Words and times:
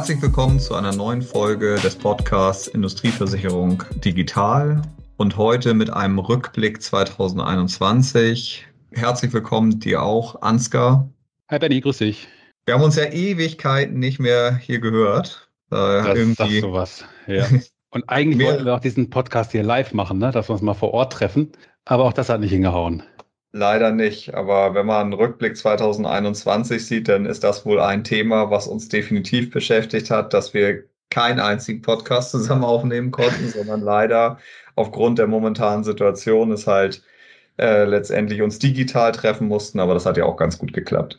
Herzlich 0.00 0.22
willkommen 0.22 0.58
zu 0.58 0.74
einer 0.74 0.94
neuen 0.94 1.20
Folge 1.20 1.74
des 1.74 1.94
Podcasts 1.94 2.68
Industrieversicherung 2.68 3.84
Digital 3.96 4.80
und 5.18 5.36
heute 5.36 5.74
mit 5.74 5.92
einem 5.92 6.18
Rückblick 6.18 6.80
2021. 6.80 8.66
Herzlich 8.92 9.30
willkommen 9.34 9.78
dir 9.78 10.02
auch, 10.02 10.40
Ansgar. 10.40 11.10
Hi 11.50 11.58
Benny, 11.58 11.82
grüß 11.82 11.98
dich. 11.98 12.28
Wir 12.64 12.76
haben 12.76 12.82
uns 12.82 12.96
ja 12.96 13.12
Ewigkeiten 13.12 13.98
nicht 13.98 14.18
mehr 14.18 14.56
hier 14.56 14.80
gehört. 14.80 15.50
Äh, 15.70 15.76
das 15.76 16.16
irgendwie 16.16 16.60
sagst 16.60 16.72
was. 16.72 17.04
Ja. 17.26 17.46
Und 17.90 18.08
eigentlich 18.08 18.48
wollten 18.48 18.64
wir 18.64 18.74
auch 18.74 18.80
diesen 18.80 19.10
Podcast 19.10 19.52
hier 19.52 19.64
live 19.64 19.92
machen, 19.92 20.16
ne? 20.16 20.30
dass 20.30 20.48
wir 20.48 20.54
uns 20.54 20.62
mal 20.62 20.72
vor 20.72 20.94
Ort 20.94 21.12
treffen. 21.12 21.52
Aber 21.84 22.04
auch 22.04 22.14
das 22.14 22.30
hat 22.30 22.40
nicht 22.40 22.52
hingehauen. 22.52 23.02
Leider 23.52 23.90
nicht, 23.90 24.34
aber 24.34 24.74
wenn 24.74 24.86
man 24.86 25.06
einen 25.06 25.12
Rückblick 25.12 25.56
2021 25.56 26.86
sieht, 26.86 27.08
dann 27.08 27.26
ist 27.26 27.42
das 27.42 27.66
wohl 27.66 27.80
ein 27.80 28.04
Thema, 28.04 28.50
was 28.50 28.68
uns 28.68 28.88
definitiv 28.88 29.50
beschäftigt 29.50 30.10
hat, 30.10 30.32
dass 30.32 30.54
wir 30.54 30.84
keinen 31.10 31.40
einzigen 31.40 31.82
Podcast 31.82 32.30
zusammen 32.30 32.64
aufnehmen 32.64 33.10
konnten, 33.10 33.48
sondern 33.48 33.80
leider 33.80 34.38
aufgrund 34.76 35.18
der 35.18 35.26
momentanen 35.26 35.82
Situation 35.82 36.52
ist 36.52 36.68
halt 36.68 37.02
äh, 37.58 37.84
letztendlich 37.84 38.40
uns 38.40 38.60
digital 38.60 39.10
treffen 39.12 39.48
mussten, 39.48 39.80
aber 39.80 39.94
das 39.94 40.06
hat 40.06 40.16
ja 40.16 40.24
auch 40.24 40.36
ganz 40.36 40.56
gut 40.56 40.72
geklappt. 40.72 41.18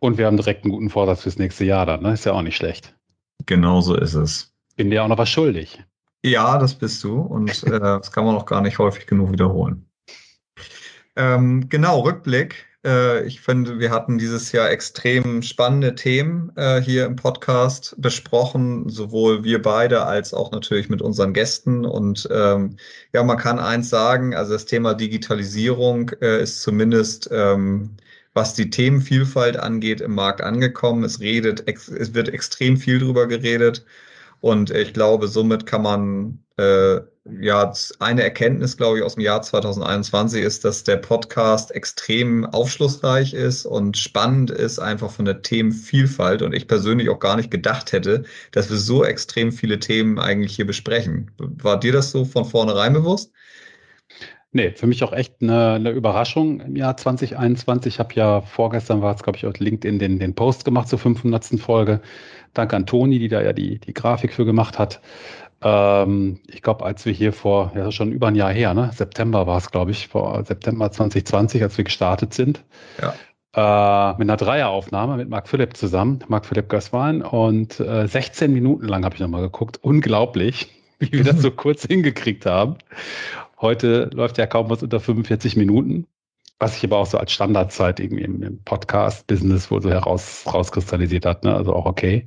Und 0.00 0.16
wir 0.16 0.26
haben 0.26 0.38
direkt 0.38 0.64
einen 0.64 0.72
guten 0.72 0.88
Vorsatz 0.88 1.22
fürs 1.22 1.38
nächste 1.38 1.66
Jahr 1.66 1.84
dann, 1.84 2.02
ne? 2.02 2.14
Ist 2.14 2.24
ja 2.24 2.32
auch 2.32 2.40
nicht 2.40 2.56
schlecht. 2.56 2.96
Genau 3.44 3.82
so 3.82 3.94
ist 3.94 4.14
es. 4.14 4.54
Bin 4.76 4.90
dir 4.90 5.04
auch 5.04 5.08
noch 5.08 5.18
was 5.18 5.28
schuldig. 5.28 5.84
Ja, 6.24 6.58
das 6.58 6.74
bist 6.74 7.04
du 7.04 7.20
und 7.20 7.62
äh, 7.64 7.78
das 7.78 8.10
kann 8.10 8.24
man 8.24 8.34
noch 8.34 8.46
gar 8.46 8.62
nicht 8.62 8.78
häufig 8.78 9.06
genug 9.06 9.32
wiederholen. 9.32 9.89
Ähm, 11.16 11.68
genau, 11.68 12.00
Rückblick. 12.00 12.66
Äh, 12.84 13.26
ich 13.26 13.40
finde, 13.40 13.78
wir 13.78 13.90
hatten 13.90 14.18
dieses 14.18 14.52
Jahr 14.52 14.70
extrem 14.70 15.42
spannende 15.42 15.94
Themen 15.94 16.52
äh, 16.56 16.80
hier 16.80 17.06
im 17.06 17.16
Podcast 17.16 17.94
besprochen, 17.98 18.88
sowohl 18.88 19.44
wir 19.44 19.60
beide 19.60 20.04
als 20.04 20.32
auch 20.32 20.50
natürlich 20.52 20.88
mit 20.88 21.02
unseren 21.02 21.34
Gästen. 21.34 21.84
Und 21.84 22.28
ähm, 22.32 22.76
ja, 23.12 23.22
man 23.22 23.36
kann 23.36 23.58
eins 23.58 23.90
sagen, 23.90 24.34
also 24.34 24.52
das 24.54 24.66
Thema 24.66 24.94
Digitalisierung 24.94 26.10
äh, 26.20 26.42
ist 26.42 26.62
zumindest 26.62 27.28
ähm, 27.32 27.96
was 28.32 28.54
die 28.54 28.70
Themenvielfalt 28.70 29.56
angeht, 29.56 30.00
im 30.00 30.14
Markt 30.14 30.40
angekommen. 30.40 31.04
Es 31.04 31.20
redet, 31.20 31.64
es 31.68 32.14
wird 32.14 32.28
extrem 32.28 32.76
viel 32.76 32.98
drüber 32.98 33.26
geredet. 33.26 33.84
Und 34.40 34.70
ich 34.70 34.94
glaube, 34.94 35.28
somit 35.28 35.66
kann 35.66 35.82
man 35.82 36.44
äh, 36.56 37.00
ja, 37.40 37.72
eine 37.98 38.22
Erkenntnis, 38.22 38.76
glaube 38.76 38.98
ich, 38.98 39.04
aus 39.04 39.14
dem 39.14 39.22
Jahr 39.22 39.42
2021 39.42 40.42
ist, 40.42 40.64
dass 40.64 40.84
der 40.84 40.96
Podcast 40.96 41.70
extrem 41.70 42.46
aufschlussreich 42.46 43.34
ist 43.34 43.66
und 43.66 43.96
spannend 43.96 44.50
ist, 44.50 44.78
einfach 44.78 45.10
von 45.10 45.24
der 45.24 45.42
Themenvielfalt. 45.42 46.42
Und 46.42 46.54
ich 46.54 46.66
persönlich 46.66 47.08
auch 47.08 47.18
gar 47.18 47.36
nicht 47.36 47.50
gedacht 47.50 47.92
hätte, 47.92 48.24
dass 48.52 48.70
wir 48.70 48.78
so 48.78 49.04
extrem 49.04 49.52
viele 49.52 49.78
Themen 49.78 50.18
eigentlich 50.18 50.56
hier 50.56 50.66
besprechen. 50.66 51.30
War 51.38 51.78
dir 51.78 51.92
das 51.92 52.10
so 52.10 52.24
von 52.24 52.44
vornherein 52.44 52.92
bewusst? 52.92 53.32
Nee, 54.52 54.72
für 54.72 54.88
mich 54.88 55.04
auch 55.04 55.12
echt 55.12 55.36
eine, 55.42 55.74
eine 55.74 55.90
Überraschung 55.90 56.60
im 56.60 56.74
Jahr 56.74 56.96
2021. 56.96 57.94
Ich 57.94 57.98
habe 58.00 58.14
ja 58.14 58.40
vorgestern 58.40 59.00
war 59.00 59.14
es, 59.14 59.22
glaube 59.22 59.36
ich, 59.36 59.46
auf 59.46 59.56
LinkedIn 59.58 60.00
den, 60.00 60.18
den 60.18 60.34
Post 60.34 60.64
gemacht 60.64 60.88
zur 60.88 60.98
500. 60.98 61.60
Folge. 61.60 62.00
Danke 62.54 62.76
an 62.76 62.86
Toni, 62.86 63.18
die 63.18 63.28
da 63.28 63.42
ja 63.42 63.52
die, 63.52 63.78
die 63.78 63.94
Grafik 63.94 64.32
für 64.32 64.44
gemacht 64.44 64.78
hat. 64.78 65.00
Ähm, 65.62 66.40
ich 66.48 66.62
glaube, 66.62 66.84
als 66.84 67.04
wir 67.04 67.12
hier 67.12 67.32
vor, 67.32 67.72
ja 67.74 67.92
schon 67.92 68.12
über 68.12 68.28
ein 68.28 68.34
Jahr 68.34 68.52
her, 68.52 68.74
ne? 68.74 68.90
September 68.94 69.46
war 69.46 69.58
es, 69.58 69.70
glaube 69.70 69.90
ich, 69.90 70.08
vor 70.08 70.44
September 70.44 70.90
2020, 70.90 71.62
als 71.62 71.76
wir 71.76 71.84
gestartet 71.84 72.34
sind. 72.34 72.64
Ja. 73.00 73.14
Äh, 73.52 74.12
mit 74.18 74.28
einer 74.28 74.36
Dreieraufnahme 74.36 75.16
mit 75.16 75.28
Marc 75.28 75.48
Philipp 75.48 75.76
zusammen, 75.76 76.20
Marc 76.28 76.46
Philipp 76.46 76.68
Gößwein. 76.68 77.22
Und 77.22 77.80
äh, 77.80 78.06
16 78.06 78.52
Minuten 78.52 78.86
lang 78.86 79.04
habe 79.04 79.14
ich 79.16 79.20
nochmal 79.20 79.42
geguckt. 79.42 79.78
Unglaublich, 79.82 80.70
wie 80.98 81.12
wir 81.12 81.24
das 81.24 81.42
so 81.42 81.50
kurz 81.50 81.84
hingekriegt 81.84 82.46
haben. 82.46 82.76
Heute 83.60 84.08
läuft 84.14 84.38
ja 84.38 84.46
kaum 84.46 84.70
was 84.70 84.82
unter 84.82 85.00
45 85.00 85.56
Minuten 85.56 86.06
was 86.60 86.74
sich 86.74 86.84
aber 86.84 86.98
auch 86.98 87.06
so 87.06 87.18
als 87.18 87.32
Standardzeit 87.32 87.98
irgendwie 87.98 88.22
im, 88.22 88.42
im 88.42 88.62
Podcast-Business 88.62 89.70
wohl 89.70 89.80
so 89.80 89.90
heraus, 89.90 90.44
rauskristallisiert 90.46 91.24
hat. 91.24 91.42
Ne? 91.42 91.54
Also 91.54 91.74
auch 91.74 91.86
okay. 91.86 92.26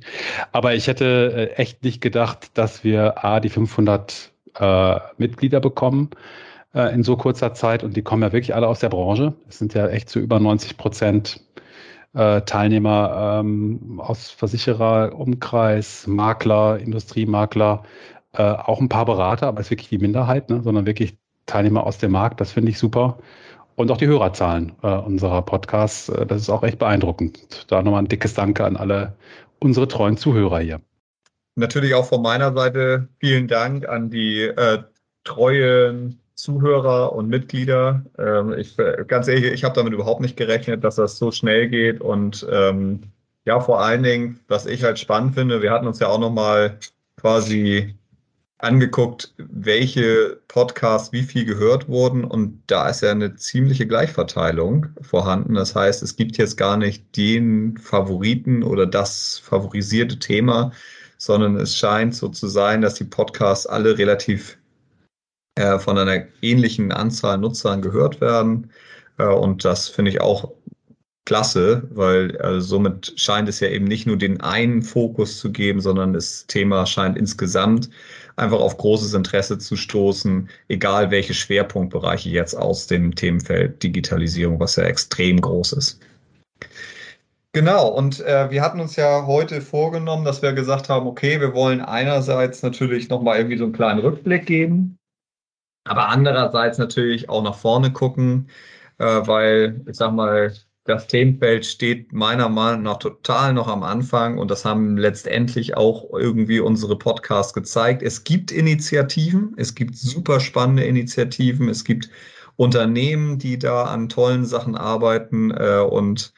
Aber 0.50 0.74
ich 0.74 0.88
hätte 0.88 1.50
äh, 1.54 1.54
echt 1.54 1.84
nicht 1.84 2.00
gedacht, 2.00 2.50
dass 2.58 2.82
wir 2.82 3.24
A, 3.24 3.38
die 3.38 3.48
500 3.48 4.32
äh, 4.58 4.96
Mitglieder 5.18 5.60
bekommen 5.60 6.10
äh, 6.74 6.92
in 6.92 7.04
so 7.04 7.16
kurzer 7.16 7.54
Zeit 7.54 7.84
und 7.84 7.96
die 7.96 8.02
kommen 8.02 8.22
ja 8.22 8.32
wirklich 8.32 8.56
alle 8.56 8.66
aus 8.66 8.80
der 8.80 8.88
Branche. 8.88 9.34
Es 9.48 9.58
sind 9.58 9.72
ja 9.72 9.86
echt 9.86 10.10
so 10.10 10.18
über 10.18 10.40
90 10.40 10.76
Prozent 10.76 11.40
äh, 12.14 12.42
Teilnehmer 12.42 13.40
ähm, 13.40 14.00
aus 14.00 14.30
Versicherer, 14.30 15.14
Umkreis, 15.16 16.08
Makler, 16.08 16.78
Industriemakler, 16.78 17.84
äh, 18.32 18.42
auch 18.42 18.80
ein 18.80 18.88
paar 18.88 19.04
Berater, 19.04 19.46
aber 19.46 19.60
es 19.60 19.66
ist 19.66 19.70
wirklich 19.70 19.90
die 19.90 19.98
Minderheit, 19.98 20.50
ne? 20.50 20.60
sondern 20.62 20.86
wirklich 20.86 21.18
Teilnehmer 21.46 21.86
aus 21.86 21.98
dem 21.98 22.10
Markt. 22.10 22.40
Das 22.40 22.50
finde 22.50 22.70
ich 22.70 22.78
super 22.78 23.18
und 23.76 23.90
auch 23.90 23.96
die 23.96 24.06
Hörerzahlen 24.06 24.72
äh, 24.82 24.88
unserer 24.88 25.42
Podcasts. 25.42 26.08
Äh, 26.08 26.26
das 26.26 26.42
ist 26.42 26.50
auch 26.50 26.62
echt 26.62 26.78
beeindruckend. 26.78 27.66
Da 27.68 27.82
nochmal 27.82 28.02
ein 28.02 28.08
dickes 28.08 28.34
Danke 28.34 28.64
an 28.64 28.76
alle 28.76 29.14
unsere 29.60 29.88
treuen 29.88 30.16
Zuhörer 30.16 30.60
hier. 30.60 30.80
Natürlich 31.56 31.94
auch 31.94 32.06
von 32.06 32.22
meiner 32.22 32.52
Seite 32.52 33.08
vielen 33.20 33.48
Dank 33.48 33.88
an 33.88 34.10
die 34.10 34.42
äh, 34.42 34.82
treuen 35.22 36.20
Zuhörer 36.34 37.12
und 37.12 37.28
Mitglieder. 37.28 38.04
Ähm, 38.18 38.52
ich 38.52 38.76
ganz 39.06 39.28
ehrlich, 39.28 39.52
ich 39.52 39.64
habe 39.64 39.74
damit 39.74 39.92
überhaupt 39.92 40.20
nicht 40.20 40.36
gerechnet, 40.36 40.82
dass 40.84 40.96
das 40.96 41.16
so 41.16 41.30
schnell 41.30 41.68
geht 41.68 42.00
und 42.00 42.46
ähm, 42.50 43.02
ja, 43.46 43.60
vor 43.60 43.80
allen 43.80 44.02
Dingen, 44.02 44.40
was 44.48 44.66
ich 44.66 44.82
halt 44.82 44.98
spannend 44.98 45.34
finde, 45.34 45.62
wir 45.62 45.70
hatten 45.70 45.86
uns 45.86 45.98
ja 45.98 46.08
auch 46.08 46.18
noch 46.18 46.32
mal 46.32 46.78
quasi 47.16 47.94
angeguckt, 48.58 49.34
welche 49.36 50.40
Podcasts 50.48 51.12
wie 51.12 51.22
viel 51.22 51.44
gehört 51.44 51.88
wurden 51.88 52.24
und 52.24 52.62
da 52.66 52.88
ist 52.88 53.02
ja 53.02 53.10
eine 53.10 53.34
ziemliche 53.34 53.86
Gleichverteilung 53.86 54.86
vorhanden. 55.00 55.54
Das 55.54 55.74
heißt, 55.74 56.02
es 56.02 56.16
gibt 56.16 56.38
jetzt 56.38 56.56
gar 56.56 56.76
nicht 56.76 57.16
den 57.16 57.76
Favoriten 57.78 58.62
oder 58.62 58.86
das 58.86 59.38
favorisierte 59.44 60.18
Thema, 60.18 60.72
sondern 61.18 61.56
es 61.56 61.76
scheint 61.76 62.14
so 62.14 62.28
zu 62.28 62.48
sein, 62.48 62.80
dass 62.80 62.94
die 62.94 63.04
Podcasts 63.04 63.66
alle 63.66 63.98
relativ 63.98 64.58
äh, 65.56 65.78
von 65.78 65.98
einer 65.98 66.24
ähnlichen 66.42 66.92
Anzahl 66.92 67.38
Nutzern 67.38 67.82
gehört 67.82 68.20
werden. 68.20 68.70
Äh, 69.18 69.26
und 69.26 69.64
das 69.64 69.88
finde 69.88 70.10
ich 70.10 70.20
auch 70.20 70.52
klasse, 71.24 71.88
weil 71.90 72.36
also 72.38 72.60
somit 72.60 73.14
scheint 73.16 73.48
es 73.48 73.60
ja 73.60 73.68
eben 73.68 73.86
nicht 73.86 74.06
nur 74.06 74.18
den 74.18 74.40
einen 74.40 74.82
Fokus 74.82 75.38
zu 75.38 75.52
geben, 75.52 75.80
sondern 75.80 76.12
das 76.12 76.46
Thema 76.46 76.86
scheint 76.86 77.16
insgesamt 77.16 77.88
einfach 78.36 78.60
auf 78.60 78.76
großes 78.76 79.14
Interesse 79.14 79.58
zu 79.58 79.76
stoßen, 79.76 80.48
egal 80.68 81.10
welche 81.10 81.34
Schwerpunktbereiche 81.34 82.28
jetzt 82.28 82.54
aus 82.54 82.86
dem 82.86 83.14
Themenfeld 83.14 83.82
Digitalisierung, 83.82 84.58
was 84.60 84.76
ja 84.76 84.84
extrem 84.84 85.40
groß 85.40 85.72
ist. 85.72 86.00
Genau, 87.52 87.86
und 87.88 88.18
äh, 88.20 88.50
wir 88.50 88.62
hatten 88.62 88.80
uns 88.80 88.96
ja 88.96 89.26
heute 89.26 89.60
vorgenommen, 89.60 90.24
dass 90.24 90.42
wir 90.42 90.52
gesagt 90.54 90.88
haben, 90.88 91.06
okay, 91.06 91.40
wir 91.40 91.54
wollen 91.54 91.80
einerseits 91.80 92.62
natürlich 92.62 93.08
nochmal 93.08 93.36
irgendwie 93.36 93.58
so 93.58 93.64
einen 93.64 93.72
kleinen 93.72 94.00
Rückblick 94.00 94.44
geben, 94.46 94.98
aber 95.84 96.08
andererseits 96.08 96.78
natürlich 96.78 97.28
auch 97.28 97.44
nach 97.44 97.54
vorne 97.54 97.92
gucken, 97.92 98.48
äh, 98.98 99.04
weil 99.04 99.80
ich 99.86 99.96
sag 99.96 100.12
mal, 100.12 100.52
das 100.84 101.06
Themenfeld 101.06 101.64
steht 101.66 102.12
meiner 102.12 102.48
Meinung 102.48 102.82
nach 102.82 102.98
total 102.98 103.54
noch 103.54 103.68
am 103.68 103.82
Anfang 103.82 104.38
und 104.38 104.50
das 104.50 104.64
haben 104.66 104.96
letztendlich 104.98 105.76
auch 105.76 106.12
irgendwie 106.12 106.60
unsere 106.60 106.98
Podcasts 106.98 107.54
gezeigt. 107.54 108.02
Es 108.02 108.24
gibt 108.24 108.52
Initiativen, 108.52 109.54
es 109.56 109.74
gibt 109.74 109.96
super 109.96 110.40
spannende 110.40 110.84
Initiativen, 110.84 111.68
es 111.70 111.84
gibt 111.84 112.10
Unternehmen, 112.56 113.38
die 113.38 113.58
da 113.58 113.84
an 113.84 114.08
tollen 114.10 114.44
Sachen 114.44 114.76
arbeiten 114.76 115.50
äh, 115.52 115.78
und 115.78 116.34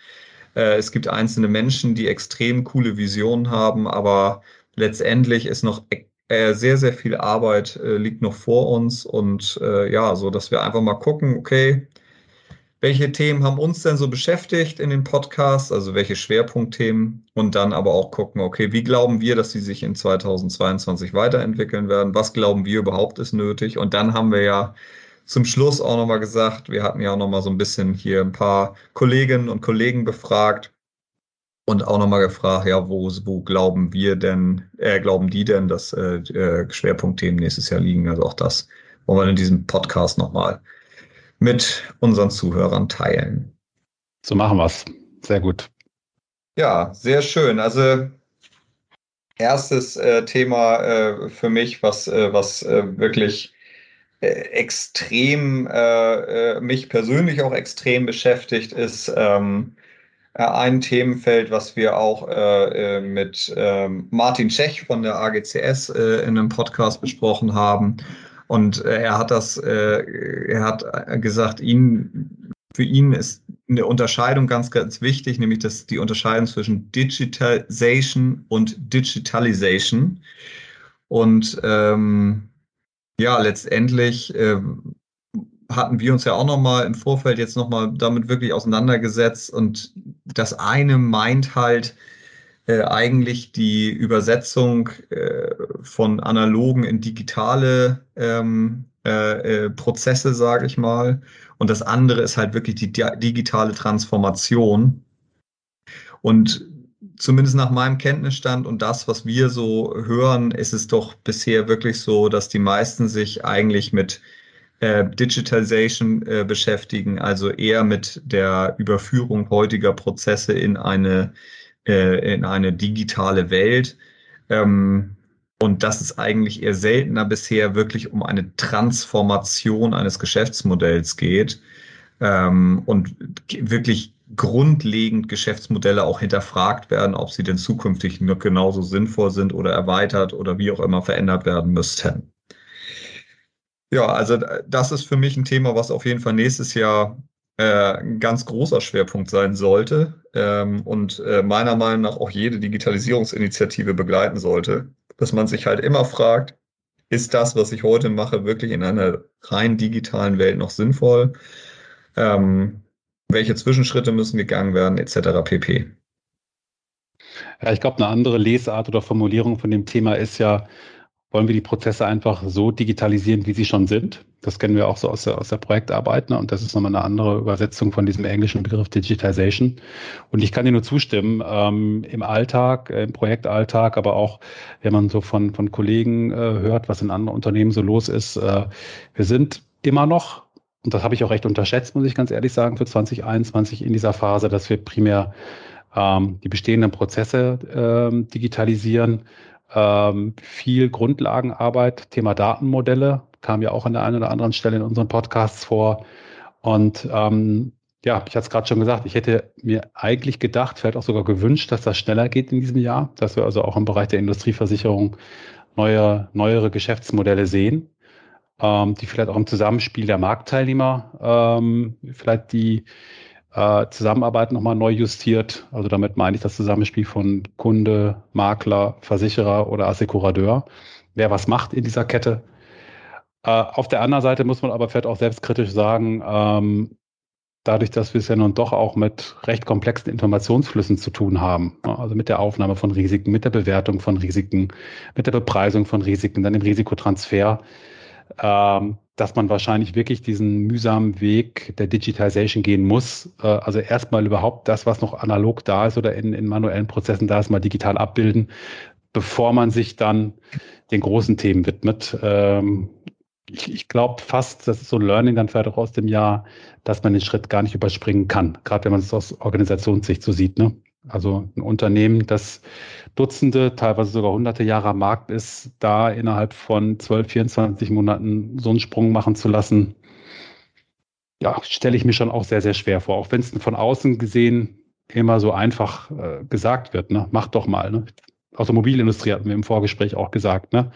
äh, 0.55 0.77
es 0.77 0.93
gibt 0.93 1.09
einzelne 1.09 1.49
Menschen, 1.49 1.95
die 1.95 2.09
extrem 2.09 2.65
coole 2.65 2.97
Visionen 2.97 3.51
haben, 3.51 3.89
aber 3.89 4.43
letztendlich 4.77 5.47
ist 5.47 5.65
noch 5.65 5.85
äh, 6.29 6.55
sehr, 6.55 6.77
sehr 6.77 6.93
viel 6.93 7.17
Arbeit 7.17 7.77
äh, 7.77 7.97
liegt 7.99 8.23
noch 8.23 8.35
vor 8.35 8.71
uns 8.71 9.05
und 9.07 9.59
äh, 9.63 9.91
ja, 9.93 10.15
so 10.17 10.31
dass 10.31 10.51
wir 10.51 10.63
einfach 10.63 10.81
mal 10.83 10.95
gucken, 10.95 11.37
okay, 11.39 11.89
welche 12.87 13.11
Themen 13.11 13.43
haben 13.43 13.59
uns 13.59 13.83
denn 13.83 13.97
so 13.97 14.07
beschäftigt 14.07 14.79
in 14.79 14.91
den 14.91 15.03
Podcasts, 15.03 15.73
also 15.73 15.95
welche 15.95 16.15
Schwerpunktthemen 16.15 17.27
und 17.35 17.57
dann 17.57 17.73
aber 17.73 17.93
auch 17.93 18.13
gucken, 18.13 18.41
okay, 18.41 18.71
wie 18.71 18.85
glauben 18.85 19.21
wir, 19.21 19.35
dass 19.35 19.51
sie 19.51 19.59
sich 19.59 19.83
in 19.83 19.97
2022 19.97 21.13
weiterentwickeln 21.13 21.89
werden? 21.89 22.15
Was 22.15 22.33
glauben 22.33 22.65
wir 22.65 22.79
überhaupt 22.79 23.19
ist 23.19 23.33
nötig? 23.33 23.77
Und 23.77 23.93
dann 23.93 24.15
haben 24.15 24.31
wir 24.31 24.43
ja 24.43 24.75
zum 25.25 25.45
Schluss 25.45 25.81
auch 25.81 25.97
nochmal 25.97 26.21
gesagt, 26.21 26.71
wir 26.71 26.85
hatten 26.85 27.01
ja 27.01 27.11
auch 27.11 27.17
nochmal 27.17 27.43
so 27.43 27.51
ein 27.51 27.59
bisschen 27.59 27.93
hier 27.93 28.21
ein 28.21 28.31
paar 28.31 28.77
Kolleginnen 28.93 29.49
und 29.49 29.63
Kollegen 29.63 30.05
befragt 30.05 30.73
und 31.65 31.85
auch 31.89 31.99
nochmal 31.99 32.21
gefragt, 32.21 32.69
ja, 32.69 32.89
wo, 32.89 33.11
wo 33.25 33.41
glauben 33.41 33.93
wir 33.93 34.15
denn, 34.15 34.63
äh, 34.79 35.01
glauben 35.01 35.29
die 35.29 35.45
denn, 35.45 35.67
dass 35.67 35.93
äh, 35.93 36.19
äh 36.19 36.71
Schwerpunktthemen 36.71 37.41
nächstes 37.41 37.69
Jahr 37.69 37.81
liegen? 37.81 38.09
Also 38.09 38.23
auch 38.23 38.35
das 38.35 38.69
wollen 39.07 39.27
wir 39.27 39.31
in 39.31 39.37
diesem 39.37 39.67
Podcast 39.67 40.19
nochmal 40.19 40.61
mit 41.39 41.83
unseren 42.01 42.31
Zuhörern 42.31 42.89
teilen. 42.89 43.57
So 44.25 44.35
machen 44.35 44.59
wir 44.59 44.67
es. 44.67 44.85
Sehr 45.23 45.41
gut. 45.41 45.71
Ja, 46.59 46.93
sehr 46.95 47.23
schön. 47.23 47.59
Also 47.59 48.09
erstes 49.39 49.97
äh, 49.97 50.25
Thema 50.25 50.83
äh, 50.83 51.29
für 51.29 51.51
mich, 51.51 51.83
was, 51.83 52.09
äh, 52.09 52.33
was 52.33 52.63
äh, 52.63 52.99
wirklich 52.99 53.53
äh, 54.21 54.29
extrem, 54.29 55.69
äh, 55.71 56.61
mich 56.61 56.89
persönlich 56.89 57.43
auch 57.43 57.53
extrem 57.53 58.07
beschäftigt, 58.07 58.73
ist 58.73 59.13
ähm, 59.17 59.77
ein 60.35 60.81
Themenfeld, 60.83 61.51
was 61.51 61.77
wir 61.77 61.97
auch 61.97 62.29
mit 63.01 63.55
ähm, 63.57 64.07
Martin 64.11 64.51
Tschech 64.51 64.85
von 64.87 65.03
der 65.03 65.17
AGCS 65.17 65.89
in 65.89 66.37
einem 66.37 66.51
Podcast 66.51 67.01
besprochen 67.01 67.55
haben. 67.55 67.97
Und 68.49 68.85
er 68.85 69.19
hat 69.19 69.31
das, 69.31 69.57
er 69.57 70.63
hat 70.63 70.85
gesagt, 71.21 71.61
ihn, 71.61 72.53
für 72.75 72.85
ihn 72.85 73.13
ist 73.13 73.43
eine 73.69 73.87
Unterscheidung 73.87 74.47
ganz, 74.47 74.71
ganz 74.71 75.01
wichtig, 75.01 75.39
nämlich 75.39 75.59
dass 75.61 75.87
die 75.87 75.99
Unterscheidung 75.99 76.47
zwischen 76.47 76.91
Digitalization 76.93 78.45
und 78.49 78.77
Digitalization. 78.93 80.21
Und 81.09 81.61
ähm, 81.65 82.49
ja, 83.21 83.41
letztendlich 83.41 84.35
äh, 84.35 84.61
hatten 85.71 86.01
wir 86.01 86.13
uns 86.13 86.25
ja 86.25 86.35
auch 86.35 86.47
nochmal 86.47 86.87
im 86.87 86.95
Vorfeld 86.95 87.39
jetzt 87.39 87.57
nochmal 87.57 87.93
damit 87.97 88.29
wirklich 88.29 88.53
auseinandergesetzt 88.53 89.51
und 89.51 89.93
das 90.25 90.53
eine 90.53 90.99
meint 90.99 91.55
halt 91.55 91.97
äh, 92.67 92.83
eigentlich 92.83 93.53
die 93.53 93.91
Übersetzung 93.91 94.89
äh, 95.11 95.55
von 95.83 96.21
analogen 96.21 96.85
in 96.85 97.01
digitale 97.01 98.05
ähm, 98.17 98.85
äh, 99.05 99.67
äh 99.67 99.71
Prozesse, 99.71 100.35
sage 100.35 100.67
ich 100.67 100.77
mal. 100.77 101.23
Und 101.59 101.71
das 101.71 101.83
andere 101.83 102.23
ist 102.23 102.37
halt 102.37 102.55
wirklich 102.55 102.77
die 102.77 102.93
digitale 102.93 103.73
Transformation. 103.73 105.05
Und 106.23 106.67
zumindest 107.17 107.57
nach 107.57 107.71
meinem 107.71 107.99
Kenntnisstand 107.99 108.67
und 108.67 108.83
das, 108.83 109.09
was 109.09 109.27
wir 109.27 109.49
so 109.49 109.95
hören, 109.95 110.51
ist 110.51 110.73
es 110.73 110.87
doch 110.87 111.15
bisher 111.15 111.69
wirklich 111.69 112.01
so, 112.01 112.29
dass 112.29 112.49
die 112.49 112.59
meisten 112.59 113.09
sich 113.09 113.45
eigentlich 113.45 113.93
mit 113.93 114.21
äh, 114.81 115.09
Digitalization 115.09 116.27
äh, 116.27 116.45
beschäftigen, 116.45 117.19
also 117.19 117.51
eher 117.51 117.85
mit 117.85 118.21
der 118.25 118.75
Überführung 118.79 119.49
heutiger 119.51 119.93
Prozesse 119.95 120.53
in 120.53 120.77
eine, 120.77 121.33
äh, 121.87 122.35
in 122.35 122.45
eine 122.45 122.73
digitale 122.73 123.51
Welt. 123.51 123.97
Ähm, 124.49 125.17
und 125.61 125.83
dass 125.83 126.01
es 126.01 126.19
eigentlich 126.19 126.63
eher 126.63 126.75
seltener 126.75 127.25
bisher 127.25 127.75
wirklich 127.75 128.13
um 128.13 128.23
eine 128.23 128.55
Transformation 128.57 129.95
eines 129.95 130.19
Geschäftsmodells 130.19 131.17
geht 131.17 131.61
ähm, 132.21 132.83
und 132.85 133.17
wirklich 133.61 134.15
grundlegend 134.35 135.29
Geschäftsmodelle 135.29 136.03
auch 136.05 136.21
hinterfragt 136.21 136.91
werden, 136.91 137.15
ob 137.15 137.31
sie 137.31 137.43
denn 137.43 137.59
zukünftig 137.59 138.21
noch 138.21 138.39
genauso 138.39 138.83
sinnvoll 138.83 139.31
sind 139.31 139.55
oder 139.55 139.73
erweitert 139.73 140.33
oder 140.33 140.59
wie 140.59 140.71
auch 140.71 140.81
immer 140.81 141.01
verändert 141.01 141.47
werden 141.47 141.73
müssten. 141.73 142.33
Ja, 143.93 144.07
also 144.07 144.39
das 144.67 144.91
ist 144.91 145.05
für 145.05 145.17
mich 145.17 145.37
ein 145.37 145.45
Thema, 145.45 145.75
was 145.77 145.91
auf 145.93 146.05
jeden 146.05 146.21
Fall 146.21 146.33
nächstes 146.33 146.75
Jahr 146.75 147.17
äh, 147.17 147.36
ein 147.65 148.21
ganz 148.21 148.45
großer 148.45 148.81
Schwerpunkt 148.81 149.31
sein 149.31 149.55
sollte 149.55 150.23
ähm, 150.35 150.83
und 150.83 151.21
äh, 151.21 151.43
meiner 151.43 151.77
Meinung 151.77 152.03
nach 152.03 152.17
auch 152.19 152.31
jede 152.31 152.59
Digitalisierungsinitiative 152.61 153.95
begleiten 153.95 154.39
sollte 154.39 154.91
dass 155.17 155.33
man 155.33 155.47
sich 155.47 155.67
halt 155.67 155.81
immer 155.81 156.05
fragt, 156.05 156.57
ist 157.09 157.35
das, 157.35 157.57
was 157.57 157.73
ich 157.73 157.83
heute 157.83 158.09
mache, 158.09 158.45
wirklich 158.45 158.73
in 158.73 158.83
einer 158.83 159.23
rein 159.43 159.77
digitalen 159.77 160.39
Welt 160.39 160.59
noch 160.59 160.71
sinnvoll? 160.71 161.33
Ähm, 162.17 162.83
welche 163.29 163.55
Zwischenschritte 163.55 164.13
müssen 164.13 164.37
gegangen 164.37 164.75
werden, 164.75 164.99
etc. 164.99 165.43
pp. 165.45 165.91
Ja, 167.61 167.73
ich 167.73 167.81
glaube, 167.81 167.99
eine 167.99 168.09
andere 168.09 168.39
Lesart 168.39 168.89
oder 168.89 169.03
Formulierung 169.03 169.59
von 169.59 169.71
dem 169.71 169.87
Thema 169.87 170.15
ist 170.15 170.39
ja, 170.39 170.69
wollen 171.37 171.49
wir 171.49 171.55
die 171.55 171.61
Prozesse 171.61 172.07
einfach 172.07 172.43
so 172.47 172.71
digitalisieren, 172.71 173.47
wie 173.47 173.53
sie 173.53 173.67
schon 173.67 173.87
sind. 173.87 174.25
Das 174.41 174.59
kennen 174.59 174.75
wir 174.75 174.89
auch 174.89 174.97
so 174.97 175.11
aus 175.11 175.25
der, 175.25 175.37
aus 175.37 175.51
der 175.51 175.59
Projektarbeit. 175.59 176.31
Ne? 176.31 176.39
Und 176.39 176.51
das 176.51 176.63
ist 176.63 176.75
nochmal 176.75 176.97
eine 176.97 177.05
andere 177.05 177.37
Übersetzung 177.37 177.93
von 177.93 178.07
diesem 178.07 178.25
englischen 178.25 178.63
Begriff 178.63 178.89
Digitization. 178.89 179.77
Und 180.31 180.43
ich 180.43 180.51
kann 180.51 180.65
dir 180.65 180.73
nur 180.73 180.83
zustimmen, 180.83 181.43
ähm, 181.47 182.05
im 182.11 182.23
Alltag, 182.23 182.89
äh, 182.89 183.03
im 183.03 183.13
Projektalltag, 183.13 183.99
aber 183.99 184.17
auch, 184.17 184.41
wenn 184.81 184.95
man 184.95 185.11
so 185.11 185.21
von, 185.21 185.53
von 185.53 185.71
Kollegen 185.71 186.31
äh, 186.31 186.37
hört, 186.37 186.89
was 186.89 187.03
in 187.03 187.11
anderen 187.11 187.37
Unternehmen 187.37 187.71
so 187.71 187.83
los 187.83 188.09
ist. 188.09 188.39
Äh, 188.39 188.65
wir 189.15 189.25
sind 189.27 189.63
immer 189.83 190.07
noch, 190.07 190.45
und 190.85 190.95
das 190.95 191.03
habe 191.03 191.15
ich 191.15 191.23
auch 191.23 191.31
recht 191.31 191.45
unterschätzt, 191.45 191.95
muss 191.95 192.07
ich 192.07 192.15
ganz 192.15 192.31
ehrlich 192.31 192.55
sagen, 192.55 192.79
für 192.79 192.87
2021 192.87 193.85
in 193.85 193.93
dieser 193.93 194.15
Phase, 194.15 194.49
dass 194.49 194.71
wir 194.71 194.83
primär 194.83 195.35
ähm, 195.95 196.39
die 196.43 196.49
bestehenden 196.49 196.93
Prozesse 196.93 197.59
ähm, 197.75 198.27
digitalisieren 198.29 199.21
ähm, 199.75 200.35
viel 200.41 200.91
Grundlagenarbeit, 200.91 202.11
Thema 202.11 202.35
Datenmodelle, 202.35 203.23
kam 203.41 203.63
ja 203.63 203.71
auch 203.71 203.87
an 203.87 203.93
der 203.93 204.03
einen 204.03 204.17
oder 204.17 204.31
anderen 204.31 204.53
Stelle 204.53 204.77
in 204.77 204.83
unseren 204.83 205.09
Podcasts 205.09 205.65
vor. 205.65 206.05
Und 206.61 207.09
ähm, 207.13 207.73
ja, 208.05 208.23
ich 208.27 208.37
hatte 208.37 208.45
es 208.45 208.51
gerade 208.51 208.67
schon 208.67 208.81
gesagt, 208.81 209.07
ich 209.07 209.15
hätte 209.15 209.53
mir 209.63 209.91
eigentlich 209.95 210.39
gedacht, 210.39 210.79
vielleicht 210.79 210.97
auch 210.97 211.03
sogar 211.03 211.25
gewünscht, 211.25 211.73
dass 211.73 211.83
das 211.83 211.99
schneller 211.99 212.29
geht 212.29 212.53
in 212.53 212.61
diesem 212.61 212.79
Jahr, 212.79 213.13
dass 213.17 213.37
wir 213.37 213.45
also 213.45 213.63
auch 213.63 213.77
im 213.77 213.85
Bereich 213.85 214.09
der 214.09 214.21
Industrieversicherung 214.21 215.17
neue, 215.77 216.29
neuere 216.33 216.71
Geschäftsmodelle 216.71 217.47
sehen, 217.47 217.91
ähm, 218.61 218.95
die 218.95 219.07
vielleicht 219.07 219.29
auch 219.29 219.37
im 219.37 219.47
Zusammenspiel 219.47 220.07
der 220.07 220.19
Marktteilnehmer 220.19 221.59
ähm, 221.59 221.97
vielleicht 222.13 222.53
die 222.53 222.85
äh, 223.57 223.87
Zusammenarbeit 223.91 224.53
nochmal 224.53 224.77
neu 224.77 224.91
justiert. 224.91 225.67
Also 225.73 225.89
damit 225.89 226.17
meine 226.17 226.37
ich 226.37 226.43
das 226.43 226.57
Zusammenspiel 226.57 227.07
von 227.07 227.43
Kunde, 227.57 228.23
Makler, 228.35 228.97
Versicherer 229.01 229.69
oder 229.69 229.89
Assekurateur. 229.89 230.67
Wer 231.15 231.31
was 231.31 231.49
macht 231.49 231.73
in 231.73 231.83
dieser 231.83 232.05
Kette. 232.05 232.43
Äh, 233.43 233.51
auf 233.51 233.89
der 233.89 234.03
anderen 234.03 234.23
Seite 234.23 234.45
muss 234.45 234.61
man 234.61 234.71
aber 234.71 234.89
vielleicht 234.89 235.07
auch 235.07 235.17
selbstkritisch 235.17 235.71
sagen, 235.71 236.23
ähm, 236.27 236.99
dadurch, 237.65 237.91
dass 237.91 238.13
wir 238.13 238.19
es 238.19 238.29
ja 238.29 238.37
nun 238.37 238.55
doch 238.55 238.73
auch 238.73 238.95
mit 238.95 239.37
recht 239.45 239.65
komplexen 239.65 240.13
Informationsflüssen 240.13 240.99
zu 240.99 241.11
tun 241.11 241.41
haben, 241.41 241.79
also 241.83 242.15
mit 242.15 242.29
der 242.29 242.39
Aufnahme 242.41 242.77
von 242.77 242.91
Risiken, 242.91 243.33
mit 243.33 243.45
der 243.45 243.51
Bewertung 243.51 244.01
von 244.01 244.19
Risiken, 244.19 244.69
mit 245.17 245.27
der 245.27 245.33
Bepreisung 245.33 245.87
von 245.87 246.03
Risiken, 246.03 246.43
dann 246.43 246.53
dem 246.53 246.63
Risikotransfer, 246.63 247.61
ähm, 248.43 248.99
dass 249.17 249.35
man 249.35 249.49
wahrscheinlich 249.49 249.95
wirklich 249.95 250.21
diesen 250.21 250.61
mühsamen 250.61 251.21
Weg 251.21 251.75
der 251.79 251.87
Digitization 251.87 252.63
gehen 252.63 252.85
muss. 252.85 253.33
Äh, 253.43 253.47
also 253.47 253.79
erstmal 253.79 254.27
überhaupt 254.27 254.69
das, 254.69 254.87
was 254.87 255.01
noch 255.01 255.15
analog 255.15 255.65
da 255.65 255.87
ist 255.87 255.99
oder 255.99 256.15
in, 256.15 256.35
in 256.35 256.47
manuellen 256.47 256.87
Prozessen 256.87 257.27
da 257.27 257.41
ist, 257.41 257.51
mal 257.51 257.61
digital 257.61 257.97
abbilden, 257.99 258.51
bevor 259.13 259.53
man 259.53 259.71
sich 259.71 259.97
dann 259.97 260.35
den 260.91 261.01
großen 261.01 261.37
Themen 261.37 261.67
widmet. 261.67 262.17
Ähm, 262.23 262.91
ich, 263.49 263.73
ich 263.73 263.89
glaube 263.89 264.23
fast, 264.23 264.69
das 264.69 264.83
ist 264.83 264.91
so 264.91 264.97
ein 264.97 265.03
Learning 265.03 265.35
dann 265.35 265.49
vielleicht 265.49 265.69
auch 265.69 265.79
aus 265.79 265.93
dem 265.93 266.09
Jahr, 266.09 266.45
dass 266.85 267.03
man 267.03 267.13
den 267.13 267.23
Schritt 267.23 267.49
gar 267.49 267.63
nicht 267.63 267.75
überspringen 267.75 268.29
kann, 268.29 268.59
gerade 268.65 268.85
wenn 268.85 268.93
man 268.93 269.01
es 269.01 269.15
aus 269.15 269.41
Organisationssicht 269.41 270.23
so 270.23 270.33
sieht. 270.33 270.59
Ne? 270.59 270.77
Also 271.09 271.49
ein 271.57 271.63
Unternehmen, 271.63 272.27
das 272.27 272.61
Dutzende, 273.17 273.75
teilweise 273.75 274.11
sogar 274.11 274.33
hunderte 274.33 274.63
Jahre 274.63 274.89
am 274.91 274.99
Markt 274.99 275.31
ist, 275.31 275.73
da 275.81 276.11
innerhalb 276.11 276.53
von 276.53 277.01
12, 277.01 277.29
24 277.29 277.91
Monaten 277.91 278.59
so 278.59 278.71
einen 278.71 278.81
Sprung 278.81 279.11
machen 279.11 279.35
zu 279.35 279.49
lassen, 279.49 279.97
ja, 281.43 281.59
stelle 281.63 281.97
ich 281.97 282.05
mir 282.05 282.13
schon 282.13 282.31
auch 282.31 282.45
sehr, 282.45 282.61
sehr 282.61 282.75
schwer 282.75 283.01
vor. 283.01 283.17
Auch 283.17 283.31
wenn 283.33 283.41
es 283.41 283.51
von 283.51 283.75
außen 283.75 284.19
gesehen 284.19 284.79
immer 285.13 285.41
so 285.41 285.53
einfach 285.53 286.11
äh, 286.11 286.45
gesagt 286.49 286.95
wird, 286.95 287.11
ne? 287.11 287.27
Mach 287.31 287.47
doch 287.49 287.67
mal. 287.67 287.91
Ne? 287.91 288.07
Automobilindustrie 288.57 289.33
hatten 289.33 289.47
wir 289.47 289.55
im 289.55 289.63
Vorgespräch 289.63 290.15
auch 290.15 290.31
gesagt, 290.31 290.73
ne? 290.73 290.91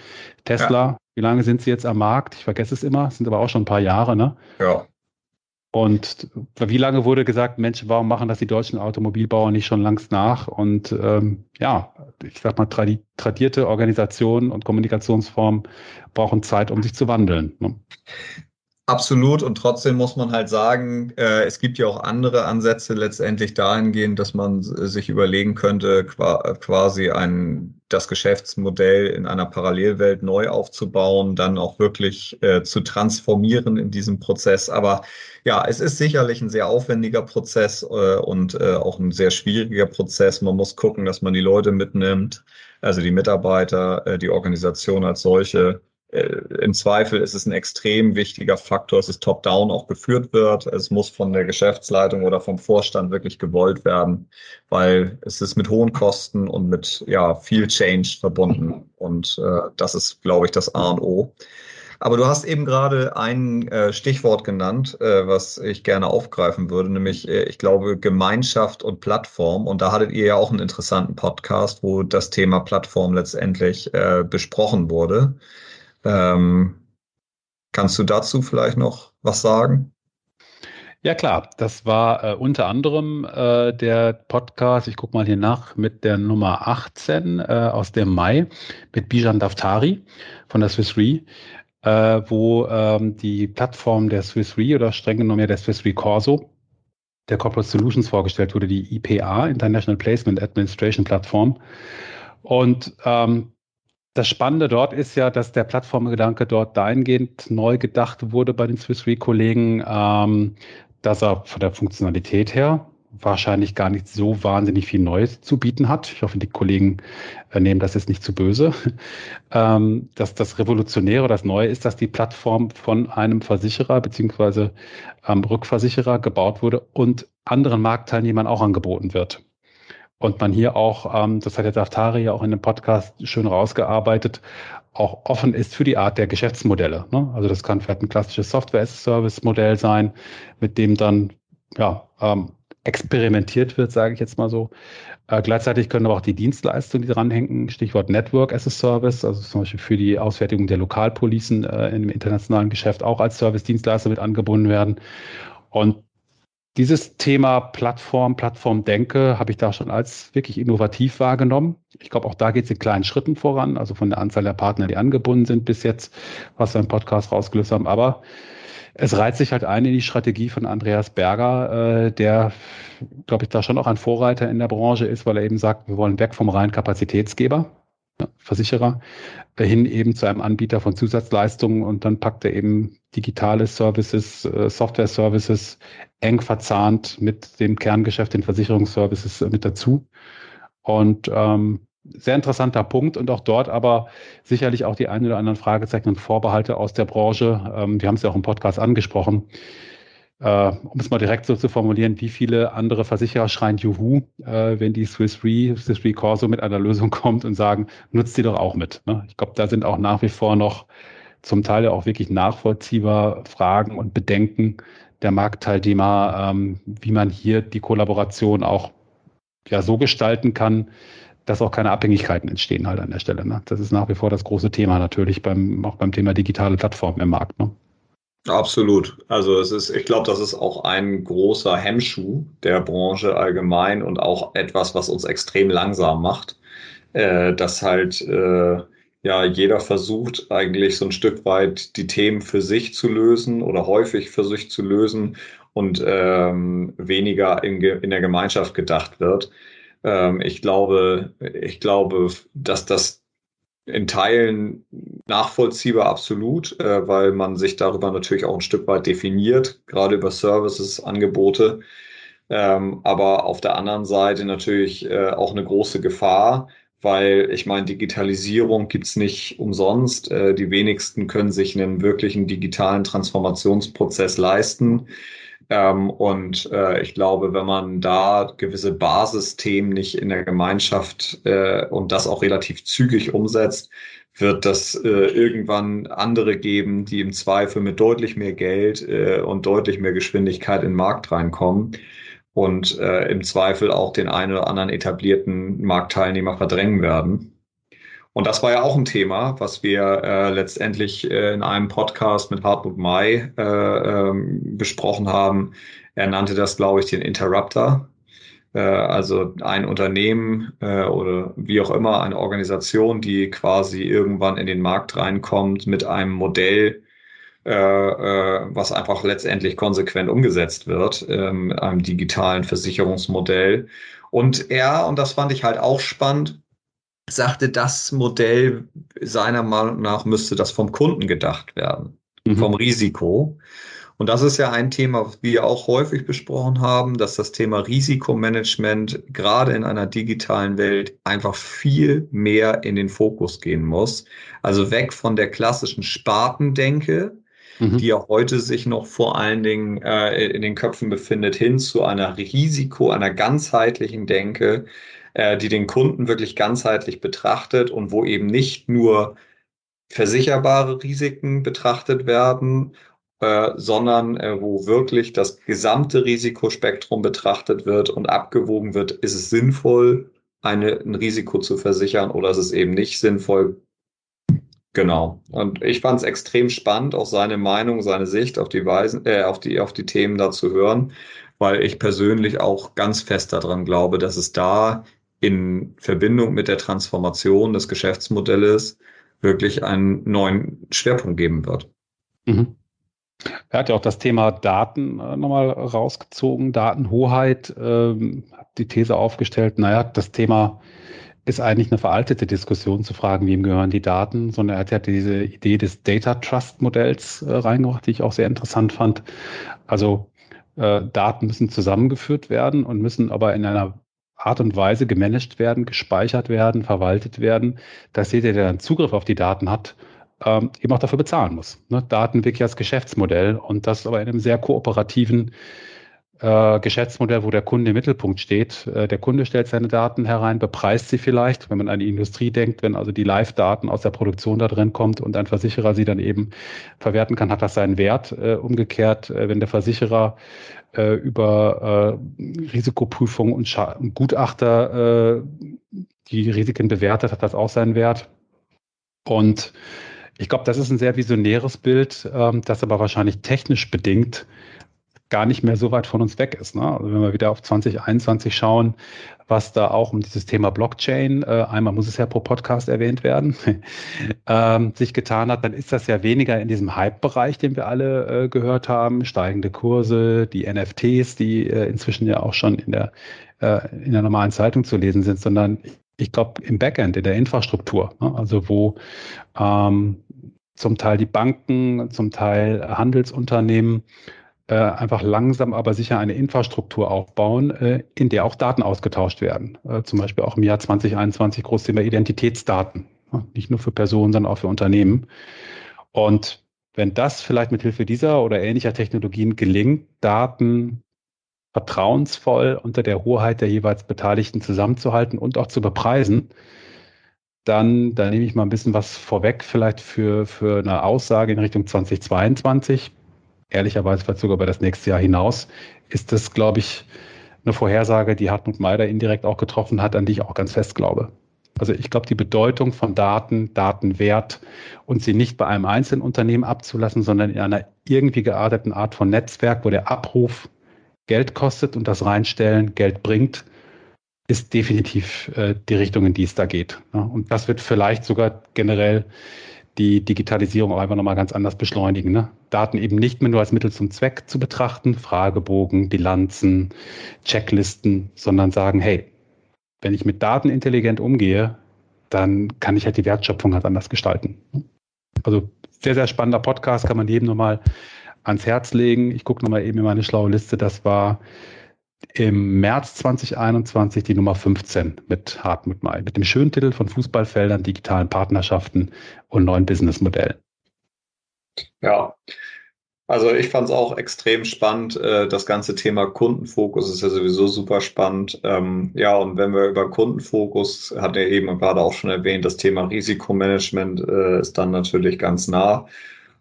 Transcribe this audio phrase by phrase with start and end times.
[0.45, 0.97] Tesla, ja.
[1.15, 2.35] wie lange sind sie jetzt am Markt?
[2.35, 4.37] Ich vergesse es immer, sind aber auch schon ein paar Jahre, ne?
[4.59, 4.87] Ja.
[5.73, 10.11] Und wie lange wurde gesagt, Mensch, warum machen das die deutschen Automobilbauer nicht schon langs
[10.11, 10.49] nach?
[10.49, 15.63] Und ähm, ja, ich sag mal, tradi tradierte Organisationen und Kommunikationsformen
[16.13, 17.55] brauchen Zeit, um sich zu wandeln.
[17.61, 17.79] Ne?
[18.91, 19.45] Absolut.
[19.45, 24.19] Und trotzdem muss man halt sagen, äh, es gibt ja auch andere Ansätze letztendlich dahingehend,
[24.19, 31.57] dass man sich überlegen könnte, quasi ein, das Geschäftsmodell in einer Parallelwelt neu aufzubauen, dann
[31.57, 34.69] auch wirklich äh, zu transformieren in diesem Prozess.
[34.69, 35.03] Aber
[35.45, 39.87] ja, es ist sicherlich ein sehr aufwendiger Prozess äh, und äh, auch ein sehr schwieriger
[39.87, 40.43] Prozess.
[40.43, 42.43] Man muss gucken, dass man die Leute mitnimmt,
[42.81, 45.81] also die Mitarbeiter, äh, die Organisation als solche
[46.13, 50.67] im Zweifel ist es ein extrem wichtiger Faktor, dass es top-down auch geführt wird.
[50.67, 54.29] Es muss von der Geschäftsleitung oder vom Vorstand wirklich gewollt werden,
[54.71, 58.91] weil es ist mit hohen Kosten und mit ja viel Change verbunden.
[58.97, 61.33] Und äh, das ist, glaube ich, das A und O.
[62.03, 66.89] Aber du hast eben gerade ein äh, Stichwort genannt, äh, was ich gerne aufgreifen würde,
[66.89, 69.67] nämlich, äh, ich glaube, Gemeinschaft und Plattform.
[69.67, 74.25] Und da hattet ihr ja auch einen interessanten Podcast, wo das Thema Plattform letztendlich äh,
[74.29, 75.35] besprochen wurde.
[76.05, 76.77] Ähm,
[77.73, 79.93] kannst du dazu vielleicht noch was sagen?
[81.03, 85.75] Ja klar, das war äh, unter anderem äh, der Podcast, ich gucke mal hier nach,
[85.77, 88.47] mit der Nummer 18 äh, aus dem Mai
[88.95, 90.05] mit Bijan Daftari
[90.49, 91.23] von der Swiss Re
[91.83, 95.95] äh, wo ähm, die Plattform der Swiss Re oder streng genommen ja der Swiss Re
[95.95, 96.51] Corso,
[97.29, 101.59] der Corporate Solutions vorgestellt wurde, die IPA, International Placement Administration Plattform.
[102.43, 103.53] Und ähm,
[104.15, 108.77] das Spannende dort ist ja, dass der Plattformgedanke dort dahingehend neu gedacht wurde bei den
[108.77, 110.57] Swiss Re-Kollegen, ähm,
[111.03, 115.89] dass er von der Funktionalität her wahrscheinlich gar nicht so wahnsinnig viel Neues zu bieten
[115.89, 116.11] hat.
[116.13, 116.99] Ich hoffe, die Kollegen
[117.51, 118.73] äh, nehmen das jetzt nicht zu böse.
[119.53, 124.71] Ähm, dass das Revolutionäre, das Neue ist, dass die Plattform von einem Versicherer beziehungsweise
[125.27, 129.43] ähm, Rückversicherer gebaut wurde und anderen Marktteilnehmern auch angeboten wird.
[130.23, 133.47] Und man hier auch, ähm, das hat der Daftari ja auch in dem Podcast schön
[133.47, 134.43] rausgearbeitet,
[134.93, 137.07] auch offen ist für die Art der Geschäftsmodelle.
[137.11, 137.31] Ne?
[137.35, 140.13] Also das kann vielleicht ein klassisches Software-Service-Modell sein,
[140.61, 141.33] mit dem dann
[141.79, 142.51] ja, ähm,
[142.85, 144.69] experimentiert wird, sage ich jetzt mal so.
[145.29, 149.41] Äh, gleichzeitig können aber auch die Dienstleistungen, die dranhängen, Stichwort Network as a Service, also
[149.41, 154.19] zum Beispiel für die Auswertung der Lokalpolicen äh, im internationalen Geschäft auch als Service-Dienstleister mit
[154.19, 154.97] angebunden werden.
[155.71, 156.03] Und
[156.77, 161.77] dieses Thema Plattform, Plattformdenke habe ich da schon als wirklich innovativ wahrgenommen.
[161.99, 164.53] Ich glaube, auch da geht es in kleinen Schritten voran, also von der Anzahl der
[164.53, 166.15] Partner, die angebunden sind bis jetzt,
[166.57, 167.89] was wir im Podcast rausgelöst haben.
[167.89, 168.23] Aber
[168.95, 172.53] es reiht sich halt ein in die Strategie von Andreas Berger, äh, der,
[173.27, 175.89] glaube ich, da schon auch ein Vorreiter in der Branche ist, weil er eben sagt,
[175.89, 177.71] wir wollen weg vom reinen Kapazitätsgeber,
[178.39, 179.01] Versicherer,
[179.57, 184.45] äh, hin eben zu einem Anbieter von Zusatzleistungen und dann packt er eben digitale Services,
[184.45, 185.79] äh, Software-Services
[186.21, 190.07] eng verzahnt mit dem Kerngeschäft, den Versicherungsservices äh, mit dazu.
[190.83, 194.07] Und ähm, sehr interessanter Punkt und auch dort aber
[194.43, 197.73] sicherlich auch die ein oder anderen Fragezeichen und Vorbehalte aus der Branche.
[197.75, 199.45] Ähm, wir haben es ja auch im Podcast angesprochen.
[200.41, 204.81] Äh, um es mal direkt so zu formulieren, wie viele andere Versicherer schreien Juhu, äh,
[204.81, 208.43] wenn die Swiss Re, Swiss Re Corso mit einer Lösung kommt und sagen, nutzt die
[208.43, 209.03] doch auch mit.
[209.07, 209.25] Ne?
[209.29, 210.87] Ich glaube, da sind auch nach wie vor noch
[211.43, 214.79] zum Teil auch wirklich nachvollziehbar Fragen und Bedenken
[215.23, 218.93] der Marktteilnehmer, ähm, wie man hier die Kollaboration auch
[219.69, 220.91] ja so gestalten kann,
[221.45, 223.47] dass auch keine Abhängigkeiten entstehen halt an der Stelle.
[223.47, 223.61] Ne?
[223.67, 227.21] Das ist nach wie vor das große Thema natürlich beim, auch beim Thema digitale Plattformen
[227.21, 227.59] im Markt.
[227.59, 227.71] Ne?
[228.49, 229.19] Absolut.
[229.29, 234.19] Also es ist, ich glaube, das ist auch ein großer Hemmschuh der Branche allgemein und
[234.19, 236.59] auch etwas, was uns extrem langsam macht,
[237.15, 238.79] äh, dass halt äh,
[239.23, 243.87] ja jeder versucht eigentlich so ein Stück weit die Themen für sich zu lösen oder
[243.87, 245.37] häufig für sich zu lösen
[245.75, 249.51] und ähm, weniger in, in der Gemeinschaft gedacht wird.
[250.05, 253.20] Ähm, ich glaube, ich glaube, dass das
[253.95, 254.85] in Teilen
[255.27, 260.31] nachvollziehbar absolut, äh, weil man sich darüber natürlich auch ein Stück weit definiert, gerade über
[260.31, 261.81] Services, Angebote.
[262.51, 266.69] Ähm, aber auf der anderen Seite natürlich äh, auch eine große Gefahr,
[267.01, 270.31] weil ich meine, Digitalisierung gibt's nicht umsonst.
[270.31, 275.07] Äh, die wenigsten können sich einen wirklichen digitalen Transformationsprozess leisten.
[275.71, 281.87] Ähm, und äh, ich glaube, wenn man da gewisse Basisthemen nicht in der Gemeinschaft äh,
[281.87, 283.89] und das auch relativ zügig umsetzt,
[284.35, 289.67] wird das äh, irgendwann andere geben, die im Zweifel mit deutlich mehr Geld äh, und
[289.67, 291.97] deutlich mehr Geschwindigkeit in den Markt reinkommen
[292.55, 297.60] und äh, im Zweifel auch den einen oder anderen etablierten Marktteilnehmer verdrängen werden.
[298.33, 302.51] Und das war ja auch ein Thema, was wir äh, letztendlich äh, in einem Podcast
[302.51, 305.73] mit Hartmut May äh, ähm, besprochen haben.
[306.15, 308.09] Er nannte das, glaube ich, den Interrupter.
[308.73, 314.67] Äh, also ein Unternehmen äh, oder wie auch immer, eine Organisation, die quasi irgendwann in
[314.67, 317.03] den Markt reinkommt mit einem Modell,
[317.67, 323.89] äh, äh, was einfach letztendlich konsequent umgesetzt wird, ähm, einem digitalen Versicherungsmodell.
[324.31, 326.61] Und er, und das fand ich halt auch spannend,
[327.31, 328.89] sagte, das Modell
[329.21, 332.57] seiner Meinung nach müsste das vom Kunden gedacht werden, mhm.
[332.57, 333.59] vom Risiko.
[334.21, 337.79] Und das ist ja ein Thema, was wir auch häufig besprochen haben, dass das Thema
[337.79, 344.27] Risikomanagement gerade in einer digitalen Welt einfach viel mehr in den Fokus gehen muss.
[344.61, 347.33] Also weg von der klassischen Spartendenke,
[347.79, 347.97] mhm.
[347.97, 352.03] die ja heute sich noch vor allen Dingen äh, in den Köpfen befindet, hin zu
[352.03, 354.85] einer Risiko, einer ganzheitlichen Denke,
[355.35, 359.37] äh, die den Kunden wirklich ganzheitlich betrachtet und wo eben nicht nur
[360.13, 362.95] versicherbare Risiken betrachtet werden,
[363.41, 369.51] äh, sondern äh, wo wirklich das gesamte Risikospektrum betrachtet wird und abgewogen wird, ist es
[369.51, 370.31] sinnvoll,
[370.63, 373.81] eine, ein Risiko zu versichern oder ist es eben nicht sinnvoll,
[374.93, 375.41] Genau.
[375.53, 379.45] Und ich fand es extrem spannend, auch seine Meinung, seine Sicht auf die Weisen, äh,
[379.45, 381.13] auf die, auf die Themen da zu hören,
[381.59, 385.05] weil ich persönlich auch ganz fest daran glaube, dass es da
[385.41, 388.99] in Verbindung mit der Transformation des Geschäftsmodells
[389.41, 391.91] wirklich einen neuen Schwerpunkt geben wird.
[392.47, 392.77] Mhm.
[393.71, 399.17] Er hat ja auch das Thema Daten äh, nochmal rausgezogen, Datenhoheit, ähm, hat die These
[399.17, 400.81] aufgestellt, naja, das Thema
[401.47, 404.99] ist eigentlich eine veraltete Diskussion zu fragen, wem gehören die Daten, sondern er hat ja
[404.99, 409.23] diese Idee des Data Trust Modells äh, reingebracht, die ich auch sehr interessant fand.
[409.87, 410.31] Also
[410.77, 414.00] äh, Daten müssen zusammengeführt werden und müssen aber in einer
[414.41, 417.79] Art und Weise gemanagt werden, gespeichert werden, verwaltet werden,
[418.13, 419.95] dass jeder, der dann Zugriff auf die Daten hat,
[420.45, 421.83] ähm, eben auch dafür bezahlen muss.
[421.89, 422.03] Ne?
[422.09, 425.53] Daten wirklich als Geschäftsmodell und das aber in einem sehr kooperativen
[426.41, 428.87] äh, Geschäftsmodell, wo der Kunde im Mittelpunkt steht.
[428.87, 432.51] Äh, der Kunde stellt seine Daten herein, bepreist sie vielleicht, wenn man an die Industrie
[432.51, 436.07] denkt, wenn also die Live-Daten aus der Produktion da drin kommt und ein Versicherer sie
[436.07, 436.51] dann eben
[436.99, 438.33] verwerten kann, hat das seinen Wert.
[438.33, 440.37] Äh, umgekehrt, äh, wenn der Versicherer
[440.93, 442.43] äh, über äh,
[442.73, 445.43] Risikoprüfung und, Scha und Gutachter
[446.29, 448.29] die Risiken bewertet, hat das auch seinen Wert.
[449.27, 449.73] Und
[450.39, 454.47] ich glaube, das ist ein sehr visionäres Bild, ähm, das aber wahrscheinlich technisch bedingt
[455.31, 456.77] gar nicht mehr so weit von uns weg ist.
[456.77, 456.83] Ne?
[456.83, 458.95] Also wenn wir wieder auf 2021 schauen,
[459.47, 463.25] was da auch um dieses Thema Blockchain, äh, einmal muss es ja pro Podcast erwähnt
[463.25, 463.57] werden,
[464.47, 468.45] ähm, sich getan hat, dann ist das ja weniger in diesem Hype-Bereich, den wir alle
[468.45, 473.13] äh, gehört haben, steigende Kurse, die NFTs, die äh, inzwischen ja auch schon in der,
[473.61, 475.79] äh, in der normalen Zeitung zu lesen sind, sondern
[476.17, 478.33] ich glaube im Backend, in der Infrastruktur, ne?
[478.37, 478.97] also wo
[479.59, 480.23] ähm,
[480.75, 484.03] zum Teil die Banken, zum Teil Handelsunternehmen
[484.71, 489.77] äh, einfach langsam aber sicher eine Infrastruktur aufbauen, äh, in der auch Daten ausgetauscht werden.
[489.83, 493.07] Äh, zum Beispiel auch im Jahr 2021 groß Thema Identitätsdaten.
[493.53, 495.27] Nicht nur für Personen, sondern auch für Unternehmen.
[496.13, 501.03] Und wenn das vielleicht mit Hilfe dieser oder ähnlicher Technologien gelingt, Daten
[501.73, 506.51] vertrauensvoll unter der Hoheit der jeweils Beteiligten zusammenzuhalten und auch zu bepreisen,
[507.65, 511.59] dann, da nehme ich mal ein bisschen was vorweg, vielleicht für, für eine Aussage in
[511.59, 513.13] Richtung 2022
[513.71, 515.69] ehrlicherweise vielleicht sogar über das nächste Jahr hinaus,
[516.09, 517.05] ist das, glaube ich,
[517.65, 520.95] eine Vorhersage, die Hartmut Meider indirekt auch getroffen hat, an die ich auch ganz fest
[520.95, 521.31] glaube.
[521.79, 524.61] Also ich glaube, die Bedeutung von Daten, Datenwert
[525.07, 529.31] und sie nicht bei einem einzelnen Unternehmen abzulassen, sondern in einer irgendwie gearteten Art von
[529.31, 530.69] Netzwerk, wo der Abruf
[531.27, 533.65] Geld kostet und das Reinstellen Geld bringt,
[534.49, 537.01] ist definitiv äh, die Richtung, in die es da geht.
[537.15, 539.25] Ja, und das wird vielleicht sogar generell
[539.99, 542.33] die Digitalisierung auch einfach nochmal ganz anders beschleunigen.
[542.33, 542.49] Ne?
[542.71, 546.91] Daten eben nicht mehr nur als Mittel zum Zweck zu betrachten, Fragebogen, Bilanzen,
[547.45, 549.27] Checklisten, sondern sagen, hey,
[550.01, 551.77] wenn ich mit Daten intelligent umgehe,
[552.31, 554.59] dann kann ich halt die Wertschöpfung halt anders gestalten.
[555.43, 557.81] Also sehr, sehr spannender Podcast, kann man jedem nochmal
[558.45, 559.33] ans Herz legen.
[559.33, 560.77] Ich gucke nochmal eben in meine schlaue Liste.
[560.77, 561.41] Das war
[562.35, 567.83] im März 2021 die Nummer 15 mit Hartmut May, mit dem schönen Titel von Fußballfeldern,
[567.83, 569.11] digitalen Partnerschaften
[569.49, 570.57] und neuen Businessmodellen.
[572.03, 572.35] Ja,
[573.31, 575.17] also ich fand es auch extrem spannend.
[575.17, 578.61] Äh, das ganze Thema Kundenfokus ist ja sowieso super spannend.
[578.65, 582.77] Ähm, ja, und wenn wir über Kundenfokus, hat er eben gerade auch schon erwähnt, das
[582.77, 586.07] Thema Risikomanagement äh, ist dann natürlich ganz nah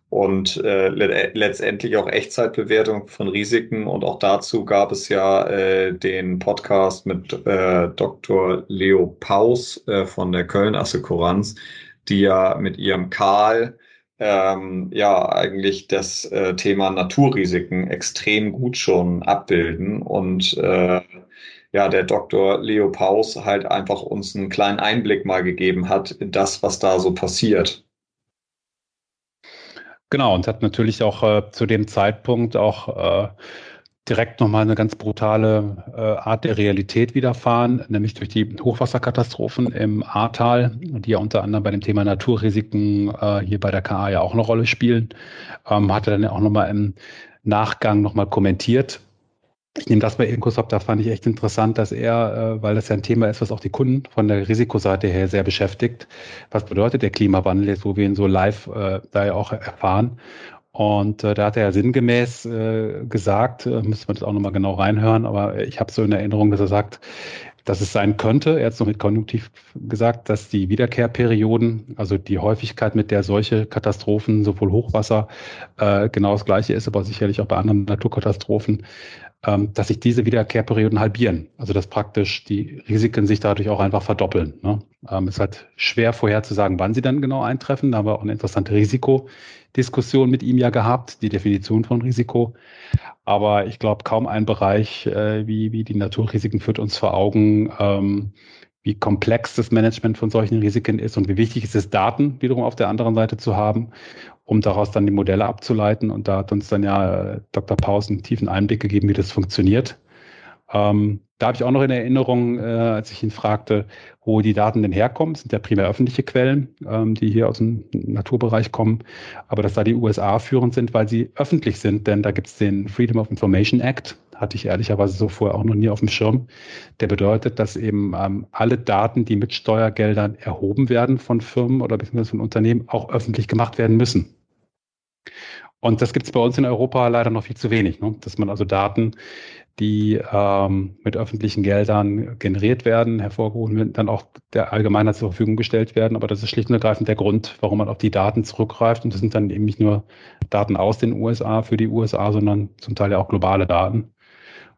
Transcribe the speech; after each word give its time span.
und 0.10 0.58
äh, 0.64 0.90
letztendlich 0.90 1.96
auch 1.98 2.08
Echtzeitbewertung 2.08 3.08
von 3.08 3.28
Risiken. 3.28 3.88
Und 3.88 4.04
auch 4.04 4.20
dazu 4.20 4.66
gab 4.66 4.92
es 4.92 5.10
ja 5.10 5.48
äh, 5.48 5.94
den 5.94 6.40
Podcast 6.40 7.06
mit 7.06 7.34
äh, 7.46 7.90
Dr. 7.96 8.64
Leo 8.68 9.16
Paus 9.20 9.86
äh, 9.88 10.06
von 10.06 10.32
der 10.32 10.48
Köln 10.48 10.76
Assekuranz, 10.76 11.56
die 12.08 12.22
ja 12.22 12.58
mit 12.60 12.78
ihrem 12.78 13.10
Karl 13.10 13.78
ähm, 14.20 14.90
ja 14.94 15.30
eigentlich 15.30 15.88
das 15.88 16.26
äh, 16.26 16.56
Thema 16.56 16.90
Naturrisiken 16.92 17.88
extrem 17.90 18.52
gut 18.52 18.78
schon 18.78 19.24
abbilden 19.24 20.02
und 20.02 20.58
äh, 20.58 21.02
ja, 21.72 21.88
der 21.88 22.04
Dr. 22.04 22.60
Leo 22.62 22.92
Paus 22.92 23.36
halt 23.36 23.66
einfach 23.66 24.02
uns 24.02 24.36
einen 24.36 24.50
kleinen 24.50 24.80
Einblick 24.80 25.26
mal 25.26 25.44
gegeben 25.44 25.88
hat 25.88 26.12
in 26.12 26.32
das, 26.32 26.64
was 26.64 26.80
da 26.80 27.00
so 27.00 27.14
passiert. 27.14 27.86
Genau, 30.12 30.34
und 30.34 30.48
hat 30.48 30.62
natürlich 30.62 31.04
auch 31.04 31.22
äh, 31.24 31.52
zu 31.52 31.66
dem 31.68 31.88
Zeitpunkt 31.88 32.58
auch 32.58 33.28
äh, 33.28 33.30
direkt 34.08 34.40
nochmal 34.40 34.64
eine 34.64 34.74
ganz 34.74 34.96
brutale 34.96 35.84
äh, 35.96 36.02
Art 36.02 36.46
der 36.46 36.58
Realität 36.58 37.14
widerfahren, 37.14 37.86
nämlich 37.90 38.16
durch 38.16 38.30
die 38.30 38.58
Hochwasserkatastrophen 38.60 39.72
im 39.72 40.04
Ahrtal, 40.04 40.72
die 40.76 41.12
ja 41.12 41.20
unter 41.20 41.44
anderem 41.44 41.64
bei 41.64 41.72
dem 41.72 41.82
Thema 41.82 42.04
Naturrisiken 42.04 43.10
äh, 43.10 43.42
hier 43.46 43.60
bei 43.60 43.70
der 43.70 43.84
KA 43.84 44.10
ja 44.10 44.22
auch 44.22 44.34
eine 44.34 44.42
Rolle 44.42 44.66
spielen. 44.66 45.10
Ähm, 45.70 45.94
hatte 45.94 46.10
dann 46.10 46.24
ja 46.24 46.32
auch 46.32 46.40
nochmal 46.40 46.70
im 46.72 46.96
Nachgang 47.44 48.02
nochmal 48.02 48.26
kommentiert. 48.28 49.00
Ich 49.78 49.88
nehme 49.88 50.02
das 50.02 50.18
kurz 50.40 50.58
ab, 50.58 50.70
da 50.70 50.80
fand 50.80 51.02
ich 51.02 51.08
echt 51.08 51.28
interessant, 51.28 51.78
dass 51.78 51.92
er, 51.92 52.58
äh, 52.58 52.62
weil 52.64 52.76
das 52.76 52.90
ja 52.90 52.96
ein 52.96 53.04
Thema 53.04 53.30
ist, 53.30 53.40
was 53.40 53.52
auch 53.52 53.60
die 53.60 53.70
Kunden 53.70 54.04
von 54.10 54.28
der 54.28 54.48
Risikoseite 54.48 55.08
her 55.08 55.28
sehr 55.28 55.44
beschäftigt. 55.44 56.08
Was 56.50 56.66
bedeutet 56.66 57.04
der 57.04 57.12
Klimawandel 57.12 57.68
jetzt, 57.68 57.86
wo 57.86 57.96
wir 57.96 58.06
ihn 58.06 58.16
so 58.16 58.26
live 58.26 58.68
äh, 58.68 59.00
da 59.12 59.26
ja 59.26 59.34
auch 59.34 59.52
erfahren? 59.52 60.20
Und 60.72 61.24
äh, 61.24 61.34
da 61.34 61.46
hat 61.46 61.58
er 61.58 61.64
ja 61.64 61.72
sinngemäß 61.72 62.44
gesagt, 63.10 63.66
müssen 63.66 64.08
wir 64.08 64.14
das 64.14 64.24
auch 64.24 64.34
nochmal 64.34 64.52
genau 64.52 64.74
reinhören, 64.74 65.26
aber 65.26 65.60
ich 65.60 65.80
habe 65.80 65.92
so 65.92 66.04
in 66.04 66.12
Erinnerung, 66.12 66.52
dass 66.52 66.60
er 66.60 66.68
sagt, 66.68 67.00
dass 67.66 67.82
es 67.82 67.92
sein 67.92 68.18
könnte, 68.18 68.60
er 68.60 68.68
hat 68.68 68.74
es 68.74 68.80
noch 68.80 68.88
mit 68.88 68.98
Konjunktiv 68.98 69.52
gesagt, 69.76 70.30
dass 70.30 70.50
die 70.50 70.70
Wiederkehrperioden, 70.70 71.94
also 71.98 72.18
die 72.18 72.40
Häufigkeit, 72.40 72.96
mit 72.96 73.12
der 73.12 73.24
solche 73.24 73.66
Katastrophen, 73.66 74.44
sowohl 74.44 74.72
Hochwasser, 74.72 75.28
äh, 75.78 76.10
genau 76.10 76.32
das 76.32 76.46
gleiche 76.46 76.74
ist, 76.74 76.88
aber 76.88 77.04
sicherlich 77.04 77.42
auch 77.42 77.46
bei 77.46 77.58
anderen 77.58 77.86
Naturkatastrophen, 77.86 78.86
ähm, 79.46 79.74
dass 79.74 79.88
sich 79.88 80.00
diese 80.00 80.26
Wiederkehrperioden 80.26 81.00
halbieren. 81.00 81.48
Also 81.58 81.72
dass 81.74 81.88
praktisch 81.88 82.44
die 82.44 82.82
Risiken 82.90 83.26
sich 83.26 83.40
dadurch 83.40 83.70
auch 83.70 83.80
einfach 83.80 84.02
verdoppeln. 84.02 84.56
Ne? 84.62 84.80
Ähm, 85.10 85.28
ist 85.28 85.40
halt 85.40 85.68
schwer 85.76 86.12
vorherzusagen, 86.12 86.78
wann 86.80 86.94
sie 86.94 87.02
dann 87.02 87.22
genau 87.22 87.42
eintreffen. 87.42 87.92
Da 87.92 88.00
haben 88.00 88.06
wir 88.06 88.16
auch 88.16 88.22
eine 88.22 88.34
interessante 88.34 88.74
Risikodiskussion 88.74 90.30
mit 90.30 90.44
ihm 90.44 90.58
ja 90.58 90.72
gehabt, 90.72 91.22
die 91.22 91.30
Definition 91.30 91.86
von 91.86 92.02
Risiko. 92.02 92.54
Aber 93.24 93.66
ich 93.68 93.80
glaube, 93.80 94.04
kaum 94.04 94.28
ein 94.28 94.46
Bereich 94.46 95.08
äh, 95.08 95.48
wie, 95.48 95.72
wie 95.72 95.86
die 95.86 95.96
Naturrisiken 95.96 96.60
führt 96.60 96.80
uns 96.80 96.98
vor 96.98 97.14
Augen, 97.14 97.72
ähm, 97.80 98.34
wie 98.84 98.96
komplex 98.96 99.56
das 99.56 99.72
Management 99.72 100.18
von 100.18 100.30
solchen 100.30 100.60
Risiken 100.60 101.00
ist 101.00 101.18
und 101.18 101.30
wie 101.30 101.38
wichtig 101.38 101.64
es 101.64 101.76
ist, 101.76 101.94
Daten 101.94 102.42
wiederum 102.42 102.64
auf 102.64 102.76
der 102.76 102.88
anderen 102.88 103.14
Seite 103.14 103.38
zu 103.38 103.56
haben, 103.56 103.92
um 104.50 104.62
daraus 104.62 104.90
dann 104.90 105.06
die 105.06 105.12
Modelle 105.12 105.46
abzuleiten. 105.46 106.10
Und 106.10 106.28
da 106.28 106.38
hat 106.38 106.52
uns 106.52 106.70
dann 106.70 106.82
ja 106.82 107.34
äh, 107.34 107.42
Dr. 107.52 107.78
Paus 107.78 108.10
einen 108.10 108.24
tiefen 108.24 108.50
Einblick 108.50 108.82
gegeben, 108.82 109.08
wie 109.08 109.14
das 109.14 109.32
funktioniert. 109.32 110.00
Ähm, 110.74 111.22
da 111.38 111.48
habe 111.48 111.56
ich 111.56 111.64
auch 111.64 111.70
noch 111.70 111.84
in 111.84 111.92
Erinnerung, 111.92 112.58
äh, 112.58 112.64
als 112.64 113.12
ich 113.12 113.22
ihn 113.22 113.30
fragte, 113.30 113.86
wo 114.26 114.42
die 114.42 114.54
Daten 114.54 114.82
denn 114.82 114.92
herkommen. 114.92 115.36
Das 115.36 115.44
sind 115.44 115.54
ja 115.54 115.60
primär 115.60 115.88
öffentliche 115.88 116.24
Quellen, 116.24 116.76
ähm, 116.88 117.14
die 117.14 117.30
hier 117.30 117.48
aus 117.48 117.60
dem 117.60 117.86
Naturbereich 117.94 118.72
kommen. 118.72 119.04
Aber 119.50 119.62
dass 119.62 119.76
da 119.76 119.84
die 119.84 119.94
USA 119.94 120.40
führend 120.40 120.74
sind, 120.74 120.96
weil 120.96 121.08
sie 121.08 121.30
öffentlich 121.36 121.80
sind, 121.80 122.08
denn 122.08 122.24
da 122.24 122.32
gibt 122.32 122.48
es 122.48 122.58
den 122.58 122.90
Freedom 122.90 123.20
of 123.20 123.30
Information 123.30 123.82
Act, 123.82 124.18
hatte 124.36 124.56
ich 124.56 124.66
ehrlicherweise 124.66 125.16
so 125.16 125.30
vorher 125.30 125.56
auch 125.60 125.64
noch 125.64 125.76
nie 125.76 125.90
auf 125.90 126.00
dem 126.00 126.10
Schirm. 126.10 126.48
Der 127.02 127.08
bedeutet, 127.08 127.60
dass 127.60 127.76
eben 127.76 128.16
ähm, 128.18 128.48
alle 128.52 128.80
Daten, 128.80 129.26
die 129.26 129.36
mit 129.36 129.54
Steuergeldern 129.54 130.36
erhoben 130.40 130.90
werden 130.90 131.20
von 131.20 131.40
Firmen 131.40 131.82
oder 131.82 132.00
beziehungsweise 132.00 132.32
von 132.32 132.42
Unternehmen, 132.42 132.86
auch 132.88 133.12
öffentlich 133.12 133.48
gemacht 133.48 133.78
werden 133.78 133.96
müssen. 133.96 134.34
Und 135.82 136.02
das 136.02 136.14
gibt 136.14 136.26
es 136.26 136.32
bei 136.32 136.40
uns 136.40 136.58
in 136.58 136.66
Europa 136.66 137.08
leider 137.08 137.30
noch 137.30 137.44
viel 137.44 137.56
zu 137.56 137.70
wenig, 137.72 138.02
ne? 138.02 138.16
dass 138.20 138.38
man 138.38 138.50
also 138.50 138.66
Daten, 138.66 139.16
die 139.80 140.20
ähm, 140.32 140.98
mit 141.06 141.16
öffentlichen 141.16 141.64
Geldern 141.64 142.38
generiert 142.38 142.84
werden, 142.84 143.20
hervorgehoben 143.20 143.78
werden, 143.78 143.94
dann 143.94 144.10
auch 144.10 144.24
der 144.54 144.74
Allgemeinheit 144.74 145.16
zur 145.16 145.30
Verfügung 145.32 145.56
gestellt 145.56 145.96
werden. 145.96 146.18
Aber 146.18 146.28
das 146.28 146.44
ist 146.44 146.50
schlicht 146.50 146.70
und 146.70 146.76
ergreifend 146.76 147.08
der 147.08 147.16
Grund, 147.16 147.56
warum 147.62 147.78
man 147.78 147.88
auf 147.88 147.98
die 147.98 148.12
Daten 148.12 148.44
zurückgreift. 148.44 149.06
Und 149.06 149.14
das 149.14 149.22
sind 149.22 149.36
dann 149.36 149.50
eben 149.50 149.64
nicht 149.64 149.80
nur 149.80 150.04
Daten 150.50 150.76
aus 150.76 150.98
den 150.98 151.14
USA 151.14 151.62
für 151.62 151.78
die 151.78 151.88
USA, 151.88 152.34
sondern 152.34 152.70
zum 152.80 152.96
Teil 152.96 153.12
ja 153.12 153.20
auch 153.20 153.30
globale 153.30 153.66
Daten. 153.68 154.12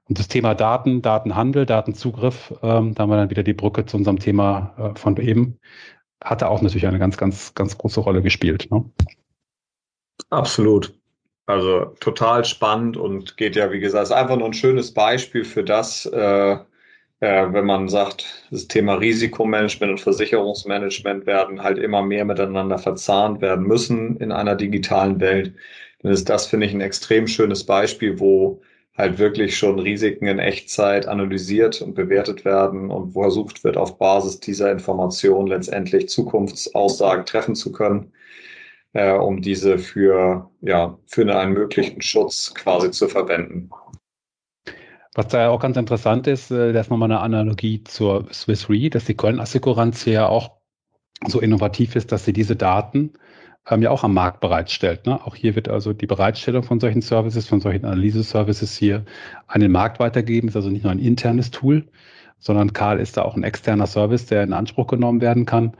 Und 0.07 0.19
das 0.19 0.27
Thema 0.27 0.53
Daten, 0.53 1.01
Datenhandel, 1.01 1.65
Datenzugriff, 1.65 2.53
ähm, 2.61 2.93
da 2.93 3.03
haben 3.03 3.09
wir 3.09 3.17
dann 3.17 3.29
wieder 3.29 3.43
die 3.43 3.53
Brücke 3.53 3.85
zu 3.85 3.97
unserem 3.97 4.19
Thema 4.19 4.73
äh, 4.77 4.99
von 4.99 5.17
eben, 5.17 5.57
hatte 6.23 6.49
auch 6.49 6.61
natürlich 6.61 6.85
eine 6.85 6.99
ganz, 6.99 7.17
ganz, 7.17 7.55
ganz 7.55 7.77
große 7.77 8.01
Rolle 8.01 8.21
gespielt. 8.21 8.67
Ne? 8.69 8.85
Absolut. 10.29 10.93
Also 11.45 11.85
total 11.99 12.45
spannend 12.45 12.97
und 12.97 13.37
geht 13.37 13.55
ja, 13.55 13.71
wie 13.71 13.79
gesagt, 13.79 14.05
ist 14.05 14.11
einfach 14.11 14.37
nur 14.37 14.47
ein 14.47 14.53
schönes 14.53 14.93
Beispiel 14.93 15.43
für 15.43 15.63
das, 15.63 16.05
äh, 16.05 16.53
äh, 17.19 17.53
wenn 17.53 17.65
man 17.65 17.89
sagt, 17.89 18.47
das 18.51 18.67
Thema 18.67 18.95
Risikomanagement 18.95 19.91
und 19.91 19.99
Versicherungsmanagement 20.01 21.25
werden 21.25 21.61
halt 21.63 21.77
immer 21.79 22.01
mehr 22.03 22.25
miteinander 22.25 22.77
verzahnt 22.77 23.41
werden 23.41 23.65
müssen 23.67 24.17
in 24.17 24.31
einer 24.31 24.55
digitalen 24.55 25.19
Welt. 25.19 25.53
Dann 26.01 26.11
ist 26.13 26.29
das, 26.29 26.47
finde 26.47 26.67
ich, 26.67 26.73
ein 26.73 26.81
extrem 26.81 27.27
schönes 27.27 27.65
Beispiel, 27.65 28.19
wo 28.19 28.61
halt 28.97 29.17
wirklich 29.19 29.57
schon 29.57 29.79
Risiken 29.79 30.27
in 30.27 30.39
Echtzeit 30.39 31.07
analysiert 31.07 31.81
und 31.81 31.95
bewertet 31.95 32.45
werden 32.45 32.91
und 32.91 33.15
wo 33.15 33.23
versucht 33.23 33.63
wird, 33.63 33.77
auf 33.77 33.97
Basis 33.97 34.39
dieser 34.39 34.71
Information 34.71 35.47
letztendlich 35.47 36.09
Zukunftsaussagen 36.09 37.25
treffen 37.25 37.55
zu 37.55 37.71
können 37.71 38.11
äh, 38.93 39.13
um 39.13 39.41
diese 39.41 39.77
für, 39.77 40.49
ja, 40.61 40.97
für 41.07 41.21
einen 41.35 41.53
möglichen 41.53 42.01
Schutz 42.01 42.53
quasi 42.53 42.91
zu 42.91 43.07
verwenden. 43.07 43.69
Was 45.13 45.27
da 45.27 45.41
ja 45.41 45.49
auch 45.49 45.59
ganz 45.59 45.75
interessant 45.75 46.27
ist, 46.27 46.51
äh, 46.51 46.73
das 46.73 46.87
ist 46.87 46.89
nochmal 46.89 47.11
eine 47.11 47.19
Analogie 47.19 47.83
zur 47.83 48.31
Swiss 48.31 48.69
Re, 48.69 48.89
dass 48.89 49.05
die 49.05 49.15
Köln-Assekuranz 49.15 50.05
ja 50.05 50.27
auch 50.27 50.51
so 51.27 51.39
innovativ 51.39 51.95
ist, 51.95 52.11
dass 52.11 52.25
sie 52.25 52.33
diese 52.33 52.55
Daten 52.55 53.13
ähm, 53.69 53.81
ja 53.81 53.91
auch 53.91 54.03
am 54.03 54.13
Markt 54.13 54.39
bereitstellt. 54.39 55.05
Ne? 55.05 55.23
Auch 55.25 55.35
hier 55.35 55.55
wird 55.55 55.69
also 55.69 55.93
die 55.93 56.07
Bereitstellung 56.07 56.63
von 56.63 56.79
solchen 56.79 57.01
Services, 57.01 57.47
von 57.47 57.61
solchen 57.61 57.85
Analyse-Services 57.85 58.75
hier 58.75 59.05
an 59.47 59.61
den 59.61 59.71
Markt 59.71 59.99
weitergeben. 59.99 60.47
Ist 60.47 60.55
also 60.55 60.69
nicht 60.69 60.83
nur 60.83 60.91
ein 60.91 60.99
internes 60.99 61.51
Tool, 61.51 61.87
sondern 62.39 62.73
Karl 62.73 62.99
ist 62.99 63.17
da 63.17 63.23
auch 63.23 63.35
ein 63.35 63.43
externer 63.43 63.87
Service, 63.87 64.25
der 64.25 64.43
in 64.43 64.53
Anspruch 64.53 64.87
genommen 64.87 65.21
werden 65.21 65.45
kann. 65.45 65.73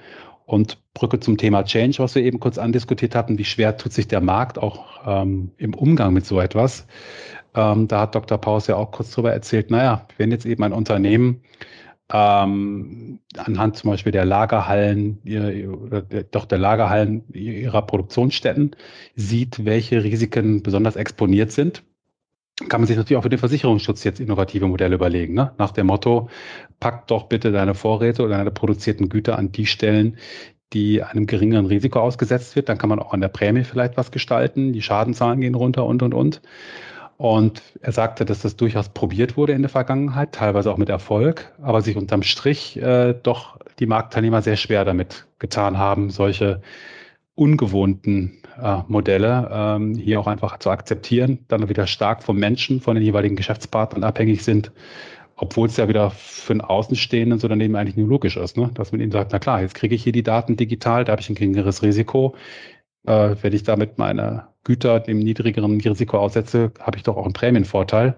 Und 0.46 0.80
Brücke 0.94 1.20
zum 1.20 1.38
Thema 1.38 1.64
Change, 1.64 2.00
was 2.00 2.16
wir 2.16 2.24
eben 2.24 2.40
kurz 2.40 2.58
andiskutiert 2.58 3.16
hatten, 3.16 3.38
wie 3.38 3.46
schwer 3.46 3.78
tut 3.78 3.94
sich 3.94 4.08
der 4.08 4.22
Markt 4.22 4.58
auch 4.58 4.86
ähm, 5.06 5.52
im 5.58 5.74
Umgang 5.74 6.14
mit 6.14 6.26
so 6.26 6.40
etwas. 6.40 6.88
Ähm, 7.56 7.88
da 7.88 8.02
hat 8.02 8.16
Dr. 8.16 8.38
Paus 8.38 8.68
ja 8.68 8.76
auch 8.76 8.92
kurz 8.92 9.12
drüber 9.12 9.32
erzählt, 9.32 9.72
naja, 9.72 10.08
wenn 10.18 10.32
jetzt 10.32 10.46
eben 10.46 10.64
ein 10.64 10.74
Unternehmen 10.74 11.42
ähm, 12.12 13.20
anhand 13.38 13.78
zum 13.78 13.92
Beispiel 13.92 14.12
der 14.12 14.26
Lagerhallen, 14.26 15.20
oder 15.84 16.02
doch 16.02 16.46
der 16.46 16.58
Lagerhallen 16.58 17.24
ihrer 17.34 17.82
Produktionsstätten 17.82 18.76
sieht, 19.16 19.64
welche 19.66 20.04
Risiken 20.04 20.64
besonders 20.64 20.96
exponiert 20.96 21.52
sind, 21.52 21.84
kann 22.70 22.82
man 22.82 22.88
sich 22.88 22.98
natürlich 22.98 23.18
auch 23.18 23.24
für 23.24 23.30
den 23.30 23.40
Versicherungsschutz 23.40 24.04
jetzt 24.04 24.20
innovative 24.20 24.68
Modelle 24.68 24.96
überlegen. 24.96 25.34
Ne? 25.34 25.54
Nach 25.58 25.72
dem 25.72 25.88
Motto, 25.88 26.30
pack 26.80 27.08
doch 27.08 27.26
bitte 27.26 27.52
deine 27.52 27.76
Vorräte 27.76 28.24
oder 28.24 28.38
deine 28.38 28.52
produzierten 28.52 29.10
Güter 29.10 29.38
an 29.38 29.52
die 29.52 29.66
Stellen, 29.66 30.18
die 30.74 31.04
einem 31.04 31.26
geringeren 31.26 31.66
Risiko 31.66 32.00
ausgesetzt 32.00 32.56
wird. 32.56 32.70
Dann 32.70 32.78
kann 32.78 32.90
man 32.90 33.00
auch 33.00 33.14
an 33.14 33.22
der 33.22 33.28
Prämie 33.28 33.64
vielleicht 33.64 33.98
was 33.98 34.12
gestalten. 34.12 34.74
Die 34.74 34.82
Schadenzahlen 34.82 35.42
gehen 35.42 35.56
runter 35.56 35.86
und, 35.86 36.02
und, 36.02 36.14
und. 36.14 36.42
Und 37.18 37.62
er 37.82 37.92
sagte, 37.92 38.26
dass 38.26 38.42
das 38.42 38.56
durchaus 38.56 38.90
probiert 38.90 39.38
wurde 39.38 39.54
in 39.54 39.62
der 39.62 39.70
Vergangenheit, 39.70 40.32
teilweise 40.32 40.72
auch 40.72 40.78
mit 40.78 40.90
Erfolg, 40.90 41.54
aber 41.62 41.82
sich 41.82 41.96
unterm 41.96 42.24
Strich 42.24 42.82
äh, 42.82 43.14
doch 43.14 43.60
die 43.78 43.86
Marktteilnehmer 43.86 44.42
sehr 44.42 44.56
schwer 44.56 44.86
damit 44.86 45.28
getan 45.38 45.78
haben, 45.78 46.10
solche 46.10 46.62
ungewohnten 47.36 48.41
Modelle 48.88 49.50
ähm, 49.52 49.96
hier 49.96 50.20
auch 50.20 50.28
einfach 50.28 50.60
zu 50.60 50.70
akzeptieren, 50.70 51.46
dann 51.48 51.70
wieder 51.70 51.88
stark 51.88 52.24
vom 52.24 52.38
Menschen, 52.38 52.82
von 52.82 52.96
den 52.96 53.04
jeweiligen 53.04 53.36
Geschäftspartnern 53.36 54.04
abhängig 54.04 54.44
sind, 54.44 54.72
obwohl 55.36 55.68
es 55.68 55.78
ja 55.78 55.88
wieder 55.88 56.12
für 56.12 56.54
einen 56.54 56.62
Außenstehenden 56.62 57.40
so 57.40 57.48
daneben 57.48 57.76
eigentlich 57.76 57.98
nur 57.98 58.08
logisch 58.08 58.38
ist, 58.38 58.58
ne? 58.58 58.70
dass 58.74 58.92
man 58.92 59.02
ihm 59.02 59.12
sagt, 59.12 59.32
na 59.32 59.40
klar, 59.40 59.62
jetzt 59.62 59.76
kriege 59.76 59.96
ich 59.96 60.04
hier 60.04 60.14
die 60.14 60.24
Daten 60.24 60.56
digital, 60.56 61.04
da 61.04 61.14
habe 61.14 61.22
ich 61.22 61.30
ein 61.30 61.36
geringeres 61.36 61.82
Risiko. 61.82 62.36
Äh, 63.06 63.36
wenn 63.42 63.54
ich 63.54 63.64
damit 63.64 63.98
meine 63.98 64.48
Güter 64.64 65.00
dem 65.00 65.20
niedrigeren 65.20 65.82
Risiko 65.82 66.20
aussetze, 66.20 66.72
habe 66.80 66.98
ich 66.98 67.04
doch 67.04 67.18
auch 67.18 67.26
einen 67.26 67.34
Prämienvorteil. 67.34 68.16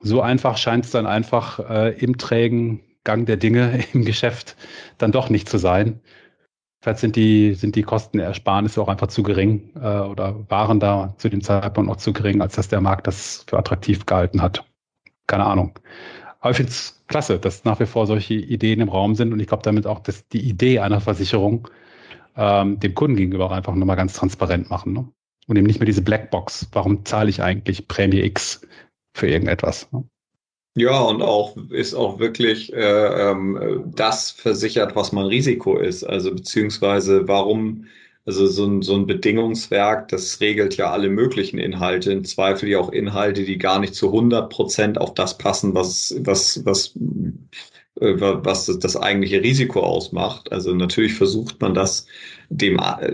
So 0.00 0.20
einfach 0.20 0.56
scheint 0.56 0.84
es 0.84 0.90
dann 0.90 1.06
einfach 1.06 1.60
äh, 1.70 1.90
im 1.98 2.18
trägen 2.18 2.80
Gang 3.04 3.26
der 3.26 3.36
Dinge 3.36 3.80
im 3.92 4.04
Geschäft 4.04 4.56
dann 4.98 5.12
doch 5.12 5.30
nicht 5.30 5.48
zu 5.48 5.58
sein. 5.58 6.00
Vielleicht 6.82 6.98
sind 6.98 7.14
die, 7.14 7.54
sind 7.54 7.76
die 7.76 7.84
Kostenersparnisse 7.84 8.82
auch 8.82 8.88
einfach 8.88 9.06
zu 9.06 9.22
gering 9.22 9.70
äh, 9.76 10.00
oder 10.00 10.50
waren 10.50 10.80
da 10.80 11.14
zu 11.16 11.28
dem 11.28 11.40
Zeitpunkt 11.40 11.88
noch 11.88 11.96
zu 11.96 12.12
gering, 12.12 12.42
als 12.42 12.56
dass 12.56 12.66
der 12.66 12.80
Markt 12.80 13.06
das 13.06 13.44
für 13.46 13.56
attraktiv 13.56 14.04
gehalten 14.04 14.42
hat. 14.42 14.64
Keine 15.28 15.44
Ahnung. 15.44 15.78
Aber 16.40 16.50
ich 16.50 16.56
finde 16.56 16.72
es 16.72 17.04
klasse, 17.06 17.38
dass 17.38 17.64
nach 17.64 17.78
wie 17.78 17.86
vor 17.86 18.08
solche 18.08 18.34
Ideen 18.34 18.80
im 18.80 18.88
Raum 18.88 19.14
sind 19.14 19.32
und 19.32 19.38
ich 19.38 19.46
glaube 19.46 19.62
damit 19.62 19.86
auch, 19.86 20.00
dass 20.00 20.26
die 20.28 20.40
Idee 20.40 20.80
einer 20.80 21.00
Versicherung 21.00 21.68
ähm, 22.36 22.80
dem 22.80 22.96
Kunden 22.96 23.16
gegenüber 23.16 23.52
einfach 23.52 23.76
nochmal 23.76 23.96
ganz 23.96 24.14
transparent 24.14 24.68
machen. 24.68 24.92
Ne? 24.92 25.08
Und 25.46 25.56
eben 25.56 25.66
nicht 25.68 25.78
mehr 25.78 25.86
diese 25.86 26.02
Blackbox. 26.02 26.68
Warum 26.72 27.04
zahle 27.04 27.30
ich 27.30 27.44
eigentlich 27.44 27.86
Prämie 27.86 28.22
X 28.22 28.66
für 29.14 29.28
irgendetwas? 29.28 29.90
Ne? 29.92 30.02
Ja, 30.74 31.02
und 31.02 31.20
auch 31.20 31.54
ist 31.70 31.92
auch 31.94 32.18
wirklich 32.18 32.72
äh, 32.72 32.78
ähm, 33.30 33.92
das 33.94 34.30
versichert, 34.30 34.96
was 34.96 35.12
mein 35.12 35.26
Risiko 35.26 35.76
ist. 35.78 36.02
Also 36.02 36.34
beziehungsweise 36.34 37.28
warum, 37.28 37.86
also 38.24 38.46
so 38.46 38.64
ein, 38.64 38.80
so 38.80 38.94
ein 38.94 39.06
Bedingungswerk, 39.06 40.08
das 40.08 40.40
regelt 40.40 40.78
ja 40.78 40.90
alle 40.90 41.10
möglichen 41.10 41.58
Inhalte, 41.58 42.10
im 42.12 42.24
Zweifel 42.24 42.70
ja 42.70 42.78
auch 42.78 42.90
Inhalte, 42.90 43.44
die 43.44 43.58
gar 43.58 43.80
nicht 43.80 43.94
zu 43.94 44.06
100 44.06 44.48
Prozent 44.48 44.98
auf 44.98 45.12
das 45.12 45.36
passen, 45.36 45.74
was, 45.74 46.14
was, 46.20 46.64
was 46.64 46.94
was 47.96 48.78
das 48.78 48.96
eigentliche 48.96 49.42
Risiko 49.42 49.80
ausmacht. 49.80 50.50
Also 50.50 50.74
natürlich 50.74 51.12
versucht 51.14 51.60
man 51.60 51.74
das 51.74 52.06
dem 52.48 52.78
äh, 52.78 53.12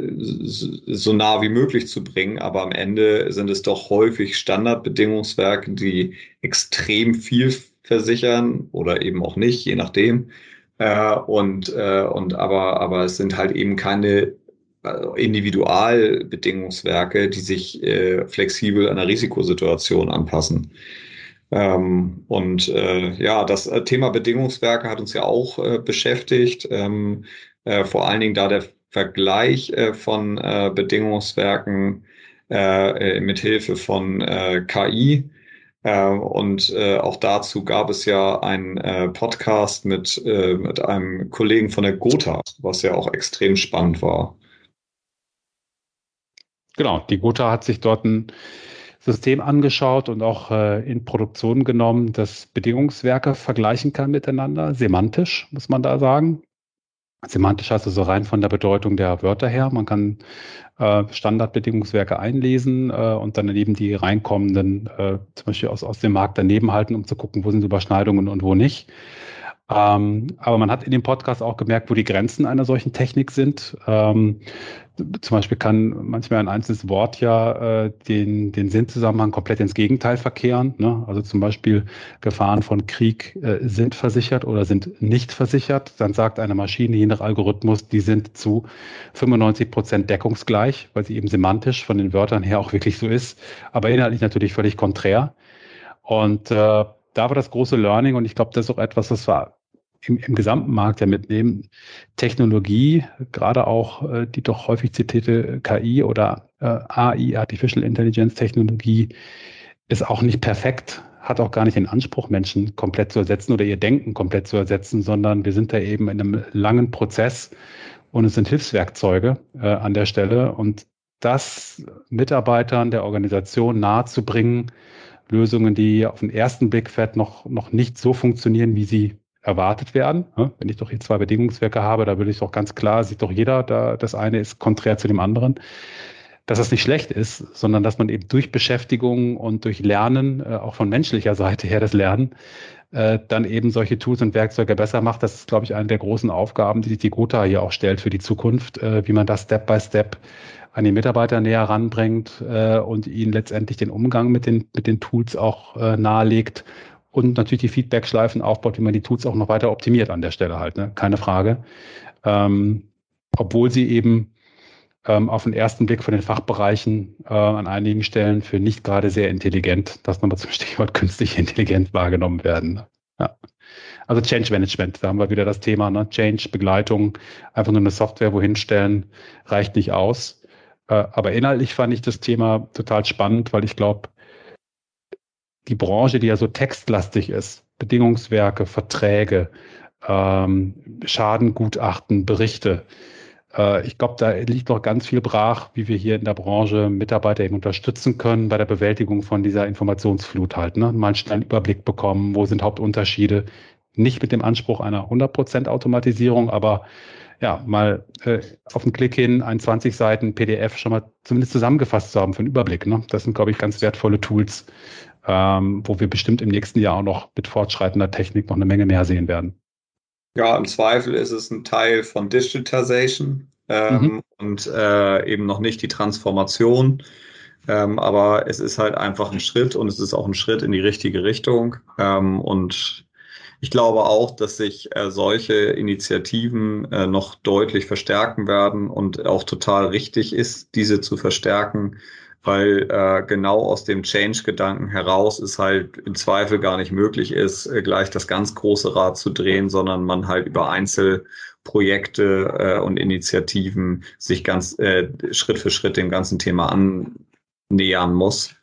so 0.86 1.12
nah 1.12 1.42
wie 1.42 1.48
möglich 1.48 1.88
zu 1.88 2.04
bringen, 2.04 2.38
aber 2.38 2.62
am 2.62 2.70
Ende 2.72 3.32
sind 3.32 3.50
es 3.50 3.62
doch 3.62 3.90
häufig 3.90 4.36
Standardbedingungswerke, 4.36 5.72
die 5.72 6.14
extrem 6.42 7.14
viel 7.14 7.52
versichern 7.82 8.68
oder 8.72 9.02
eben 9.02 9.24
auch 9.24 9.34
nicht, 9.36 9.64
je 9.64 9.74
nachdem. 9.74 10.30
Äh, 10.78 11.14
und, 11.14 11.70
und 11.70 12.34
aber, 12.34 12.80
aber 12.80 13.04
es 13.04 13.16
sind 13.16 13.36
halt 13.36 13.50
eben 13.52 13.76
keine 13.76 14.34
Individualbedingungswerke, 15.16 17.28
die 17.28 17.40
sich 17.40 17.82
flexibel 18.28 18.88
einer 18.88 19.08
Risikosituation 19.08 20.08
anpassen. 20.08 20.70
Ähm, 21.50 22.24
und 22.28 22.68
äh, 22.68 23.12
ja, 23.14 23.44
das 23.44 23.66
äh, 23.66 23.82
Thema 23.84 24.10
Bedingungswerke 24.10 24.88
hat 24.88 25.00
uns 25.00 25.14
ja 25.14 25.22
auch 25.22 25.58
äh, 25.58 25.78
beschäftigt. 25.78 26.68
Ähm, 26.70 27.24
äh, 27.64 27.84
vor 27.84 28.08
allen 28.08 28.20
Dingen 28.20 28.34
da 28.34 28.48
der 28.48 28.64
Vergleich 28.90 29.70
äh, 29.70 29.94
von 29.94 30.38
äh, 30.38 30.70
Bedingungswerken 30.74 32.04
mit 32.50 33.40
Hilfe 33.40 33.76
von 33.76 34.24
KI. 34.68 35.28
Und 35.82 36.74
auch 36.74 37.16
dazu 37.16 37.62
gab 37.62 37.90
es 37.90 38.06
ja 38.06 38.40
einen 38.40 39.12
Podcast 39.12 39.84
mit, 39.84 40.18
mit 40.24 40.82
einem 40.82 41.28
Kollegen 41.28 41.68
von 41.68 41.84
der 41.84 41.98
Gotha, 41.98 42.40
was 42.60 42.80
ja 42.80 42.94
auch 42.94 43.12
extrem 43.12 43.54
spannend 43.54 44.00
war. 44.00 44.34
Genau, 46.78 47.04
die 47.10 47.18
Gotha 47.18 47.50
hat 47.50 47.64
sich 47.64 47.80
dort 47.80 48.06
ein 48.06 48.28
System 49.00 49.40
angeschaut 49.40 50.08
und 50.08 50.22
auch 50.22 50.50
äh, 50.50 50.80
in 50.90 51.04
Produktion 51.04 51.64
genommen, 51.64 52.12
das 52.12 52.46
Bedingungswerke 52.46 53.34
vergleichen 53.34 53.92
kann 53.92 54.10
miteinander, 54.10 54.74
semantisch, 54.74 55.46
muss 55.50 55.68
man 55.68 55.82
da 55.82 55.98
sagen. 55.98 56.42
Semantisch 57.26 57.70
heißt 57.70 57.86
also 57.86 58.02
rein 58.02 58.24
von 58.24 58.40
der 58.40 58.48
Bedeutung 58.48 58.96
der 58.96 59.22
Wörter 59.22 59.48
her. 59.48 59.70
Man 59.72 59.86
kann 59.86 60.18
äh, 60.78 61.04
Standardbedingungswerke 61.10 62.18
einlesen 62.18 62.90
äh, 62.90 62.94
und 62.94 63.36
dann 63.36 63.54
eben 63.54 63.74
die 63.74 63.94
reinkommenden 63.94 64.88
äh, 64.98 65.18
zum 65.34 65.46
Beispiel 65.46 65.68
aus, 65.68 65.82
aus 65.82 65.98
dem 65.98 66.12
Markt 66.12 66.38
daneben 66.38 66.70
halten, 66.72 66.94
um 66.94 67.06
zu 67.06 67.16
gucken, 67.16 67.44
wo 67.44 67.50
sind 67.50 67.64
Überschneidungen 67.64 68.28
und 68.28 68.42
wo 68.42 68.54
nicht. 68.54 68.88
Ähm, 69.70 70.28
aber 70.38 70.58
man 70.58 70.70
hat 70.70 70.84
in 70.84 70.92
dem 70.92 71.02
Podcast 71.02 71.42
auch 71.42 71.56
gemerkt, 71.56 71.90
wo 71.90 71.94
die 71.94 72.04
Grenzen 72.04 72.46
einer 72.46 72.64
solchen 72.64 72.92
Technik 72.92 73.32
sind. 73.32 73.76
Ähm, 73.86 74.40
zum 75.20 75.36
Beispiel 75.36 75.56
kann 75.56 75.94
manchmal 76.08 76.40
ein 76.40 76.48
einzelnes 76.48 76.88
Wort 76.88 77.20
ja 77.20 77.84
äh, 77.84 77.92
den, 78.08 78.52
den 78.52 78.70
Sinnzusammenhang 78.70 79.30
komplett 79.30 79.60
ins 79.60 79.74
Gegenteil 79.74 80.16
verkehren. 80.16 80.74
Ne? 80.78 81.04
Also 81.06 81.22
zum 81.22 81.40
Beispiel 81.40 81.84
Gefahren 82.20 82.62
von 82.62 82.86
Krieg 82.86 83.36
äh, 83.42 83.58
sind 83.62 83.94
versichert 83.94 84.44
oder 84.44 84.64
sind 84.64 85.00
nicht 85.00 85.32
versichert. 85.32 85.94
Dann 85.98 86.14
sagt 86.14 86.38
eine 86.38 86.54
Maschine 86.54 86.96
je 86.96 87.06
nach 87.06 87.20
Algorithmus, 87.20 87.88
die 87.88 88.00
sind 88.00 88.36
zu 88.36 88.64
95 89.14 89.70
Prozent 89.70 90.10
deckungsgleich, 90.10 90.88
weil 90.94 91.04
sie 91.04 91.16
eben 91.16 91.28
semantisch 91.28 91.84
von 91.84 91.98
den 91.98 92.12
Wörtern 92.12 92.42
her 92.42 92.58
auch 92.60 92.72
wirklich 92.72 92.98
so 92.98 93.08
ist, 93.08 93.38
aber 93.72 93.90
inhaltlich 93.90 94.20
natürlich 94.20 94.52
völlig 94.52 94.76
konträr. 94.76 95.34
Und 96.02 96.50
äh, 96.50 96.54
da 96.54 96.94
war 97.14 97.34
das 97.34 97.50
große 97.50 97.76
Learning 97.76 98.14
und 98.14 98.24
ich 98.24 98.34
glaube, 98.34 98.52
das 98.54 98.66
ist 98.66 98.70
auch 98.70 98.78
etwas, 98.78 99.10
was 99.10 99.28
wir 99.28 99.57
im, 100.06 100.18
im 100.18 100.34
gesamten 100.34 100.72
Markt 100.72 101.00
ja 101.00 101.06
mitnehmen. 101.06 101.68
Technologie, 102.16 103.04
gerade 103.32 103.66
auch 103.66 104.08
äh, 104.10 104.26
die 104.26 104.42
doch 104.42 104.68
häufig 104.68 104.92
zitierte 104.92 105.60
KI 105.60 106.02
oder 106.02 106.50
äh, 106.60 106.66
AI, 106.66 107.38
Artificial 107.38 107.84
Intelligence 107.84 108.34
Technologie, 108.34 109.08
ist 109.88 110.06
auch 110.08 110.22
nicht 110.22 110.40
perfekt, 110.40 111.02
hat 111.20 111.40
auch 111.40 111.50
gar 111.50 111.64
nicht 111.64 111.76
den 111.76 111.86
Anspruch, 111.86 112.28
Menschen 112.28 112.76
komplett 112.76 113.12
zu 113.12 113.20
ersetzen 113.20 113.52
oder 113.52 113.64
ihr 113.64 113.76
Denken 113.76 114.14
komplett 114.14 114.46
zu 114.46 114.56
ersetzen, 114.56 115.02
sondern 115.02 115.44
wir 115.44 115.52
sind 115.52 115.72
da 115.72 115.78
eben 115.78 116.08
in 116.08 116.20
einem 116.20 116.44
langen 116.52 116.90
Prozess 116.90 117.50
und 118.12 118.24
es 118.24 118.34
sind 118.34 118.48
Hilfswerkzeuge 118.48 119.38
äh, 119.60 119.66
an 119.66 119.94
der 119.94 120.06
Stelle 120.06 120.52
und 120.52 120.86
das 121.20 121.82
Mitarbeitern 122.10 122.90
der 122.90 123.04
Organisation 123.04 123.80
nahezubringen, 123.80 124.70
Lösungen, 125.30 125.74
die 125.74 126.06
auf 126.06 126.20
den 126.20 126.30
ersten 126.30 126.70
Blick 126.70 126.88
vielleicht 126.90 127.16
noch, 127.16 127.44
noch 127.46 127.72
nicht 127.72 127.98
so 127.98 128.12
funktionieren, 128.12 128.76
wie 128.76 128.84
sie 128.84 129.16
erwartet 129.48 129.94
werden. 129.94 130.26
Wenn 130.36 130.68
ich 130.68 130.76
doch 130.76 130.90
hier 130.90 131.00
zwei 131.00 131.18
Bedingungswerke 131.18 131.82
habe, 131.82 132.04
da 132.04 132.18
würde 132.18 132.30
ich 132.30 132.38
doch 132.38 132.52
ganz 132.52 132.74
klar, 132.74 133.02
sieht 133.02 133.22
doch 133.22 133.32
jeder, 133.32 133.62
da 133.62 133.96
das 133.96 134.14
eine 134.14 134.38
ist 134.38 134.58
konträr 134.58 134.98
zu 134.98 135.08
dem 135.08 135.18
anderen, 135.18 135.56
dass 136.44 136.58
das 136.58 136.70
nicht 136.70 136.82
schlecht 136.82 137.10
ist, 137.10 137.56
sondern 137.56 137.82
dass 137.82 137.98
man 137.98 138.08
eben 138.10 138.28
durch 138.28 138.52
Beschäftigung 138.52 139.36
und 139.36 139.64
durch 139.64 139.80
Lernen, 139.80 140.40
äh, 140.40 140.56
auch 140.56 140.74
von 140.74 140.88
menschlicher 140.88 141.34
Seite 141.34 141.66
her 141.66 141.80
das 141.80 141.94
Lernen, 141.94 142.30
äh, 142.90 143.18
dann 143.26 143.44
eben 143.44 143.70
solche 143.70 143.98
Tools 143.98 144.22
und 144.22 144.34
Werkzeuge 144.34 144.74
besser 144.74 145.00
macht. 145.00 145.22
Das 145.22 145.34
ist, 145.34 145.48
glaube 145.48 145.64
ich, 145.64 145.74
eine 145.74 145.88
der 145.88 145.98
großen 145.98 146.30
Aufgaben, 146.30 146.82
die 146.82 146.98
die 146.98 147.10
Gotha 147.10 147.44
hier 147.44 147.62
auch 147.62 147.72
stellt 147.72 148.00
für 148.02 148.10
die 148.10 148.18
Zukunft, 148.18 148.78
äh, 148.78 149.06
wie 149.08 149.12
man 149.12 149.26
das 149.26 149.42
Step 149.42 149.66
by 149.66 149.80
Step 149.80 150.18
an 150.72 150.84
die 150.84 150.92
Mitarbeiter 150.92 151.40
näher 151.40 151.62
ranbringt 151.62 152.40
und 152.40 153.06
ihnen 153.08 153.32
letztendlich 153.32 153.78
den 153.78 153.90
Umgang 153.90 154.28
mit 154.28 154.46
den, 154.46 154.68
mit 154.76 154.86
den 154.86 155.00
Tools 155.00 155.34
auch 155.34 155.74
nahelegt 155.96 156.62
und 157.18 157.36
natürlich 157.36 157.60
die 157.60 157.68
Feedback-Schleifen 157.68 158.42
aufbaut, 158.42 158.78
wie 158.78 158.82
man 158.82 158.92
die 158.92 159.02
Tools 159.02 159.26
auch 159.26 159.34
noch 159.34 159.48
weiter 159.48 159.70
optimiert 159.70 160.10
an 160.10 160.22
der 160.22 160.30
Stelle 160.30 160.58
halt, 160.58 160.76
ne? 160.76 160.92
keine 160.94 161.16
Frage. 161.16 161.64
Ähm, 162.24 162.84
obwohl 163.36 163.70
sie 163.70 163.88
eben 163.88 164.32
ähm, 165.06 165.30
auf 165.30 165.44
den 165.44 165.52
ersten 165.52 165.86
Blick 165.86 166.02
von 166.04 166.12
den 166.12 166.22
Fachbereichen 166.22 167.16
äh, 167.24 167.34
an 167.34 167.66
einigen 167.66 168.02
Stellen 168.02 168.42
für 168.42 168.60
nicht 168.60 168.84
gerade 168.84 169.10
sehr 169.10 169.30
intelligent, 169.30 170.00
das 170.06 170.22
nochmal 170.22 170.38
zum 170.38 170.50
Stichwort 170.52 170.94
künstliche 170.94 171.38
Intelligenz 171.40 171.92
wahrgenommen 171.92 172.44
werden. 172.44 172.82
Ja. 173.18 173.36
Also 174.06 174.22
Change 174.22 174.52
Management, 174.52 175.02
da 175.02 175.08
haben 175.08 175.18
wir 175.18 175.30
wieder 175.30 175.44
das 175.44 175.60
Thema, 175.60 175.90
ne? 175.90 176.08
Change, 176.08 176.48
Begleitung, 176.50 177.18
einfach 177.52 177.72
nur 177.72 177.80
eine 177.80 177.90
Software 177.90 178.32
wohin 178.32 178.56
stellen, 178.56 179.10
reicht 179.46 179.76
nicht 179.76 179.92
aus. 179.92 180.42
Äh, 180.88 180.94
aber 181.12 181.32
inhaltlich 181.32 181.74
fand 181.74 181.92
ich 181.92 182.00
das 182.00 182.20
Thema 182.20 182.68
total 182.72 183.04
spannend, 183.04 183.52
weil 183.52 183.64
ich 183.64 183.76
glaube, 183.76 184.08
die 185.68 185.74
Branche, 185.74 186.18
die 186.18 186.28
ja 186.28 186.36
so 186.36 186.46
textlastig 186.46 187.30
ist, 187.30 187.64
Bedingungswerke, 187.78 188.66
Verträge, 188.66 189.50
ähm, 190.06 190.74
Schadengutachten, 191.04 192.26
Berichte. 192.26 192.84
Äh, 193.56 193.86
ich 193.86 193.98
glaube, 193.98 194.16
da 194.18 194.30
liegt 194.32 194.68
noch 194.68 194.82
ganz 194.82 195.06
viel 195.06 195.20
brach, 195.20 195.70
wie 195.74 195.88
wir 195.88 195.96
hier 195.96 196.16
in 196.16 196.24
der 196.24 196.34
Branche 196.34 196.88
Mitarbeiter 196.90 197.44
eben 197.44 197.56
unterstützen 197.56 198.18
können 198.18 198.48
bei 198.48 198.58
der 198.58 198.64
Bewältigung 198.64 199.22
von 199.22 199.42
dieser 199.42 199.66
Informationsflut 199.66 200.56
halt. 200.56 200.76
Ne? 200.76 200.92
Mal 200.92 201.08
einen 201.08 201.16
schnellen 201.16 201.42
Überblick 201.42 201.84
bekommen, 201.84 202.34
wo 202.34 202.46
sind 202.46 202.62
Hauptunterschiede. 202.62 203.44
Nicht 203.94 204.22
mit 204.22 204.32
dem 204.32 204.42
Anspruch 204.42 204.80
einer 204.80 205.10
100% 205.10 205.66
Automatisierung, 205.66 206.50
aber 206.50 206.82
ja, 207.40 207.62
mal 207.66 208.04
äh, 208.24 208.40
auf 208.72 208.82
den 208.82 208.92
Klick 208.92 209.14
hin 209.14 209.42
ein 209.42 209.60
20 209.60 209.94
Seiten 209.94 210.34
PDF 210.34 210.76
schon 210.76 210.90
mal 210.90 211.12
zumindest 211.22 211.52
zusammengefasst 211.52 212.12
zu 212.12 212.20
haben 212.20 212.34
für 212.34 212.40
einen 212.40 212.48
Überblick. 212.48 212.86
Ne? 212.86 213.02
Das 213.10 213.24
sind, 213.24 213.34
glaube 213.34 213.50
ich, 213.52 213.58
ganz 213.58 213.80
wertvolle 213.80 214.20
Tools, 214.20 214.66
ähm, 215.28 215.82
wo 215.86 216.00
wir 216.00 216.08
bestimmt 216.08 216.42
im 216.42 216.48
nächsten 216.48 216.80
Jahr 216.80 216.96
auch 216.96 217.02
noch 217.02 217.30
mit 217.36 217.46
fortschreitender 217.46 218.10
Technik 218.10 218.48
noch 218.48 218.56
eine 218.56 218.64
Menge 218.64 218.86
mehr 218.86 219.04
sehen 219.04 219.28
werden. 219.28 219.60
Ja, 220.36 220.56
im 220.56 220.64
Zweifel 220.64 221.14
ist 221.14 221.30
es 221.30 221.50
ein 221.50 221.64
Teil 221.64 222.02
von 222.02 222.28
Digitization 222.28 223.48
ähm, 223.68 224.00
mhm. 224.00 224.22
und 224.38 224.66
äh, 224.66 225.26
eben 225.26 225.46
noch 225.46 225.60
nicht 225.60 225.82
die 225.82 225.88
Transformation. 225.88 227.02
Ähm, 227.66 227.98
aber 227.98 228.48
es 228.48 228.60
ist 228.60 228.78
halt 228.78 228.94
einfach 228.94 229.30
ein 229.30 229.40
Schritt 229.40 229.76
und 229.76 229.88
es 229.88 230.00
ist 230.00 230.14
auch 230.14 230.26
ein 230.26 230.34
Schritt 230.34 230.62
in 230.62 230.72
die 230.72 230.80
richtige 230.80 231.22
Richtung. 231.22 231.76
Ähm, 231.98 232.40
und 232.40 233.06
ich 233.60 233.70
glaube 233.70 234.04
auch, 234.04 234.30
dass 234.30 234.56
sich 234.56 234.94
äh, 234.96 235.10
solche 235.10 235.54
Initiativen 235.54 236.90
äh, 236.92 237.06
noch 237.06 237.34
deutlich 237.34 237.86
verstärken 237.86 238.46
werden 238.46 238.88
und 238.88 239.26
auch 239.26 239.42
total 239.42 239.86
richtig 239.86 240.32
ist, 240.32 240.74
diese 240.74 241.00
zu 241.00 241.16
verstärken, 241.16 241.98
weil 242.42 242.88
äh, 242.90 243.22
genau 243.26 243.60
aus 243.60 243.84
dem 243.84 244.02
Change-Gedanken 244.02 244.88
heraus 244.88 245.40
es 245.40 245.58
halt 245.58 245.98
im 245.98 246.14
Zweifel 246.14 246.58
gar 246.58 246.76
nicht 246.76 246.92
möglich 246.92 247.32
ist, 247.32 247.66
äh, 247.66 247.82
gleich 247.82 248.10
das 248.10 248.28
ganz 248.28 248.54
große 248.54 248.94
Rad 248.94 249.16
zu 249.16 249.30
drehen, 249.30 249.68
sondern 249.68 250.04
man 250.04 250.28
halt 250.28 250.46
über 250.46 250.70
Einzelprojekte 250.70 252.54
äh, 252.58 252.78
und 252.80 252.96
Initiativen 252.96 254.04
sich 254.18 254.44
ganz 254.44 254.78
äh, 254.78 255.08
Schritt 255.32 255.58
für 255.58 255.70
Schritt 255.70 255.96
dem 255.96 256.10
ganzen 256.10 256.38
Thema 256.38 256.72
annähern 256.72 258.14
muss. 258.14 258.54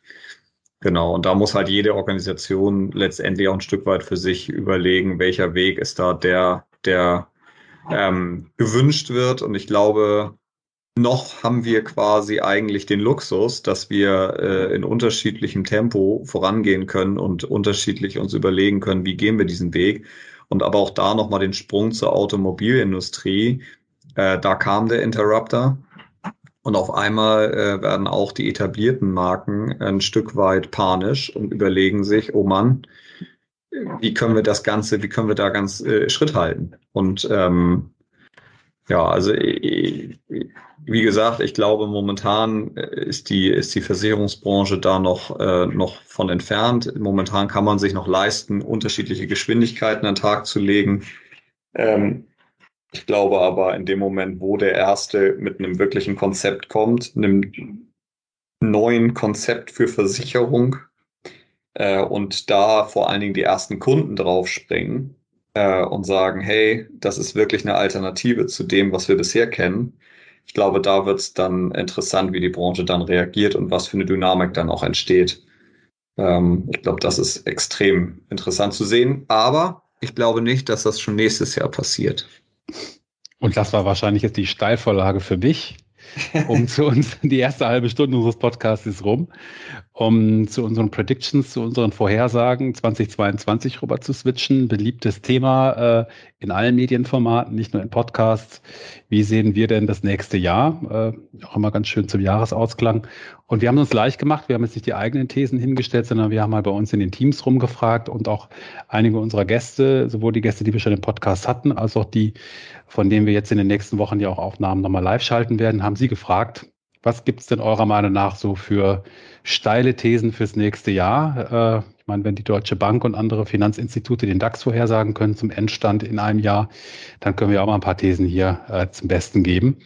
Genau, 0.80 1.14
und 1.14 1.26
da 1.26 1.34
muss 1.34 1.54
halt 1.54 1.68
jede 1.68 1.94
Organisation 1.94 2.92
letztendlich 2.92 3.48
auch 3.48 3.54
ein 3.54 3.60
Stück 3.60 3.86
weit 3.86 4.04
für 4.04 4.16
sich 4.16 4.48
überlegen, 4.48 5.18
welcher 5.18 5.54
Weg 5.54 5.78
ist 5.78 5.98
da 5.98 6.12
der, 6.12 6.66
der 6.84 7.28
ähm, 7.90 8.50
gewünscht 8.56 9.10
wird. 9.10 9.42
Und 9.42 9.54
ich 9.54 9.66
glaube, 9.66 10.38
noch 10.98 11.42
haben 11.42 11.64
wir 11.64 11.84
quasi 11.84 12.40
eigentlich 12.40 12.86
den 12.86 13.00
Luxus, 13.00 13.62
dass 13.62 13.90
wir 13.90 14.36
äh, 14.38 14.74
in 14.74 14.82
unterschiedlichem 14.82 15.64
Tempo 15.64 16.22
vorangehen 16.24 16.86
können 16.86 17.18
und 17.18 17.44
unterschiedlich 17.44 18.18
uns 18.18 18.32
überlegen 18.34 18.80
können, 18.80 19.04
wie 19.04 19.16
gehen 19.16 19.38
wir 19.38 19.44
diesen 19.44 19.74
Weg. 19.74 20.06
Und 20.48 20.62
aber 20.62 20.78
auch 20.78 20.90
da 20.90 21.14
nochmal 21.14 21.40
den 21.40 21.52
Sprung 21.52 21.92
zur 21.92 22.14
Automobilindustrie. 22.14 23.62
Äh, 24.14 24.38
da 24.38 24.54
kam 24.54 24.88
der 24.88 25.02
Interrupter. 25.02 25.78
Und 26.62 26.76
auf 26.76 26.92
einmal 26.92 27.52
äh, 27.52 27.82
werden 27.82 28.08
auch 28.08 28.32
die 28.32 28.48
etablierten 28.48 29.12
Marken 29.12 29.80
ein 29.80 30.00
Stück 30.00 30.34
weit 30.34 30.70
panisch 30.72 31.34
und 31.34 31.52
überlegen 31.52 32.02
sich, 32.02 32.34
oh 32.34 32.44
Mann, 32.44 32.86
wie 34.00 34.14
können 34.14 34.34
wir 34.34 34.42
das 34.42 34.64
Ganze, 34.64 35.02
wie 35.02 35.08
können 35.08 35.28
wir 35.28 35.34
da 35.34 35.50
ganz 35.50 35.80
äh, 35.80 36.08
Schritt 36.08 36.34
halten? 36.34 36.72
Und 36.92 37.28
ähm, 37.30 37.90
ja, 38.88 39.04
also 39.04 39.32
wie 39.32 41.02
gesagt, 41.02 41.40
ich 41.40 41.52
glaube, 41.52 41.88
momentan 41.88 42.76
äh, 42.76 43.06
ist 43.06 43.28
die, 43.28 43.48
ist 43.48 43.74
die 43.74 43.80
Versicherungsbranche 43.80 44.78
da 44.78 44.98
noch, 44.98 45.38
äh, 45.40 45.66
noch 45.66 46.00
von 46.02 46.28
entfernt. 46.28 46.92
Momentan 46.96 47.48
kann 47.48 47.64
man 47.64 47.78
sich 47.80 47.92
noch 47.92 48.06
leisten, 48.06 48.62
unterschiedliche 48.62 49.26
Geschwindigkeiten 49.26 50.06
an 50.06 50.14
den 50.14 50.22
Tag 50.22 50.46
zu 50.46 50.60
legen. 50.60 51.02
Ähm, 51.74 52.26
ich 52.92 53.04
glaube 53.06 53.40
aber 53.40 53.74
in 53.74 53.84
dem 53.84 53.98
Moment, 53.98 54.40
wo 54.40 54.56
der 54.56 54.74
Erste 54.74 55.34
mit 55.38 55.58
einem 55.58 55.78
wirklichen 55.80 56.14
Konzept 56.14 56.68
kommt, 56.68 57.12
einem 57.16 57.90
neuen 58.60 59.12
Konzept 59.12 59.72
für 59.72 59.88
Versicherung 59.88 60.76
äh, 61.74 62.00
und 62.00 62.48
da 62.48 62.84
vor 62.84 63.10
allen 63.10 63.20
Dingen 63.20 63.34
die 63.34 63.42
ersten 63.42 63.80
Kunden 63.80 64.14
draufspringen, 64.14 65.15
äh, 65.56 65.82
und 65.82 66.04
sagen, 66.04 66.42
hey, 66.42 66.86
das 67.00 67.16
ist 67.16 67.34
wirklich 67.34 67.64
eine 67.64 67.76
Alternative 67.76 68.46
zu 68.46 68.62
dem, 68.62 68.92
was 68.92 69.08
wir 69.08 69.16
bisher 69.16 69.48
kennen. 69.48 69.94
Ich 70.46 70.52
glaube, 70.52 70.82
da 70.82 71.06
wird 71.06 71.18
es 71.18 71.32
dann 71.32 71.72
interessant, 71.72 72.34
wie 72.34 72.40
die 72.40 72.50
Branche 72.50 72.84
dann 72.84 73.00
reagiert 73.00 73.54
und 73.54 73.70
was 73.70 73.88
für 73.88 73.96
eine 73.96 74.04
Dynamik 74.04 74.52
dann 74.52 74.68
auch 74.68 74.82
entsteht. 74.82 75.42
Ähm, 76.18 76.68
ich 76.74 76.82
glaube, 76.82 77.00
das 77.00 77.18
ist 77.18 77.46
extrem 77.46 78.20
interessant 78.28 78.74
zu 78.74 78.84
sehen. 78.84 79.24
Aber 79.28 79.82
ich 80.00 80.14
glaube 80.14 80.42
nicht, 80.42 80.68
dass 80.68 80.82
das 80.82 81.00
schon 81.00 81.16
nächstes 81.16 81.54
Jahr 81.56 81.70
passiert. 81.70 82.28
Und 83.38 83.56
das 83.56 83.72
war 83.72 83.86
wahrscheinlich 83.86 84.22
jetzt 84.22 84.36
die 84.36 84.46
Steilvorlage 84.46 85.20
für 85.20 85.38
mich, 85.38 85.78
um 86.48 86.68
zu 86.68 86.84
uns, 86.84 87.16
die 87.22 87.38
erste 87.38 87.66
halbe 87.66 87.88
Stunde 87.88 88.18
unseres 88.18 88.38
Podcasts 88.38 89.02
rum, 89.02 89.28
um 89.96 90.46
zu 90.46 90.62
unseren 90.62 90.90
Predictions, 90.90 91.52
zu 91.52 91.62
unseren 91.62 91.90
Vorhersagen 91.90 92.74
2022 92.74 93.80
rüber 93.80 93.98
zu 93.98 94.12
switchen. 94.12 94.68
Beliebtes 94.68 95.22
Thema 95.22 96.00
äh, 96.00 96.06
in 96.38 96.50
allen 96.50 96.76
Medienformaten, 96.76 97.54
nicht 97.54 97.72
nur 97.72 97.82
in 97.82 97.88
Podcasts. 97.88 98.60
Wie 99.08 99.22
sehen 99.22 99.54
wir 99.54 99.68
denn 99.68 99.86
das 99.86 100.02
nächste 100.02 100.36
Jahr? 100.36 101.14
Äh, 101.32 101.44
auch 101.46 101.56
immer 101.56 101.70
ganz 101.70 101.88
schön 101.88 102.08
zum 102.08 102.20
Jahresausklang. 102.20 103.06
Und 103.46 103.62
wir 103.62 103.70
haben 103.70 103.78
uns 103.78 103.94
leicht 103.94 104.18
gemacht. 104.18 104.50
Wir 104.50 104.56
haben 104.56 104.64
jetzt 104.64 104.74
nicht 104.74 104.84
die 104.84 104.92
eigenen 104.92 105.28
Thesen 105.28 105.58
hingestellt, 105.58 106.04
sondern 106.04 106.30
wir 106.30 106.42
haben 106.42 106.50
mal 106.50 106.62
bei 106.62 106.70
uns 106.70 106.92
in 106.92 107.00
den 107.00 107.10
Teams 107.10 107.46
rumgefragt 107.46 108.10
und 108.10 108.28
auch 108.28 108.50
einige 108.88 109.18
unserer 109.18 109.46
Gäste, 109.46 110.10
sowohl 110.10 110.32
die 110.32 110.42
Gäste, 110.42 110.62
die 110.62 110.74
wir 110.74 110.80
schon 110.80 110.92
im 110.92 111.00
Podcast 111.00 111.48
hatten, 111.48 111.72
als 111.72 111.96
auch 111.96 112.04
die, 112.04 112.34
von 112.86 113.08
denen 113.08 113.24
wir 113.24 113.32
jetzt 113.32 113.50
in 113.50 113.56
den 113.56 113.66
nächsten 113.66 113.96
Wochen 113.96 114.20
ja 114.20 114.28
auch 114.28 114.38
Aufnahmen 114.38 114.82
nochmal 114.82 115.02
live 115.02 115.22
schalten 115.22 115.58
werden, 115.58 115.82
haben 115.82 115.96
sie 115.96 116.08
gefragt, 116.08 116.66
was 117.06 117.24
gibt 117.24 117.40
es 117.40 117.46
denn 117.46 117.60
eurer 117.60 117.86
Meinung 117.86 118.12
nach 118.12 118.34
so 118.34 118.56
für 118.56 119.04
steile 119.44 119.94
Thesen 119.94 120.32
fürs 120.32 120.56
nächste 120.56 120.90
Jahr? 120.90 121.78
Äh, 121.78 121.82
ich 122.00 122.06
meine, 122.06 122.24
wenn 122.24 122.34
die 122.34 122.42
Deutsche 122.44 122.74
Bank 122.74 123.04
und 123.04 123.14
andere 123.14 123.46
Finanzinstitute 123.46 124.26
den 124.26 124.40
DAX 124.40 124.64
vorhersagen 124.64 125.14
können 125.14 125.36
zum 125.36 125.50
Endstand 125.50 126.02
in 126.02 126.18
einem 126.18 126.40
Jahr, 126.40 126.68
dann 127.20 127.36
können 127.36 127.52
wir 127.52 127.62
auch 127.62 127.66
mal 127.66 127.76
ein 127.76 127.80
paar 127.80 127.96
Thesen 127.96 128.26
hier 128.26 128.60
äh, 128.68 128.88
zum 128.90 129.06
Besten 129.06 129.44
geben. 129.44 129.76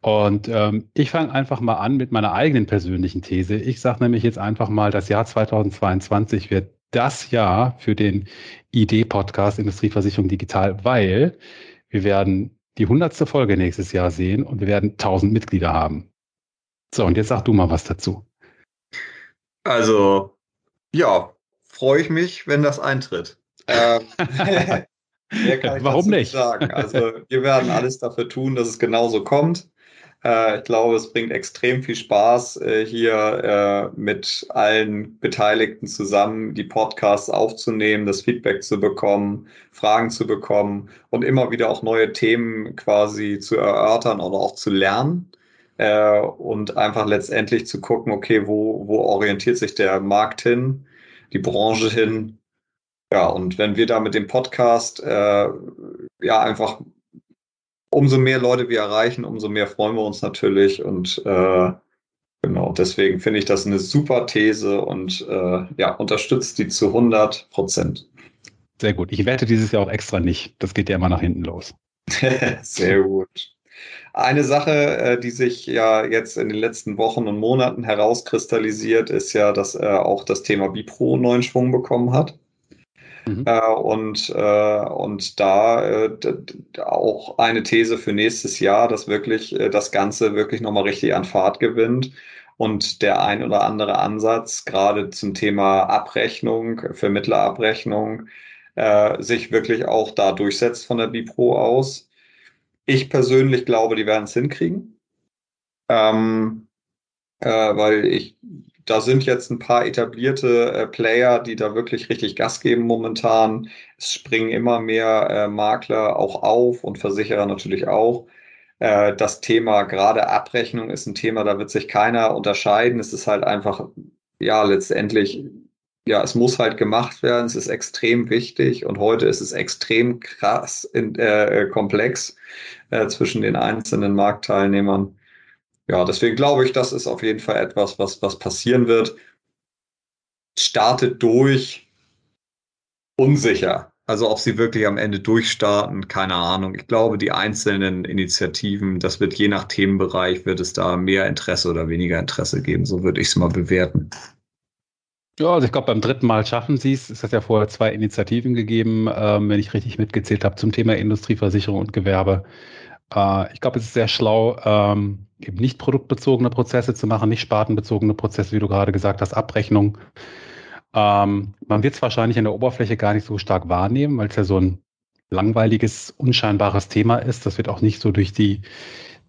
Und 0.00 0.48
ähm, 0.48 0.88
ich 0.94 1.10
fange 1.10 1.32
einfach 1.32 1.60
mal 1.60 1.74
an 1.74 1.96
mit 1.96 2.12
meiner 2.12 2.32
eigenen 2.32 2.66
persönlichen 2.66 3.22
These. 3.22 3.56
Ich 3.56 3.80
sage 3.80 4.04
nämlich 4.04 4.22
jetzt 4.22 4.38
einfach 4.38 4.68
mal, 4.68 4.92
das 4.92 5.08
Jahr 5.08 5.24
2022 5.24 6.50
wird 6.52 6.72
das 6.92 7.32
Jahr 7.32 7.74
für 7.78 7.96
den 7.96 8.28
ID-Podcast 8.72 9.58
Industrieversicherung 9.58 10.28
Digital, 10.28 10.84
weil 10.84 11.36
wir 11.88 12.04
werden 12.04 12.56
die 12.78 12.86
hundertste 12.86 13.26
Folge 13.26 13.56
nächstes 13.56 13.90
Jahr 13.92 14.12
sehen 14.12 14.44
und 14.44 14.60
wir 14.60 14.68
werden 14.68 14.90
1000 14.90 15.32
Mitglieder 15.32 15.72
haben. 15.72 16.13
So, 16.94 17.04
und 17.04 17.16
jetzt 17.16 17.26
sag 17.26 17.44
du 17.44 17.52
mal 17.52 17.68
was 17.70 17.82
dazu. 17.82 18.24
Also, 19.64 20.36
ja, 20.94 21.32
freue 21.64 22.00
ich 22.00 22.08
mich, 22.08 22.46
wenn 22.46 22.62
das 22.62 22.78
eintritt. 22.78 23.36
Ähm, 23.66 24.02
Warum 25.80 26.06
nicht? 26.06 26.30
Sagen? 26.30 26.70
Also, 26.70 27.14
wir 27.28 27.42
werden 27.42 27.70
alles 27.70 27.98
dafür 27.98 28.28
tun, 28.28 28.54
dass 28.54 28.68
es 28.68 28.78
genauso 28.78 29.24
kommt. 29.24 29.68
Äh, 30.22 30.58
ich 30.58 30.64
glaube, 30.64 30.94
es 30.94 31.12
bringt 31.12 31.32
extrem 31.32 31.82
viel 31.82 31.96
Spaß, 31.96 32.58
äh, 32.58 32.86
hier 32.86 33.92
äh, 33.92 34.00
mit 34.00 34.46
allen 34.50 35.18
Beteiligten 35.18 35.88
zusammen 35.88 36.54
die 36.54 36.62
Podcasts 36.62 37.28
aufzunehmen, 37.28 38.06
das 38.06 38.22
Feedback 38.22 38.62
zu 38.62 38.78
bekommen, 38.78 39.48
Fragen 39.72 40.10
zu 40.10 40.28
bekommen 40.28 40.90
und 41.10 41.24
immer 41.24 41.50
wieder 41.50 41.70
auch 41.70 41.82
neue 41.82 42.12
Themen 42.12 42.76
quasi 42.76 43.40
zu 43.40 43.56
erörtern 43.56 44.20
oder 44.20 44.38
auch 44.38 44.54
zu 44.54 44.70
lernen 44.70 45.33
äh, 45.78 46.20
und 46.20 46.76
einfach 46.76 47.06
letztendlich 47.06 47.66
zu 47.66 47.80
gucken, 47.80 48.12
okay, 48.12 48.46
wo, 48.46 48.86
wo 48.86 48.98
orientiert 49.00 49.58
sich 49.58 49.74
der 49.74 50.00
Markt 50.00 50.42
hin, 50.42 50.86
die 51.32 51.38
Branche 51.38 51.90
hin. 51.90 52.38
Ja, 53.12 53.26
und 53.26 53.58
wenn 53.58 53.76
wir 53.76 53.86
da 53.86 54.00
mit 54.00 54.14
dem 54.14 54.26
Podcast 54.26 55.02
äh, 55.02 55.48
ja 56.20 56.40
einfach 56.40 56.80
umso 57.90 58.18
mehr 58.18 58.38
Leute 58.38 58.68
wir 58.68 58.80
erreichen, 58.80 59.24
umso 59.24 59.48
mehr 59.48 59.66
freuen 59.66 59.94
wir 59.94 60.04
uns 60.04 60.20
natürlich 60.20 60.84
und 60.84 61.22
äh, 61.24 61.72
genau, 62.42 62.72
deswegen 62.72 63.20
finde 63.20 63.38
ich 63.38 63.44
das 63.44 63.66
eine 63.66 63.78
super 63.78 64.26
These 64.26 64.80
und 64.80 65.26
äh, 65.28 65.66
ja, 65.76 65.94
unterstützt 65.94 66.58
die 66.58 66.68
zu 66.68 66.88
100 66.88 67.48
Prozent. 67.50 68.08
Sehr 68.80 68.94
gut. 68.94 69.12
Ich 69.12 69.24
wette 69.24 69.46
dieses 69.46 69.70
Jahr 69.70 69.82
auch 69.82 69.90
extra 69.90 70.18
nicht. 70.18 70.56
Das 70.58 70.74
geht 70.74 70.88
ja 70.88 70.96
immer 70.96 71.08
nach 71.08 71.20
hinten 71.20 71.44
los. 71.44 71.74
Sehr 72.62 73.02
gut. 73.02 73.53
Eine 74.14 74.44
Sache, 74.44 74.70
äh, 74.70 75.20
die 75.20 75.32
sich 75.32 75.66
ja 75.66 76.06
jetzt 76.06 76.38
in 76.38 76.48
den 76.48 76.58
letzten 76.58 76.98
Wochen 76.98 77.26
und 77.26 77.40
Monaten 77.40 77.82
herauskristallisiert, 77.82 79.10
ist 79.10 79.32
ja, 79.32 79.52
dass 79.52 79.74
äh, 79.74 79.84
auch 79.86 80.22
das 80.24 80.44
Thema 80.44 80.68
Bipro 80.68 81.16
neuen 81.16 81.42
Schwung 81.42 81.72
bekommen 81.72 82.12
hat. 82.12 82.38
Mhm. 83.26 83.42
Äh, 83.44 83.74
und, 83.74 84.30
und 84.30 85.40
da 85.40 86.10
auch 86.84 87.38
eine 87.38 87.62
These 87.64 87.98
für 87.98 88.12
nächstes 88.12 88.60
Jahr, 88.60 88.86
dass 88.86 89.08
wirklich 89.08 89.56
das 89.72 89.90
Ganze 89.90 90.34
wirklich 90.36 90.60
nochmal 90.60 90.84
richtig 90.84 91.14
an 91.14 91.24
Fahrt 91.24 91.58
gewinnt 91.58 92.12
und 92.56 93.02
der 93.02 93.20
ein 93.20 93.42
oder 93.42 93.64
andere 93.64 93.98
Ansatz, 93.98 94.64
gerade 94.64 95.10
zum 95.10 95.34
Thema 95.34 95.84
Abrechnung, 95.84 96.82
Vermittlerabrechnung, 96.92 98.28
sich 99.18 99.50
wirklich 99.52 99.86
auch 99.86 100.10
da 100.12 100.32
durchsetzt 100.32 100.86
von 100.86 100.98
der 100.98 101.06
Bipro 101.08 101.58
aus. 101.58 102.08
Ich 102.86 103.08
persönlich 103.10 103.64
glaube, 103.66 103.96
die 103.96 104.06
werden 104.06 104.24
es 104.24 104.34
hinkriegen. 104.34 105.00
Ähm, 105.88 106.68
äh, 107.40 107.50
weil 107.50 108.06
ich, 108.06 108.38
da 108.86 109.00
sind 109.00 109.24
jetzt 109.26 109.50
ein 109.50 109.58
paar 109.60 109.86
etablierte 109.86 110.72
äh, 110.72 110.86
Player, 110.88 111.40
die 111.42 111.56
da 111.56 111.74
wirklich 111.74 112.10
richtig 112.10 112.36
Gas 112.36 112.60
geben 112.60 112.84
momentan. 112.84 113.70
Es 113.98 114.12
springen 114.14 114.50
immer 114.50 114.80
mehr 114.80 115.28
äh, 115.30 115.48
Makler 115.48 116.16
auch 116.18 116.42
auf 116.42 116.84
und 116.84 116.98
Versicherer 116.98 117.46
natürlich 117.46 117.88
auch. 117.88 118.26
Äh, 118.80 119.16
das 119.16 119.40
Thema 119.42 119.84
gerade 119.84 120.28
Abrechnung 120.28 120.90
ist 120.90 121.06
ein 121.06 121.14
Thema, 121.16 121.44
da 121.44 121.58
wird 121.58 121.70
sich 121.70 121.88
keiner 121.88 122.36
unterscheiden. 122.36 123.00
Es 123.00 123.12
ist 123.12 123.26
halt 123.26 123.44
einfach, 123.44 123.88
ja, 124.40 124.62
letztendlich 124.64 125.44
ja, 126.06 126.22
es 126.22 126.34
muss 126.34 126.58
halt 126.58 126.76
gemacht 126.76 127.22
werden. 127.22 127.46
Es 127.46 127.56
ist 127.56 127.68
extrem 127.68 128.28
wichtig 128.30 128.84
und 128.84 128.98
heute 128.98 129.26
ist 129.26 129.40
es 129.40 129.52
extrem 129.52 130.20
krass 130.20 130.84
in, 130.84 131.14
äh, 131.16 131.68
komplex 131.72 132.36
äh, 132.90 133.06
zwischen 133.08 133.42
den 133.42 133.56
einzelnen 133.56 134.14
Marktteilnehmern. 134.14 135.18
Ja, 135.88 136.04
deswegen 136.04 136.36
glaube 136.36 136.64
ich, 136.64 136.72
das 136.72 136.92
ist 136.92 137.06
auf 137.06 137.22
jeden 137.22 137.40
Fall 137.40 137.56
etwas, 137.56 137.98
was, 137.98 138.20
was 138.22 138.38
passieren 138.38 138.86
wird. 138.86 139.16
Startet 140.58 141.22
durch 141.22 141.88
unsicher. 143.16 143.90
Also 144.06 144.30
ob 144.30 144.38
sie 144.38 144.58
wirklich 144.58 144.86
am 144.86 144.98
Ende 144.98 145.20
durchstarten, 145.20 146.08
keine 146.08 146.34
Ahnung. 146.34 146.74
Ich 146.74 146.86
glaube, 146.86 147.16
die 147.16 147.32
einzelnen 147.32 148.04
Initiativen, 148.04 148.98
das 149.00 149.18
wird 149.18 149.32
je 149.34 149.48
nach 149.48 149.64
Themenbereich, 149.64 150.44
wird 150.44 150.60
es 150.60 150.74
da 150.74 150.98
mehr 150.98 151.26
Interesse 151.26 151.70
oder 151.70 151.88
weniger 151.88 152.18
Interesse 152.18 152.60
geben. 152.60 152.84
So 152.84 153.02
würde 153.02 153.22
ich 153.22 153.28
es 153.28 153.36
mal 153.36 153.48
bewerten. 153.48 154.10
Ja, 155.40 155.48
also 155.52 155.64
ich 155.66 155.72
glaube, 155.72 155.86
beim 155.88 156.00
dritten 156.00 156.26
Mal 156.26 156.46
schaffen 156.46 156.76
sie 156.76 156.92
es. 156.92 157.10
Es 157.10 157.24
hat 157.24 157.32
ja 157.32 157.40
vorher 157.40 157.66
zwei 157.68 157.92
Initiativen 157.92 158.54
gegeben, 158.54 159.08
ähm, 159.12 159.48
wenn 159.48 159.58
ich 159.58 159.74
richtig 159.74 159.98
mitgezählt 159.98 160.44
habe, 160.44 160.54
zum 160.54 160.70
Thema 160.70 160.94
Industrieversicherung 160.96 161.80
und 161.80 161.92
Gewerbe. 161.92 162.44
Äh, 163.14 163.52
ich 163.54 163.60
glaube, 163.60 163.78
es 163.78 163.86
ist 163.86 163.94
sehr 163.94 164.08
schlau, 164.08 164.58
ähm, 164.64 165.26
eben 165.40 165.56
nicht 165.58 165.78
produktbezogene 165.78 166.50
Prozesse 166.50 166.94
zu 166.94 167.06
machen, 167.08 167.30
nicht 167.30 167.40
spartenbezogene 167.42 168.14
Prozesse, 168.14 168.52
wie 168.52 168.60
du 168.60 168.68
gerade 168.68 168.92
gesagt 168.92 169.22
hast, 169.22 169.34
Abrechnung. 169.34 169.98
Ähm, 170.94 171.54
man 171.66 171.82
wird 171.82 171.94
es 171.94 172.02
wahrscheinlich 172.02 172.38
in 172.38 172.44
der 172.44 172.54
Oberfläche 172.54 172.96
gar 172.96 173.14
nicht 173.14 173.26
so 173.26 173.38
stark 173.38 173.68
wahrnehmen, 173.68 174.18
weil 174.18 174.28
es 174.28 174.36
ja 174.36 174.44
so 174.44 174.58
ein 174.60 174.82
langweiliges, 175.30 176.12
unscheinbares 176.12 176.88
Thema 176.88 177.18
ist. 177.18 177.46
Das 177.46 177.58
wird 177.58 177.68
auch 177.68 177.80
nicht 177.82 178.00
so 178.00 178.12
durch 178.12 178.32
die 178.32 178.62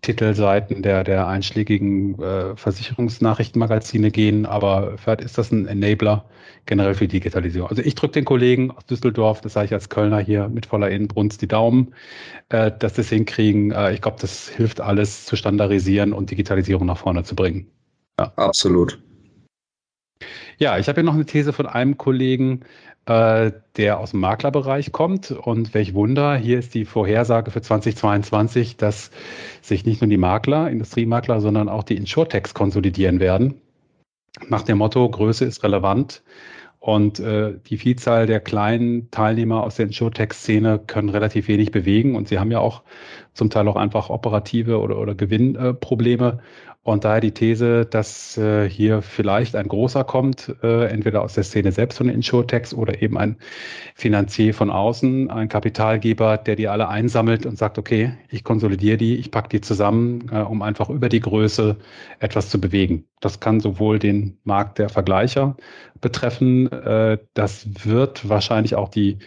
Titelseiten 0.05 0.83
der, 0.83 1.03
der 1.03 1.27
einschlägigen 1.27 2.21
äh, 2.21 2.55
Versicherungsnachrichtenmagazine 2.55 4.11
gehen, 4.11 4.45
aber 4.45 4.97
vielleicht 4.97 5.21
ist 5.21 5.37
das 5.37 5.51
ein 5.51 5.65
Enabler 5.67 6.25
generell 6.67 6.93
für 6.93 7.07
Digitalisierung. 7.07 7.69
Also 7.69 7.81
ich 7.81 7.95
drücke 7.95 8.13
den 8.13 8.25
Kollegen 8.25 8.71
aus 8.71 8.85
Düsseldorf, 8.85 9.41
das 9.41 9.53
sage 9.53 9.65
ich 9.65 9.73
als 9.73 9.89
Kölner 9.89 10.19
hier 10.19 10.47
mit 10.47 10.67
voller 10.67 10.89
Innenbrunst, 10.89 11.41
die 11.41 11.47
Daumen, 11.47 11.93
äh, 12.49 12.71
dass 12.77 12.93
das 12.93 13.09
hinkriegen. 13.09 13.71
Äh, 13.71 13.93
ich 13.93 14.01
glaube, 14.01 14.17
das 14.21 14.47
hilft 14.47 14.79
alles 14.79 15.25
zu 15.25 15.35
standardisieren 15.35 16.13
und 16.13 16.29
Digitalisierung 16.29 16.85
nach 16.85 16.97
vorne 16.97 17.23
zu 17.23 17.35
bringen. 17.35 17.67
Ja. 18.19 18.31
Absolut. 18.35 18.99
Ja, 20.57 20.77
ich 20.77 20.87
habe 20.87 21.01
hier 21.01 21.03
noch 21.03 21.15
eine 21.15 21.25
These 21.25 21.51
von 21.51 21.65
einem 21.65 21.97
Kollegen, 21.97 22.61
äh, 23.05 23.51
der 23.77 23.99
aus 23.99 24.11
dem 24.11 24.19
Maklerbereich 24.19 24.91
kommt. 24.91 25.31
Und 25.31 25.73
welch 25.73 25.93
Wunder, 25.93 26.35
hier 26.35 26.59
ist 26.59 26.73
die 26.73 26.85
Vorhersage 26.85 27.51
für 27.51 27.61
2022, 27.61 28.77
dass 28.77 29.11
sich 29.61 29.85
nicht 29.85 30.01
nur 30.01 30.09
die 30.09 30.17
Makler, 30.17 30.69
Industriemakler, 30.69 31.41
sondern 31.41 31.69
auch 31.69 31.83
die 31.83 31.97
Insurtechs 31.97 32.53
konsolidieren 32.53 33.19
werden. 33.19 33.61
Nach 34.49 34.63
dem 34.63 34.79
Motto, 34.79 35.09
Größe 35.09 35.45
ist 35.45 35.63
relevant. 35.63 36.23
Und 36.79 37.19
äh, 37.19 37.55
die 37.65 37.77
Vielzahl 37.77 38.27
der 38.27 38.39
kleinen 38.39 39.09
Teilnehmer 39.09 39.63
aus 39.63 39.75
der 39.75 39.87
Insurtech-Szene 39.87 40.79
können 40.85 41.09
relativ 41.09 41.47
wenig 41.47 41.71
bewegen. 41.71 42.15
Und 42.15 42.27
sie 42.27 42.37
haben 42.37 42.51
ja 42.51 42.59
auch 42.59 42.83
zum 43.33 43.49
Teil 43.49 43.67
auch 43.67 43.75
einfach 43.75 44.11
operative 44.11 44.79
oder, 44.79 44.99
oder 44.99 45.15
Gewinnprobleme. 45.15 46.41
Und 46.85 47.03
daher 47.03 47.19
die 47.19 47.31
These, 47.31 47.87
dass 47.87 48.37
äh, 48.37 48.69
hier 48.69 49.01
vielleicht 49.01 49.55
ein 49.55 49.67
großer 49.67 50.03
kommt, 50.03 50.55
äh, 50.61 50.85
entweder 50.85 51.23
aus 51.23 51.33
der 51.33 51.43
Szene 51.43 51.71
selbst 51.71 51.97
von 51.97 52.05
den 52.05 52.15
Insurtechs 52.15 52.75
oder 52.75 53.01
eben 53.01 53.17
ein 53.17 53.37
Finanzier 53.95 54.53
von 54.53 54.69
außen, 54.69 55.31
ein 55.31 55.49
Kapitalgeber, 55.49 56.37
der 56.37 56.55
die 56.55 56.67
alle 56.67 56.87
einsammelt 56.87 57.47
und 57.47 57.57
sagt, 57.57 57.79
okay, 57.79 58.13
ich 58.29 58.43
konsolidiere 58.43 58.97
die, 58.97 59.15
ich 59.15 59.31
packe 59.31 59.49
die 59.49 59.61
zusammen, 59.61 60.29
äh, 60.31 60.41
um 60.41 60.61
einfach 60.61 60.91
über 60.91 61.09
die 61.09 61.21
Größe 61.21 61.75
etwas 62.19 62.51
zu 62.51 62.61
bewegen. 62.61 63.07
Das 63.25 63.39
kann 63.39 63.59
sowohl 63.59 63.97
den 63.97 64.37
Markt 64.43 64.77
der 64.77 64.87
Vergleicher 64.87 65.57
betreffen, 65.99 66.71
äh, 66.71 67.17
das 67.33 67.67
wird 67.83 68.29
wahrscheinlich 68.29 68.75
auch 68.75 68.87
die 68.87 69.17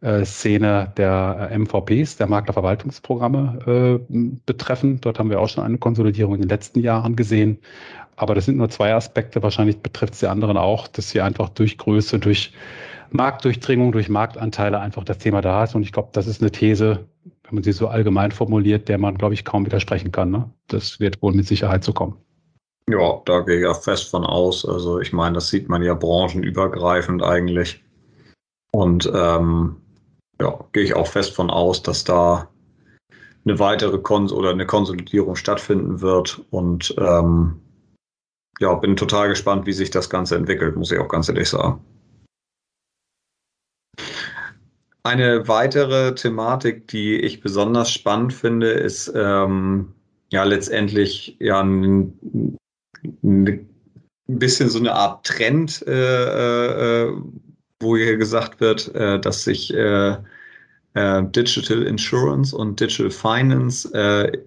äh, 0.00 0.24
Szene 0.24 0.90
der 0.96 1.50
äh, 1.50 1.58
MVPs, 1.58 2.16
der 2.16 2.28
Maklerverwaltungsprogramme 2.28 4.00
betreffen. 4.46 5.02
Dort 5.02 5.18
haben 5.18 5.28
wir 5.28 5.38
auch 5.38 5.50
schon 5.50 5.64
eine 5.64 5.76
Konsolidierung 5.76 6.36
in 6.36 6.40
den 6.40 6.48
letzten 6.48 6.80
Jahren 6.80 7.14
gesehen. 7.14 7.58
Aber 8.16 8.34
das 8.34 8.46
sind 8.46 8.56
nur 8.56 8.70
zwei 8.70 8.94
Aspekte. 8.94 9.42
Wahrscheinlich 9.42 9.80
betrifft 9.80 10.14
es 10.14 10.20
die 10.20 10.28
anderen 10.28 10.56
auch, 10.56 10.88
dass 10.88 11.12
hier 11.12 11.26
einfach 11.26 11.50
durch 11.50 11.76
Größe, 11.76 12.18
durch 12.18 12.54
Marktdurchdringung, 13.10 13.92
durch 13.92 14.08
Marktanteile 14.08 14.80
einfach 14.80 15.04
das 15.04 15.18
Thema 15.18 15.42
da 15.42 15.64
ist. 15.64 15.74
Und 15.74 15.82
ich 15.82 15.92
glaube, 15.92 16.08
das 16.12 16.26
ist 16.26 16.40
eine 16.40 16.52
These, 16.52 17.06
wenn 17.44 17.56
man 17.56 17.64
sie 17.64 17.72
so 17.72 17.88
allgemein 17.88 18.30
formuliert, 18.30 18.88
der 18.88 18.96
man, 18.96 19.18
glaube 19.18 19.34
ich, 19.34 19.44
kaum 19.44 19.66
widersprechen 19.66 20.10
kann. 20.10 20.30
Ne? 20.30 20.48
Das 20.68 21.00
wird 21.00 21.20
wohl 21.20 21.34
mit 21.34 21.46
Sicherheit 21.46 21.84
so 21.84 21.92
kommen. 21.92 22.16
Ja, 22.88 23.22
da 23.24 23.40
gehe 23.40 23.56
ich 23.56 23.62
ja 23.62 23.74
fest 23.74 24.10
von 24.10 24.24
aus. 24.24 24.66
Also 24.66 25.00
ich 25.00 25.12
meine, 25.12 25.34
das 25.34 25.48
sieht 25.48 25.68
man 25.68 25.82
ja 25.82 25.94
branchenübergreifend 25.94 27.22
eigentlich. 27.22 27.82
Und 28.72 29.10
ähm, 29.14 29.76
ja, 30.40 30.64
gehe 30.72 30.82
ich 30.82 30.94
auch 30.94 31.06
fest 31.06 31.34
von 31.34 31.50
aus, 31.50 31.82
dass 31.82 32.04
da 32.04 32.48
eine 33.44 33.58
weitere 33.58 33.98
Kons 33.98 34.32
oder 34.32 34.50
eine 34.50 34.66
Konsolidierung 34.66 35.36
stattfinden 35.36 36.00
wird. 36.00 36.44
Und 36.50 36.94
ähm, 36.98 37.60
ja, 38.58 38.74
bin 38.74 38.96
total 38.96 39.28
gespannt, 39.28 39.66
wie 39.66 39.72
sich 39.72 39.90
das 39.90 40.10
Ganze 40.10 40.36
entwickelt, 40.36 40.76
muss 40.76 40.92
ich 40.92 40.98
auch 40.98 41.08
ganz 41.08 41.28
ehrlich 41.28 41.48
sagen. 41.48 41.84
Eine 45.04 45.48
weitere 45.48 46.14
Thematik, 46.14 46.86
die 46.88 47.16
ich 47.16 47.40
besonders 47.40 47.90
spannend 47.90 48.32
finde, 48.32 48.70
ist 48.70 49.12
ähm, 49.14 49.94
ja 50.30 50.44
letztendlich 50.44 51.36
ja 51.40 51.60
ein, 51.60 52.56
ein, 53.04 53.68
bisschen 54.26 54.68
so 54.68 54.78
eine 54.78 54.94
Art 54.94 55.26
Trend, 55.26 55.84
äh, 55.86 57.04
äh, 57.04 57.12
wo 57.80 57.96
hier 57.96 58.16
gesagt 58.16 58.60
wird, 58.60 58.94
äh, 58.94 59.20
dass 59.20 59.44
sich 59.44 59.74
äh, 59.74 60.16
äh, 60.94 61.22
Digital 61.24 61.82
Insurance 61.82 62.56
und 62.56 62.80
Digital 62.80 63.10
Finance 63.10 63.92
äh, 63.92 64.38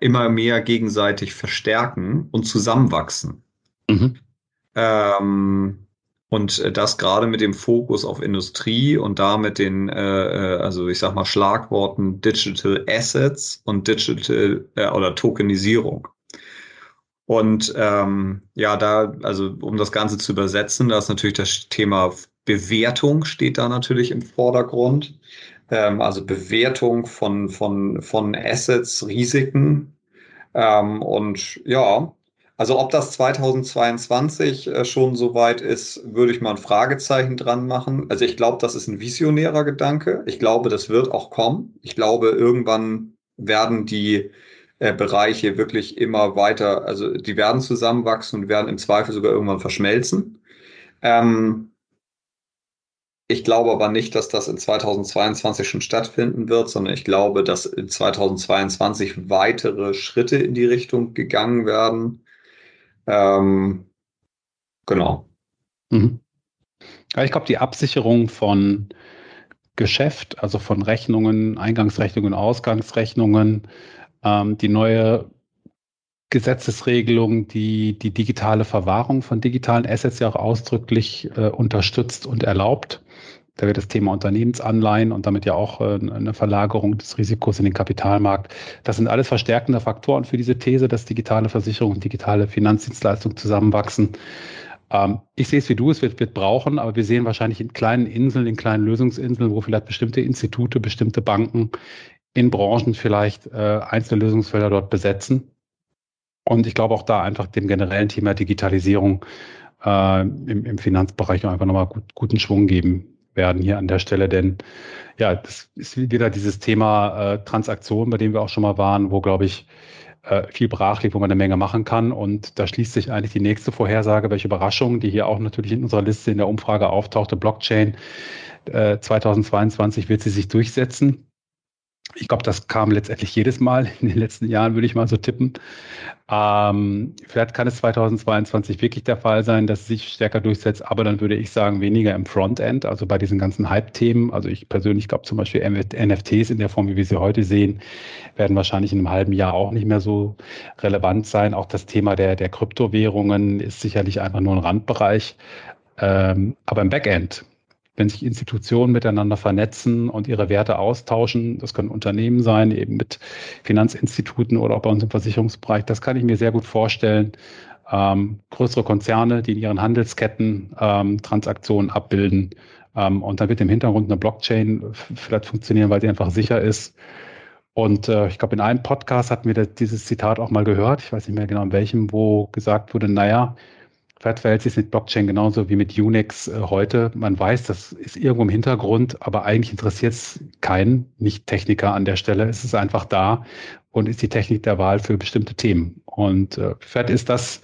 immer 0.00 0.28
mehr 0.28 0.60
gegenseitig 0.60 1.34
verstärken 1.34 2.28
und 2.30 2.44
zusammenwachsen. 2.44 3.42
Mhm. 3.88 4.18
Ähm, 4.74 5.86
und 6.30 6.76
das 6.76 6.96
gerade 6.96 7.26
mit 7.26 7.40
dem 7.40 7.54
Fokus 7.54 8.04
auf 8.04 8.22
Industrie 8.22 8.96
und 8.96 9.18
da 9.18 9.36
mit 9.36 9.58
den, 9.58 9.88
äh, 9.88 10.58
also 10.60 10.88
ich 10.88 11.00
sag 11.00 11.14
mal 11.14 11.24
Schlagworten 11.24 12.20
Digital 12.20 12.84
Assets 12.88 13.60
und 13.64 13.88
Digital 13.88 14.64
äh, 14.76 14.88
oder 14.90 15.16
Tokenisierung. 15.16 16.06
Und 17.30 17.72
ähm, 17.76 18.42
ja, 18.56 18.76
da, 18.76 19.14
also 19.22 19.54
um 19.60 19.76
das 19.76 19.92
Ganze 19.92 20.18
zu 20.18 20.32
übersetzen, 20.32 20.88
da 20.88 20.98
ist 20.98 21.08
natürlich 21.08 21.36
das 21.36 21.68
Thema 21.68 22.12
Bewertung 22.44 23.24
steht 23.24 23.56
da 23.56 23.68
natürlich 23.68 24.10
im 24.10 24.20
Vordergrund. 24.20 25.16
Ähm, 25.70 26.00
also 26.00 26.26
Bewertung 26.26 27.06
von, 27.06 27.48
von, 27.48 28.02
von 28.02 28.34
Assets, 28.34 29.06
Risiken. 29.06 29.96
Ähm, 30.54 31.02
und 31.02 31.60
ja, 31.64 32.12
also 32.56 32.80
ob 32.80 32.90
das 32.90 33.12
2022 33.12 34.66
äh, 34.66 34.84
schon 34.84 35.14
soweit 35.14 35.60
ist, 35.60 36.02
würde 36.12 36.32
ich 36.32 36.40
mal 36.40 36.50
ein 36.50 36.56
Fragezeichen 36.56 37.36
dran 37.36 37.68
machen. 37.68 38.06
Also 38.10 38.24
ich 38.24 38.36
glaube, 38.36 38.58
das 38.60 38.74
ist 38.74 38.88
ein 38.88 38.98
visionärer 38.98 39.62
Gedanke. 39.62 40.24
Ich 40.26 40.40
glaube, 40.40 40.68
das 40.68 40.88
wird 40.88 41.12
auch 41.12 41.30
kommen. 41.30 41.78
Ich 41.82 41.94
glaube, 41.94 42.30
irgendwann 42.30 43.12
werden 43.36 43.86
die 43.86 44.32
äh, 44.80 44.94
Bereiche 44.94 45.58
wirklich 45.58 45.98
immer 45.98 46.36
weiter, 46.36 46.86
also 46.86 47.12
die 47.14 47.36
werden 47.36 47.60
zusammenwachsen 47.60 48.42
und 48.42 48.48
werden 48.48 48.68
im 48.68 48.78
Zweifel 48.78 49.12
sogar 49.12 49.32
irgendwann 49.32 49.60
verschmelzen. 49.60 50.42
Ähm, 51.02 51.70
ich 53.28 53.44
glaube 53.44 53.70
aber 53.70 53.90
nicht, 53.90 54.14
dass 54.14 54.28
das 54.28 54.48
in 54.48 54.56
2022 54.56 55.68
schon 55.68 55.82
stattfinden 55.82 56.48
wird, 56.48 56.70
sondern 56.70 56.94
ich 56.94 57.04
glaube, 57.04 57.44
dass 57.44 57.66
in 57.66 57.88
2022 57.88 59.28
weitere 59.30 59.94
Schritte 59.94 60.36
in 60.36 60.54
die 60.54 60.64
Richtung 60.64 61.12
gegangen 61.14 61.66
werden. 61.66 62.24
Ähm, 63.06 63.84
genau. 64.86 65.28
Mhm. 65.90 66.20
Ich 67.22 67.30
glaube, 67.30 67.46
die 67.46 67.58
Absicherung 67.58 68.28
von 68.28 68.88
Geschäft, 69.76 70.42
also 70.42 70.58
von 70.58 70.82
Rechnungen, 70.82 71.58
Eingangsrechnungen, 71.58 72.34
Ausgangsrechnungen, 72.34 73.68
ähm, 74.22 74.58
die 74.58 74.68
neue 74.68 75.30
Gesetzesregelung, 76.30 77.48
die 77.48 77.98
die 77.98 78.14
digitale 78.14 78.64
Verwahrung 78.64 79.22
von 79.22 79.40
digitalen 79.40 79.84
Assets 79.84 80.20
ja 80.20 80.28
auch 80.28 80.36
ausdrücklich 80.36 81.28
äh, 81.36 81.48
unterstützt 81.48 82.24
und 82.26 82.44
erlaubt. 82.44 83.02
Da 83.56 83.66
wird 83.66 83.76
das 83.76 83.88
Thema 83.88 84.12
Unternehmensanleihen 84.12 85.12
und 85.12 85.26
damit 85.26 85.44
ja 85.44 85.54
auch 85.54 85.80
äh, 85.80 85.94
eine 85.94 86.32
Verlagerung 86.32 86.96
des 86.98 87.18
Risikos 87.18 87.58
in 87.58 87.64
den 87.64 87.74
Kapitalmarkt. 87.74 88.54
Das 88.84 88.96
sind 88.96 89.08
alles 89.08 89.28
verstärkende 89.28 89.80
Faktoren 89.80 90.24
für 90.24 90.36
diese 90.36 90.56
These, 90.56 90.86
dass 90.86 91.04
digitale 91.04 91.48
Versicherung 91.48 91.94
und 91.94 92.04
digitale 92.04 92.46
Finanzdienstleistungen 92.46 93.36
zusammenwachsen. 93.36 94.10
Ähm, 94.90 95.18
ich 95.34 95.48
sehe 95.48 95.58
es 95.58 95.68
wie 95.68 95.74
du, 95.74 95.90
es 95.90 96.00
wird, 96.00 96.20
wird 96.20 96.32
brauchen, 96.32 96.78
aber 96.78 96.94
wir 96.94 97.04
sehen 97.04 97.24
wahrscheinlich 97.24 97.60
in 97.60 97.72
kleinen 97.72 98.06
Inseln, 98.06 98.46
in 98.46 98.56
kleinen 98.56 98.84
Lösungsinseln, 98.84 99.50
wo 99.50 99.60
vielleicht 99.60 99.86
bestimmte 99.86 100.20
Institute, 100.20 100.78
bestimmte 100.78 101.20
Banken 101.20 101.70
in 102.34 102.50
Branchen 102.50 102.94
vielleicht 102.94 103.46
äh, 103.46 103.80
einzelne 103.82 104.24
Lösungsfelder 104.24 104.70
dort 104.70 104.90
besetzen. 104.90 105.50
Und 106.44 106.66
ich 106.66 106.74
glaube 106.74 106.94
auch 106.94 107.02
da 107.02 107.22
einfach 107.22 107.46
dem 107.46 107.68
generellen 107.68 108.08
Thema 108.08 108.34
Digitalisierung 108.34 109.24
äh, 109.84 110.22
im, 110.22 110.64
im 110.64 110.78
Finanzbereich 110.78 111.44
einfach 111.46 111.66
nochmal 111.66 111.86
gut, 111.86 112.14
guten 112.14 112.38
Schwung 112.38 112.66
geben 112.66 113.18
werden 113.34 113.62
hier 113.62 113.78
an 113.78 113.88
der 113.88 113.98
Stelle. 113.98 114.28
Denn 114.28 114.58
ja, 115.18 115.34
das 115.34 115.70
ist 115.74 115.96
wieder 115.96 116.30
dieses 116.30 116.58
Thema 116.58 117.34
äh, 117.34 117.44
Transaktion, 117.44 118.10
bei 118.10 118.16
dem 118.16 118.32
wir 118.32 118.40
auch 118.42 118.48
schon 118.48 118.62
mal 118.62 118.78
waren, 118.78 119.10
wo, 119.10 119.20
glaube 119.20 119.44
ich, 119.44 119.66
äh, 120.22 120.46
viel 120.48 120.68
brach 120.68 121.02
liegt, 121.02 121.14
wo 121.14 121.18
man 121.18 121.30
eine 121.30 121.38
Menge 121.38 121.56
machen 121.56 121.84
kann. 121.84 122.12
Und 122.12 122.58
da 122.58 122.66
schließt 122.66 122.92
sich 122.92 123.10
eigentlich 123.10 123.32
die 123.32 123.40
nächste 123.40 123.72
Vorhersage, 123.72 124.30
welche 124.30 124.48
Überraschung, 124.48 125.00
die 125.00 125.10
hier 125.10 125.26
auch 125.26 125.38
natürlich 125.38 125.72
in 125.72 125.82
unserer 125.82 126.02
Liste 126.02 126.30
in 126.30 126.38
der 126.38 126.48
Umfrage 126.48 126.88
auftauchte, 126.90 127.36
Blockchain. 127.36 127.96
Äh, 128.66 128.98
2022 128.98 130.08
wird 130.08 130.22
sie 130.22 130.30
sich 130.30 130.48
durchsetzen. 130.48 131.29
Ich 132.14 132.28
glaube, 132.28 132.42
das 132.42 132.66
kam 132.66 132.90
letztendlich 132.90 133.34
jedes 133.34 133.60
Mal 133.60 133.90
in 134.00 134.08
den 134.08 134.18
letzten 134.18 134.48
Jahren, 134.48 134.74
würde 134.74 134.86
ich 134.86 134.94
mal 134.94 135.06
so 135.06 135.16
tippen. 135.16 135.52
Ähm, 136.28 137.14
vielleicht 137.26 137.54
kann 137.54 137.66
es 137.66 137.76
2022 137.78 138.80
wirklich 138.82 139.04
der 139.04 139.16
Fall 139.16 139.42
sein, 139.44 139.66
dass 139.66 139.80
es 139.80 139.86
sich 139.88 140.08
stärker 140.08 140.40
durchsetzt, 140.40 140.84
aber 140.86 141.02
dann 141.04 141.20
würde 141.20 141.34
ich 141.34 141.50
sagen, 141.50 141.80
weniger 141.80 142.14
im 142.14 142.26
Frontend, 142.26 142.84
also 142.84 143.06
bei 143.06 143.18
diesen 143.18 143.38
ganzen 143.38 143.68
Hype-Themen. 143.70 144.32
Also 144.32 144.48
ich 144.48 144.68
persönlich 144.68 145.08
glaube 145.08 145.24
zum 145.24 145.38
Beispiel 145.38 145.62
NFTs 145.62 146.50
in 146.50 146.58
der 146.58 146.68
Form, 146.68 146.88
wie 146.88 146.96
wir 146.96 147.04
sie 147.04 147.16
heute 147.16 147.44
sehen, 147.44 147.80
werden 148.36 148.56
wahrscheinlich 148.56 148.92
in 148.92 148.98
einem 148.98 149.10
halben 149.10 149.32
Jahr 149.32 149.54
auch 149.54 149.72
nicht 149.72 149.86
mehr 149.86 150.00
so 150.00 150.36
relevant 150.78 151.26
sein. 151.26 151.54
Auch 151.54 151.66
das 151.66 151.86
Thema 151.86 152.16
der, 152.16 152.36
der 152.36 152.48
Kryptowährungen 152.48 153.60
ist 153.60 153.80
sicherlich 153.80 154.20
einfach 154.20 154.40
nur 154.40 154.54
ein 154.54 154.60
Randbereich. 154.60 155.36
Ähm, 155.98 156.56
aber 156.66 156.82
im 156.82 156.90
Backend, 156.90 157.44
wenn 158.00 158.08
sich 158.08 158.24
Institutionen 158.24 158.92
miteinander 158.92 159.36
vernetzen 159.36 160.08
und 160.08 160.26
ihre 160.26 160.48
Werte 160.48 160.78
austauschen, 160.78 161.58
das 161.58 161.74
können 161.74 161.90
Unternehmen 161.90 162.42
sein, 162.42 162.70
eben 162.70 162.96
mit 162.96 163.20
Finanzinstituten 163.62 164.56
oder 164.56 164.74
auch 164.74 164.80
bei 164.80 164.88
uns 164.88 165.02
im 165.02 165.10
Versicherungsbereich, 165.10 165.84
das 165.84 166.00
kann 166.00 166.16
ich 166.16 166.24
mir 166.24 166.38
sehr 166.38 166.50
gut 166.50 166.64
vorstellen. 166.64 167.32
Ähm, 167.92 168.40
größere 168.48 168.84
Konzerne, 168.84 169.42
die 169.42 169.52
in 169.52 169.58
ihren 169.58 169.82
Handelsketten 169.82 170.74
ähm, 170.80 171.20
Transaktionen 171.20 171.90
abbilden. 171.90 172.50
Ähm, 172.96 173.22
und 173.22 173.40
dann 173.40 173.50
wird 173.50 173.60
im 173.60 173.68
Hintergrund 173.68 174.08
eine 174.08 174.16
Blockchain 174.16 174.82
vielleicht 175.14 175.44
funktionieren, 175.44 175.90
weil 175.90 176.00
sie 176.00 176.08
einfach 176.08 176.30
sicher 176.30 176.58
ist. 176.58 176.96
Und 177.74 178.08
äh, 178.08 178.28
ich 178.28 178.38
glaube, 178.38 178.54
in 178.54 178.60
einem 178.60 178.82
Podcast 178.82 179.30
hatten 179.30 179.46
wir 179.46 179.54
das, 179.54 179.74
dieses 179.74 180.06
Zitat 180.06 180.38
auch 180.40 180.50
mal 180.50 180.64
gehört, 180.64 181.02
ich 181.02 181.12
weiß 181.12 181.28
nicht 181.28 181.36
mehr 181.36 181.46
genau 181.46 181.64
in 181.64 181.72
welchem, 181.72 182.10
wo 182.12 182.46
gesagt 182.46 182.94
wurde, 182.94 183.08
naja, 183.10 183.56
Sich 184.22 184.76
mit 184.76 184.90
Blockchain 184.90 185.26
genauso 185.26 185.70
wie 185.70 185.76
mit 185.76 185.98
Unix 185.98 186.46
äh, 186.46 186.60
heute. 186.60 187.10
Man 187.14 187.38
weiß, 187.38 187.62
das 187.64 187.92
ist 187.92 188.18
irgendwo 188.18 188.42
im 188.42 188.50
Hintergrund, 188.50 189.16
aber 189.22 189.46
eigentlich 189.46 189.70
interessiert 189.70 190.12
es 190.12 190.40
keinen 190.60 191.10
Nicht-Techniker 191.18 191.94
an 191.94 192.04
der 192.04 192.16
Stelle. 192.16 192.46
Es 192.46 192.62
ist 192.62 192.74
einfach 192.74 193.06
da 193.06 193.46
und 193.92 194.10
ist 194.10 194.20
die 194.20 194.28
Technik 194.28 194.62
der 194.64 194.76
Wahl 194.76 194.98
für 194.98 195.16
bestimmte 195.16 195.54
Themen. 195.54 196.02
Und 196.04 196.58
äh, 196.58 196.74
vielleicht 196.80 197.08
ist 197.08 197.30
das 197.30 197.62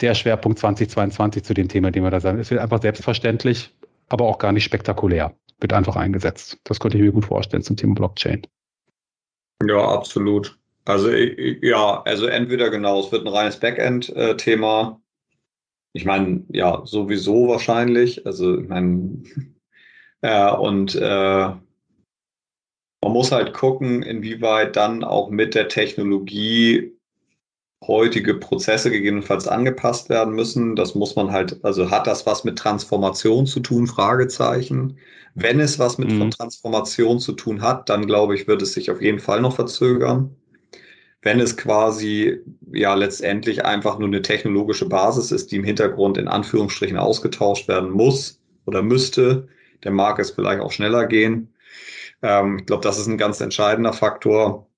der 0.00 0.14
Schwerpunkt 0.14 0.60
2022 0.60 1.42
zu 1.42 1.54
dem 1.54 1.66
Thema, 1.66 1.90
den 1.90 2.04
wir 2.04 2.12
da 2.12 2.20
sagen. 2.20 2.38
Es 2.38 2.52
wird 2.52 2.60
einfach 2.60 2.80
selbstverständlich, 2.80 3.74
aber 4.08 4.26
auch 4.26 4.38
gar 4.38 4.52
nicht 4.52 4.64
spektakulär. 4.64 5.34
Wird 5.58 5.72
einfach 5.72 5.96
eingesetzt. 5.96 6.58
Das 6.62 6.78
könnte 6.78 6.98
ich 6.98 7.02
mir 7.02 7.10
gut 7.10 7.24
vorstellen 7.24 7.64
zum 7.64 7.76
Thema 7.76 7.94
Blockchain. 7.94 8.42
Ja, 9.66 9.88
absolut. 9.88 10.56
Also 10.84 11.10
ja, 11.10 12.00
also 12.04 12.26
entweder 12.26 12.70
genau, 12.70 13.00
es 13.00 13.10
wird 13.10 13.26
ein 13.26 13.32
reines 13.32 13.58
Backend-Thema 13.58 15.00
ich 15.92 16.04
meine, 16.04 16.44
ja, 16.50 16.82
sowieso 16.84 17.48
wahrscheinlich. 17.48 18.26
Also, 18.26 18.58
ich 18.58 18.68
meine, 18.68 19.22
äh, 20.22 20.50
und 20.56 20.94
äh, 20.94 21.52
man 23.00 23.12
muss 23.12 23.32
halt 23.32 23.54
gucken, 23.54 24.02
inwieweit 24.02 24.76
dann 24.76 25.04
auch 25.04 25.30
mit 25.30 25.54
der 25.54 25.68
Technologie 25.68 26.92
heutige 27.86 28.34
Prozesse 28.34 28.90
gegebenenfalls 28.90 29.46
angepasst 29.46 30.08
werden 30.08 30.34
müssen. 30.34 30.74
Das 30.74 30.94
muss 30.96 31.14
man 31.14 31.30
halt, 31.30 31.64
also 31.64 31.90
hat 31.90 32.06
das 32.08 32.26
was 32.26 32.42
mit 32.44 32.58
Transformation 32.58 33.46
zu 33.46 33.60
tun? 33.60 33.86
Fragezeichen. 33.86 34.98
Wenn 35.34 35.60
es 35.60 35.78
was 35.78 35.96
mit 35.98 36.10
mhm. 36.10 36.30
Transformation 36.32 37.20
zu 37.20 37.32
tun 37.32 37.62
hat, 37.62 37.88
dann 37.88 38.06
glaube 38.06 38.34
ich, 38.34 38.48
wird 38.48 38.62
es 38.62 38.72
sich 38.72 38.90
auf 38.90 39.00
jeden 39.00 39.20
Fall 39.20 39.40
noch 39.40 39.54
verzögern 39.54 40.34
wenn 41.22 41.40
es 41.40 41.56
quasi 41.56 42.40
ja 42.72 42.94
letztendlich 42.94 43.64
einfach 43.64 43.98
nur 43.98 44.08
eine 44.08 44.22
technologische 44.22 44.88
Basis 44.88 45.32
ist, 45.32 45.50
die 45.50 45.56
im 45.56 45.64
Hintergrund 45.64 46.16
in 46.16 46.28
Anführungsstrichen 46.28 46.96
ausgetauscht 46.96 47.68
werden 47.68 47.90
muss 47.90 48.40
oder 48.66 48.82
müsste, 48.82 49.48
dann 49.80 49.94
mag 49.94 50.18
es 50.18 50.30
vielleicht 50.30 50.60
auch 50.60 50.72
schneller 50.72 51.06
gehen. 51.06 51.52
Ähm, 52.22 52.58
ich 52.58 52.66
glaube, 52.66 52.82
das 52.82 52.98
ist 52.98 53.06
ein 53.06 53.18
ganz 53.18 53.40
entscheidender 53.40 53.92
Faktor. 53.92 54.68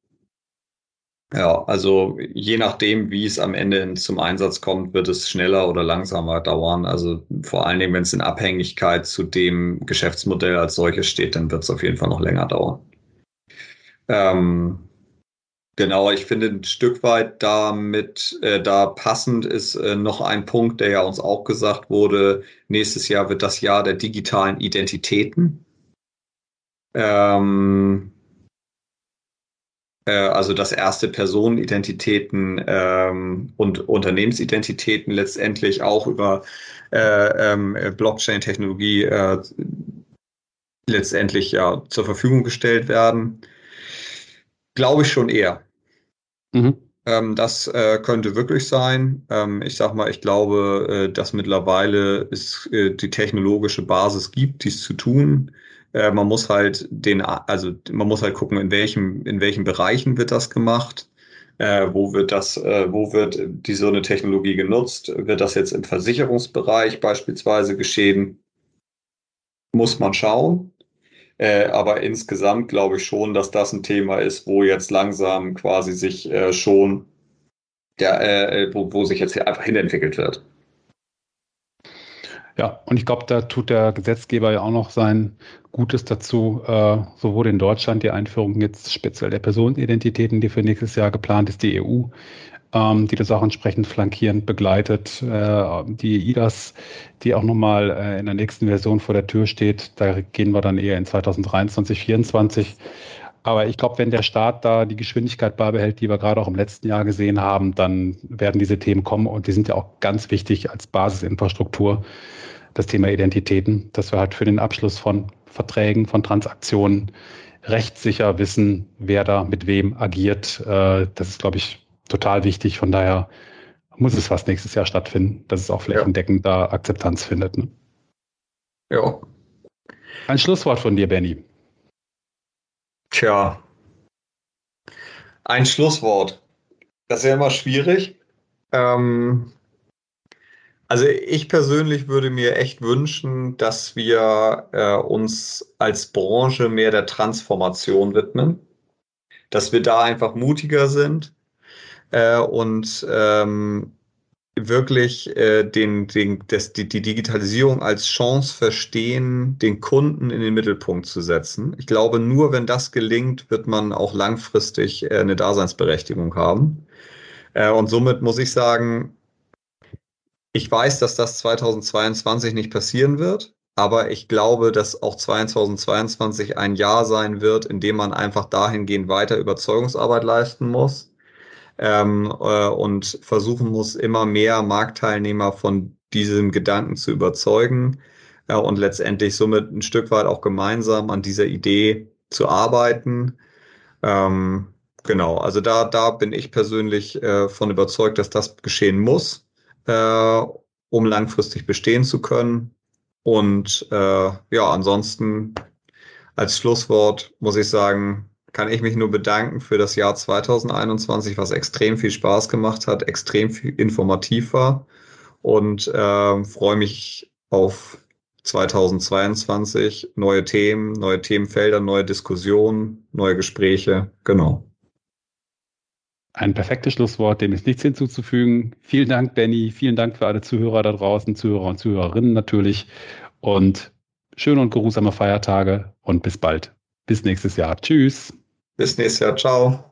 Ja, 1.32 1.62
also 1.66 2.18
je 2.34 2.58
nachdem, 2.58 3.10
wie 3.10 3.24
es 3.24 3.38
am 3.38 3.54
Ende 3.54 3.94
zum 3.94 4.18
Einsatz 4.18 4.60
kommt, 4.60 4.94
wird 4.94 5.06
es 5.06 5.30
schneller 5.30 5.68
oder 5.68 5.84
langsamer 5.84 6.40
dauern. 6.40 6.84
Also 6.84 7.24
vor 7.42 7.66
allen 7.66 7.78
Dingen, 7.78 7.92
wenn 7.94 8.02
es 8.02 8.12
in 8.12 8.20
Abhängigkeit 8.20 9.06
zu 9.06 9.22
dem 9.22 9.78
Geschäftsmodell 9.86 10.56
als 10.56 10.74
solches 10.74 11.06
steht, 11.06 11.36
dann 11.36 11.50
wird 11.50 11.62
es 11.62 11.70
auf 11.70 11.84
jeden 11.84 11.98
Fall 11.98 12.08
noch 12.08 12.20
länger 12.20 12.46
dauern. 12.46 12.80
Ähm, 14.08 14.89
Genau, 15.80 16.10
ich 16.10 16.26
finde 16.26 16.48
ein 16.48 16.62
Stück 16.62 17.02
weit 17.02 17.42
damit 17.42 18.38
äh, 18.42 18.60
da 18.60 18.84
passend 18.84 19.46
ist 19.46 19.76
äh, 19.76 19.96
noch 19.96 20.20
ein 20.20 20.44
Punkt, 20.44 20.78
der 20.82 20.90
ja 20.90 21.00
uns 21.00 21.18
auch 21.18 21.42
gesagt 21.44 21.88
wurde. 21.88 22.42
Nächstes 22.68 23.08
Jahr 23.08 23.30
wird 23.30 23.42
das 23.42 23.62
Jahr 23.62 23.82
der 23.82 23.94
digitalen 23.94 24.60
Identitäten. 24.60 25.64
Ähm, 26.92 28.12
äh, 30.04 30.12
also 30.12 30.52
das 30.52 30.72
erste 30.72 31.08
Personenidentitäten 31.08 32.62
ähm, 32.66 33.54
und 33.56 33.88
Unternehmensidentitäten 33.88 35.14
letztendlich 35.14 35.80
auch 35.80 36.06
über 36.06 36.42
äh, 36.92 37.52
ähm, 37.52 37.74
Blockchain-Technologie 37.96 39.04
äh, 39.04 39.42
letztendlich 40.86 41.52
ja 41.52 41.82
zur 41.88 42.04
Verfügung 42.04 42.44
gestellt 42.44 42.88
werden. 42.88 43.40
Glaube 44.74 45.02
ich 45.04 45.10
schon 45.10 45.30
eher. 45.30 45.64
Mhm. 46.52 46.76
Ähm, 47.06 47.34
das 47.34 47.66
äh, 47.68 47.98
könnte 48.02 48.34
wirklich 48.36 48.68
sein. 48.68 49.26
Ähm, 49.30 49.62
ich 49.62 49.76
sag 49.76 49.94
mal, 49.94 50.10
ich 50.10 50.20
glaube, 50.20 51.06
äh, 51.08 51.12
dass 51.12 51.32
mittlerweile 51.32 52.28
es 52.30 52.68
äh, 52.72 52.90
die 52.94 53.10
technologische 53.10 53.82
Basis 53.82 54.30
gibt, 54.32 54.64
dies 54.64 54.82
zu 54.82 54.92
tun. 54.94 55.50
Äh, 55.92 56.10
man 56.12 56.26
muss 56.28 56.48
halt 56.48 56.86
den, 56.90 57.22
also 57.22 57.72
man 57.90 58.06
muss 58.08 58.22
halt 58.22 58.34
gucken, 58.34 58.58
in 58.58 58.70
welchem, 58.70 59.22
in 59.26 59.40
welchen 59.40 59.64
Bereichen 59.64 60.18
wird 60.18 60.30
das 60.30 60.50
gemacht. 60.50 61.08
Äh, 61.58 61.88
wo 61.92 62.12
wird 62.12 62.32
das, 62.32 62.56
äh, 62.56 62.90
wo 62.92 63.12
wird 63.12 63.38
die 63.46 63.74
so 63.74 63.88
eine 63.88 64.02
Technologie 64.02 64.56
genutzt? 64.56 65.12
Wird 65.16 65.40
das 65.40 65.54
jetzt 65.54 65.72
im 65.72 65.84
Versicherungsbereich 65.84 67.00
beispielsweise 67.00 67.76
geschehen? 67.76 68.42
Muss 69.74 69.98
man 69.98 70.14
schauen. 70.14 70.69
Äh, 71.40 71.70
aber 71.70 72.02
insgesamt 72.02 72.68
glaube 72.68 72.98
ich 72.98 73.06
schon, 73.06 73.32
dass 73.32 73.50
das 73.50 73.72
ein 73.72 73.82
Thema 73.82 74.18
ist, 74.18 74.46
wo 74.46 74.62
jetzt 74.62 74.90
langsam 74.90 75.54
quasi 75.54 75.92
sich 75.94 76.30
äh, 76.30 76.52
schon, 76.52 77.06
der, 77.98 78.52
äh, 78.52 78.74
wo, 78.74 78.92
wo 78.92 79.06
sich 79.06 79.20
jetzt 79.20 79.40
einfach 79.40 79.64
hinentwickelt 79.64 80.18
wird. 80.18 80.44
Ja, 82.58 82.80
und 82.84 82.98
ich 82.98 83.06
glaube, 83.06 83.24
da 83.26 83.40
tut 83.40 83.70
der 83.70 83.92
Gesetzgeber 83.92 84.52
ja 84.52 84.60
auch 84.60 84.70
noch 84.70 84.90
sein 84.90 85.34
Gutes 85.72 86.04
dazu. 86.04 86.60
Äh, 86.66 86.98
so 87.16 87.32
wurde 87.32 87.48
in 87.48 87.58
Deutschland 87.58 88.02
die 88.02 88.10
Einführung 88.10 88.60
jetzt 88.60 88.92
speziell 88.92 89.30
der 89.30 89.38
Personenidentitäten, 89.38 90.42
die 90.42 90.50
für 90.50 90.62
nächstes 90.62 90.94
Jahr 90.94 91.10
geplant 91.10 91.48
ist, 91.48 91.62
die 91.62 91.80
EU 91.80 92.02
ähm, 92.72 93.08
die 93.08 93.16
das 93.16 93.30
auch 93.30 93.42
entsprechend 93.42 93.86
flankierend 93.86 94.46
begleitet. 94.46 95.22
Äh, 95.22 95.84
die 95.86 96.30
IDAS, 96.30 96.74
die 97.22 97.34
auch 97.34 97.42
nochmal 97.42 97.90
äh, 97.90 98.18
in 98.20 98.26
der 98.26 98.34
nächsten 98.34 98.66
Version 98.66 99.00
vor 99.00 99.14
der 99.14 99.26
Tür 99.26 99.46
steht, 99.46 99.92
da 99.96 100.20
gehen 100.20 100.52
wir 100.52 100.60
dann 100.60 100.78
eher 100.78 100.96
in 100.96 101.06
2023, 101.06 101.98
2024. 101.98 102.76
Aber 103.42 103.66
ich 103.66 103.76
glaube, 103.78 103.98
wenn 103.98 104.10
der 104.10 104.22
Staat 104.22 104.64
da 104.64 104.84
die 104.84 104.96
Geschwindigkeit 104.96 105.56
beibehält, 105.56 106.00
die 106.00 106.08
wir 106.08 106.18
gerade 106.18 106.40
auch 106.40 106.48
im 106.48 106.54
letzten 106.54 106.88
Jahr 106.88 107.04
gesehen 107.04 107.40
haben, 107.40 107.74
dann 107.74 108.16
werden 108.22 108.58
diese 108.58 108.78
Themen 108.78 109.02
kommen 109.02 109.26
und 109.26 109.46
die 109.46 109.52
sind 109.52 109.68
ja 109.68 109.76
auch 109.76 109.98
ganz 110.00 110.30
wichtig 110.30 110.70
als 110.70 110.86
Basisinfrastruktur, 110.86 112.04
das 112.74 112.86
Thema 112.86 113.08
Identitäten, 113.08 113.90
dass 113.94 114.12
wir 114.12 114.18
halt 114.18 114.34
für 114.34 114.44
den 114.44 114.58
Abschluss 114.58 114.98
von 114.98 115.26
Verträgen, 115.46 116.06
von 116.06 116.22
Transaktionen 116.22 117.10
rechtssicher 117.64 118.38
wissen, 118.38 118.86
wer 118.98 119.24
da 119.24 119.44
mit 119.44 119.66
wem 119.66 119.96
agiert. 119.96 120.60
Äh, 120.66 121.06
das 121.14 121.28
ist, 121.30 121.40
glaube 121.40 121.56
ich, 121.56 121.80
total 122.10 122.44
wichtig. 122.44 122.78
Von 122.78 122.92
daher 122.92 123.28
muss 123.96 124.14
es 124.14 124.28
fast 124.28 124.48
nächstes 124.48 124.74
Jahr 124.74 124.86
stattfinden, 124.86 125.44
dass 125.48 125.60
es 125.60 125.70
auch 125.70 125.82
flächendeckend 125.82 126.44
ja. 126.44 126.66
da 126.66 126.72
Akzeptanz 126.72 127.24
findet. 127.24 127.56
Ne? 127.56 127.68
Ja. 128.90 129.20
Ein 130.26 130.38
Schlusswort 130.38 130.78
von 130.78 130.96
dir, 130.96 131.08
Benny. 131.08 131.44
Tja. 133.10 133.62
Ein 135.44 135.66
Schlusswort. 135.66 136.42
Das 137.08 137.20
ist 137.20 137.26
ja 137.26 137.34
immer 137.34 137.50
schwierig. 137.50 138.20
Ähm, 138.72 139.52
also 140.86 141.06
ich 141.06 141.48
persönlich 141.48 142.08
würde 142.08 142.30
mir 142.30 142.56
echt 142.56 142.82
wünschen, 142.82 143.56
dass 143.56 143.96
wir 143.96 144.68
äh, 144.72 144.94
uns 144.96 145.74
als 145.78 146.06
Branche 146.06 146.68
mehr 146.68 146.90
der 146.90 147.06
Transformation 147.06 148.14
widmen, 148.14 148.60
dass 149.50 149.72
wir 149.72 149.82
da 149.82 150.02
einfach 150.02 150.34
mutiger 150.34 150.88
sind, 150.88 151.32
äh, 152.10 152.38
und 152.38 153.06
ähm, 153.10 153.92
wirklich 154.56 155.34
äh, 155.36 155.64
den, 155.64 156.06
den, 156.06 156.42
das, 156.48 156.72
die, 156.72 156.88
die 156.88 157.02
Digitalisierung 157.02 157.82
als 157.82 158.06
Chance 158.06 158.54
verstehen, 158.54 159.58
den 159.58 159.80
Kunden 159.80 160.30
in 160.30 160.40
den 160.40 160.54
Mittelpunkt 160.54 161.06
zu 161.06 161.20
setzen. 161.20 161.74
Ich 161.78 161.86
glaube, 161.86 162.18
nur 162.18 162.52
wenn 162.52 162.66
das 162.66 162.92
gelingt, 162.92 163.50
wird 163.50 163.66
man 163.66 163.92
auch 163.92 164.14
langfristig 164.14 165.10
äh, 165.10 165.18
eine 165.18 165.36
Daseinsberechtigung 165.36 166.34
haben. 166.34 166.86
Äh, 167.54 167.70
und 167.70 167.88
somit 167.88 168.22
muss 168.22 168.38
ich 168.38 168.52
sagen, 168.52 169.16
ich 170.52 170.70
weiß, 170.70 170.98
dass 170.98 171.14
das 171.14 171.38
2022 171.38 172.54
nicht 172.54 172.72
passieren 172.72 173.18
wird, 173.18 173.54
aber 173.76 174.10
ich 174.10 174.28
glaube, 174.28 174.72
dass 174.72 175.00
auch 175.02 175.16
2022 175.16 176.58
ein 176.58 176.74
Jahr 176.74 177.04
sein 177.04 177.40
wird, 177.40 177.66
in 177.66 177.80
dem 177.80 177.96
man 177.96 178.12
einfach 178.12 178.46
dahingehend 178.46 179.08
weiter 179.08 179.36
Überzeugungsarbeit 179.36 180.24
leisten 180.24 180.68
muss 180.68 181.09
ähm, 181.80 182.26
äh, 182.40 182.68
und 182.68 183.18
versuchen 183.22 183.70
muss, 183.70 183.96
immer 183.96 184.26
mehr 184.26 184.62
Marktteilnehmer 184.62 185.52
von 185.52 185.96
diesem 186.12 186.52
Gedanken 186.52 186.96
zu 186.96 187.10
überzeugen 187.10 188.00
äh, 188.48 188.54
und 188.54 188.78
letztendlich 188.78 189.36
somit 189.36 189.72
ein 189.72 189.82
Stück 189.82 190.10
weit 190.10 190.26
auch 190.26 190.42
gemeinsam 190.42 191.10
an 191.10 191.22
dieser 191.22 191.46
Idee 191.46 192.08
zu 192.30 192.48
arbeiten. 192.48 193.38
Ähm, 194.02 194.68
genau, 195.04 195.38
also 195.38 195.60
da, 195.60 195.84
da 195.84 196.10
bin 196.10 196.32
ich 196.32 196.52
persönlich 196.52 197.22
äh, 197.22 197.48
von 197.48 197.70
überzeugt, 197.70 198.18
dass 198.18 198.30
das 198.30 198.56
geschehen 198.58 199.00
muss, 199.00 199.46
äh, 199.86 200.42
um 200.90 201.06
langfristig 201.06 201.66
bestehen 201.66 202.04
zu 202.04 202.20
können. 202.20 202.74
Und 203.22 203.86
äh, 203.90 204.30
ja, 204.50 204.70
ansonsten 204.70 205.54
als 206.36 206.58
Schlusswort 206.58 207.34
muss 207.40 207.56
ich 207.56 207.68
sagen, 207.68 208.29
kann 208.52 208.70
ich 208.70 208.82
mich 208.82 208.96
nur 208.96 209.10
bedanken 209.10 209.60
für 209.60 209.78
das 209.78 209.96
Jahr 209.96 210.14
2021, 210.14 211.38
was 211.38 211.50
extrem 211.50 211.96
viel 211.96 212.10
Spaß 212.10 212.48
gemacht 212.48 212.86
hat, 212.86 213.02
extrem 213.04 213.50
viel 213.50 213.74
informativ 213.74 214.52
war 214.52 214.86
und 215.42 215.88
äh, 215.88 216.44
freue 216.44 216.76
mich 216.76 217.30
auf 217.50 217.98
2022, 218.42 220.12
neue 220.16 220.44
Themen, 220.44 220.92
neue 220.92 221.20
Themenfelder, 221.20 221.80
neue 221.80 222.04
Diskussionen, 222.04 223.06
neue 223.12 223.36
Gespräche. 223.36 224.10
Genau. 224.24 224.64
Ein 226.32 226.54
perfektes 226.54 226.94
Schlusswort, 226.94 227.40
dem 227.40 227.52
ist 227.52 227.66
nichts 227.66 227.82
hinzuzufügen. 227.82 228.76
Vielen 228.80 229.08
Dank, 229.08 229.34
Benny. 229.34 229.72
Vielen 229.72 229.96
Dank 229.96 230.16
für 230.16 230.26
alle 230.26 230.40
Zuhörer 230.40 230.82
da 230.82 230.92
draußen, 230.92 231.34
Zuhörer 231.34 231.66
und 231.66 231.78
Zuhörerinnen 231.78 232.32
natürlich. 232.32 232.86
Und 233.40 233.92
schöne 234.36 234.60
und 234.60 234.70
geruhsame 234.70 235.12
Feiertage 235.12 235.92
und 236.02 236.22
bis 236.22 236.38
bald. 236.38 236.74
Bis 237.06 237.24
nächstes 237.24 237.56
Jahr. 237.56 237.76
Tschüss. 237.76 238.32
Bis 238.80 238.96
nächstes 238.96 239.18
Jahr. 239.18 239.36
Ciao. 239.36 239.89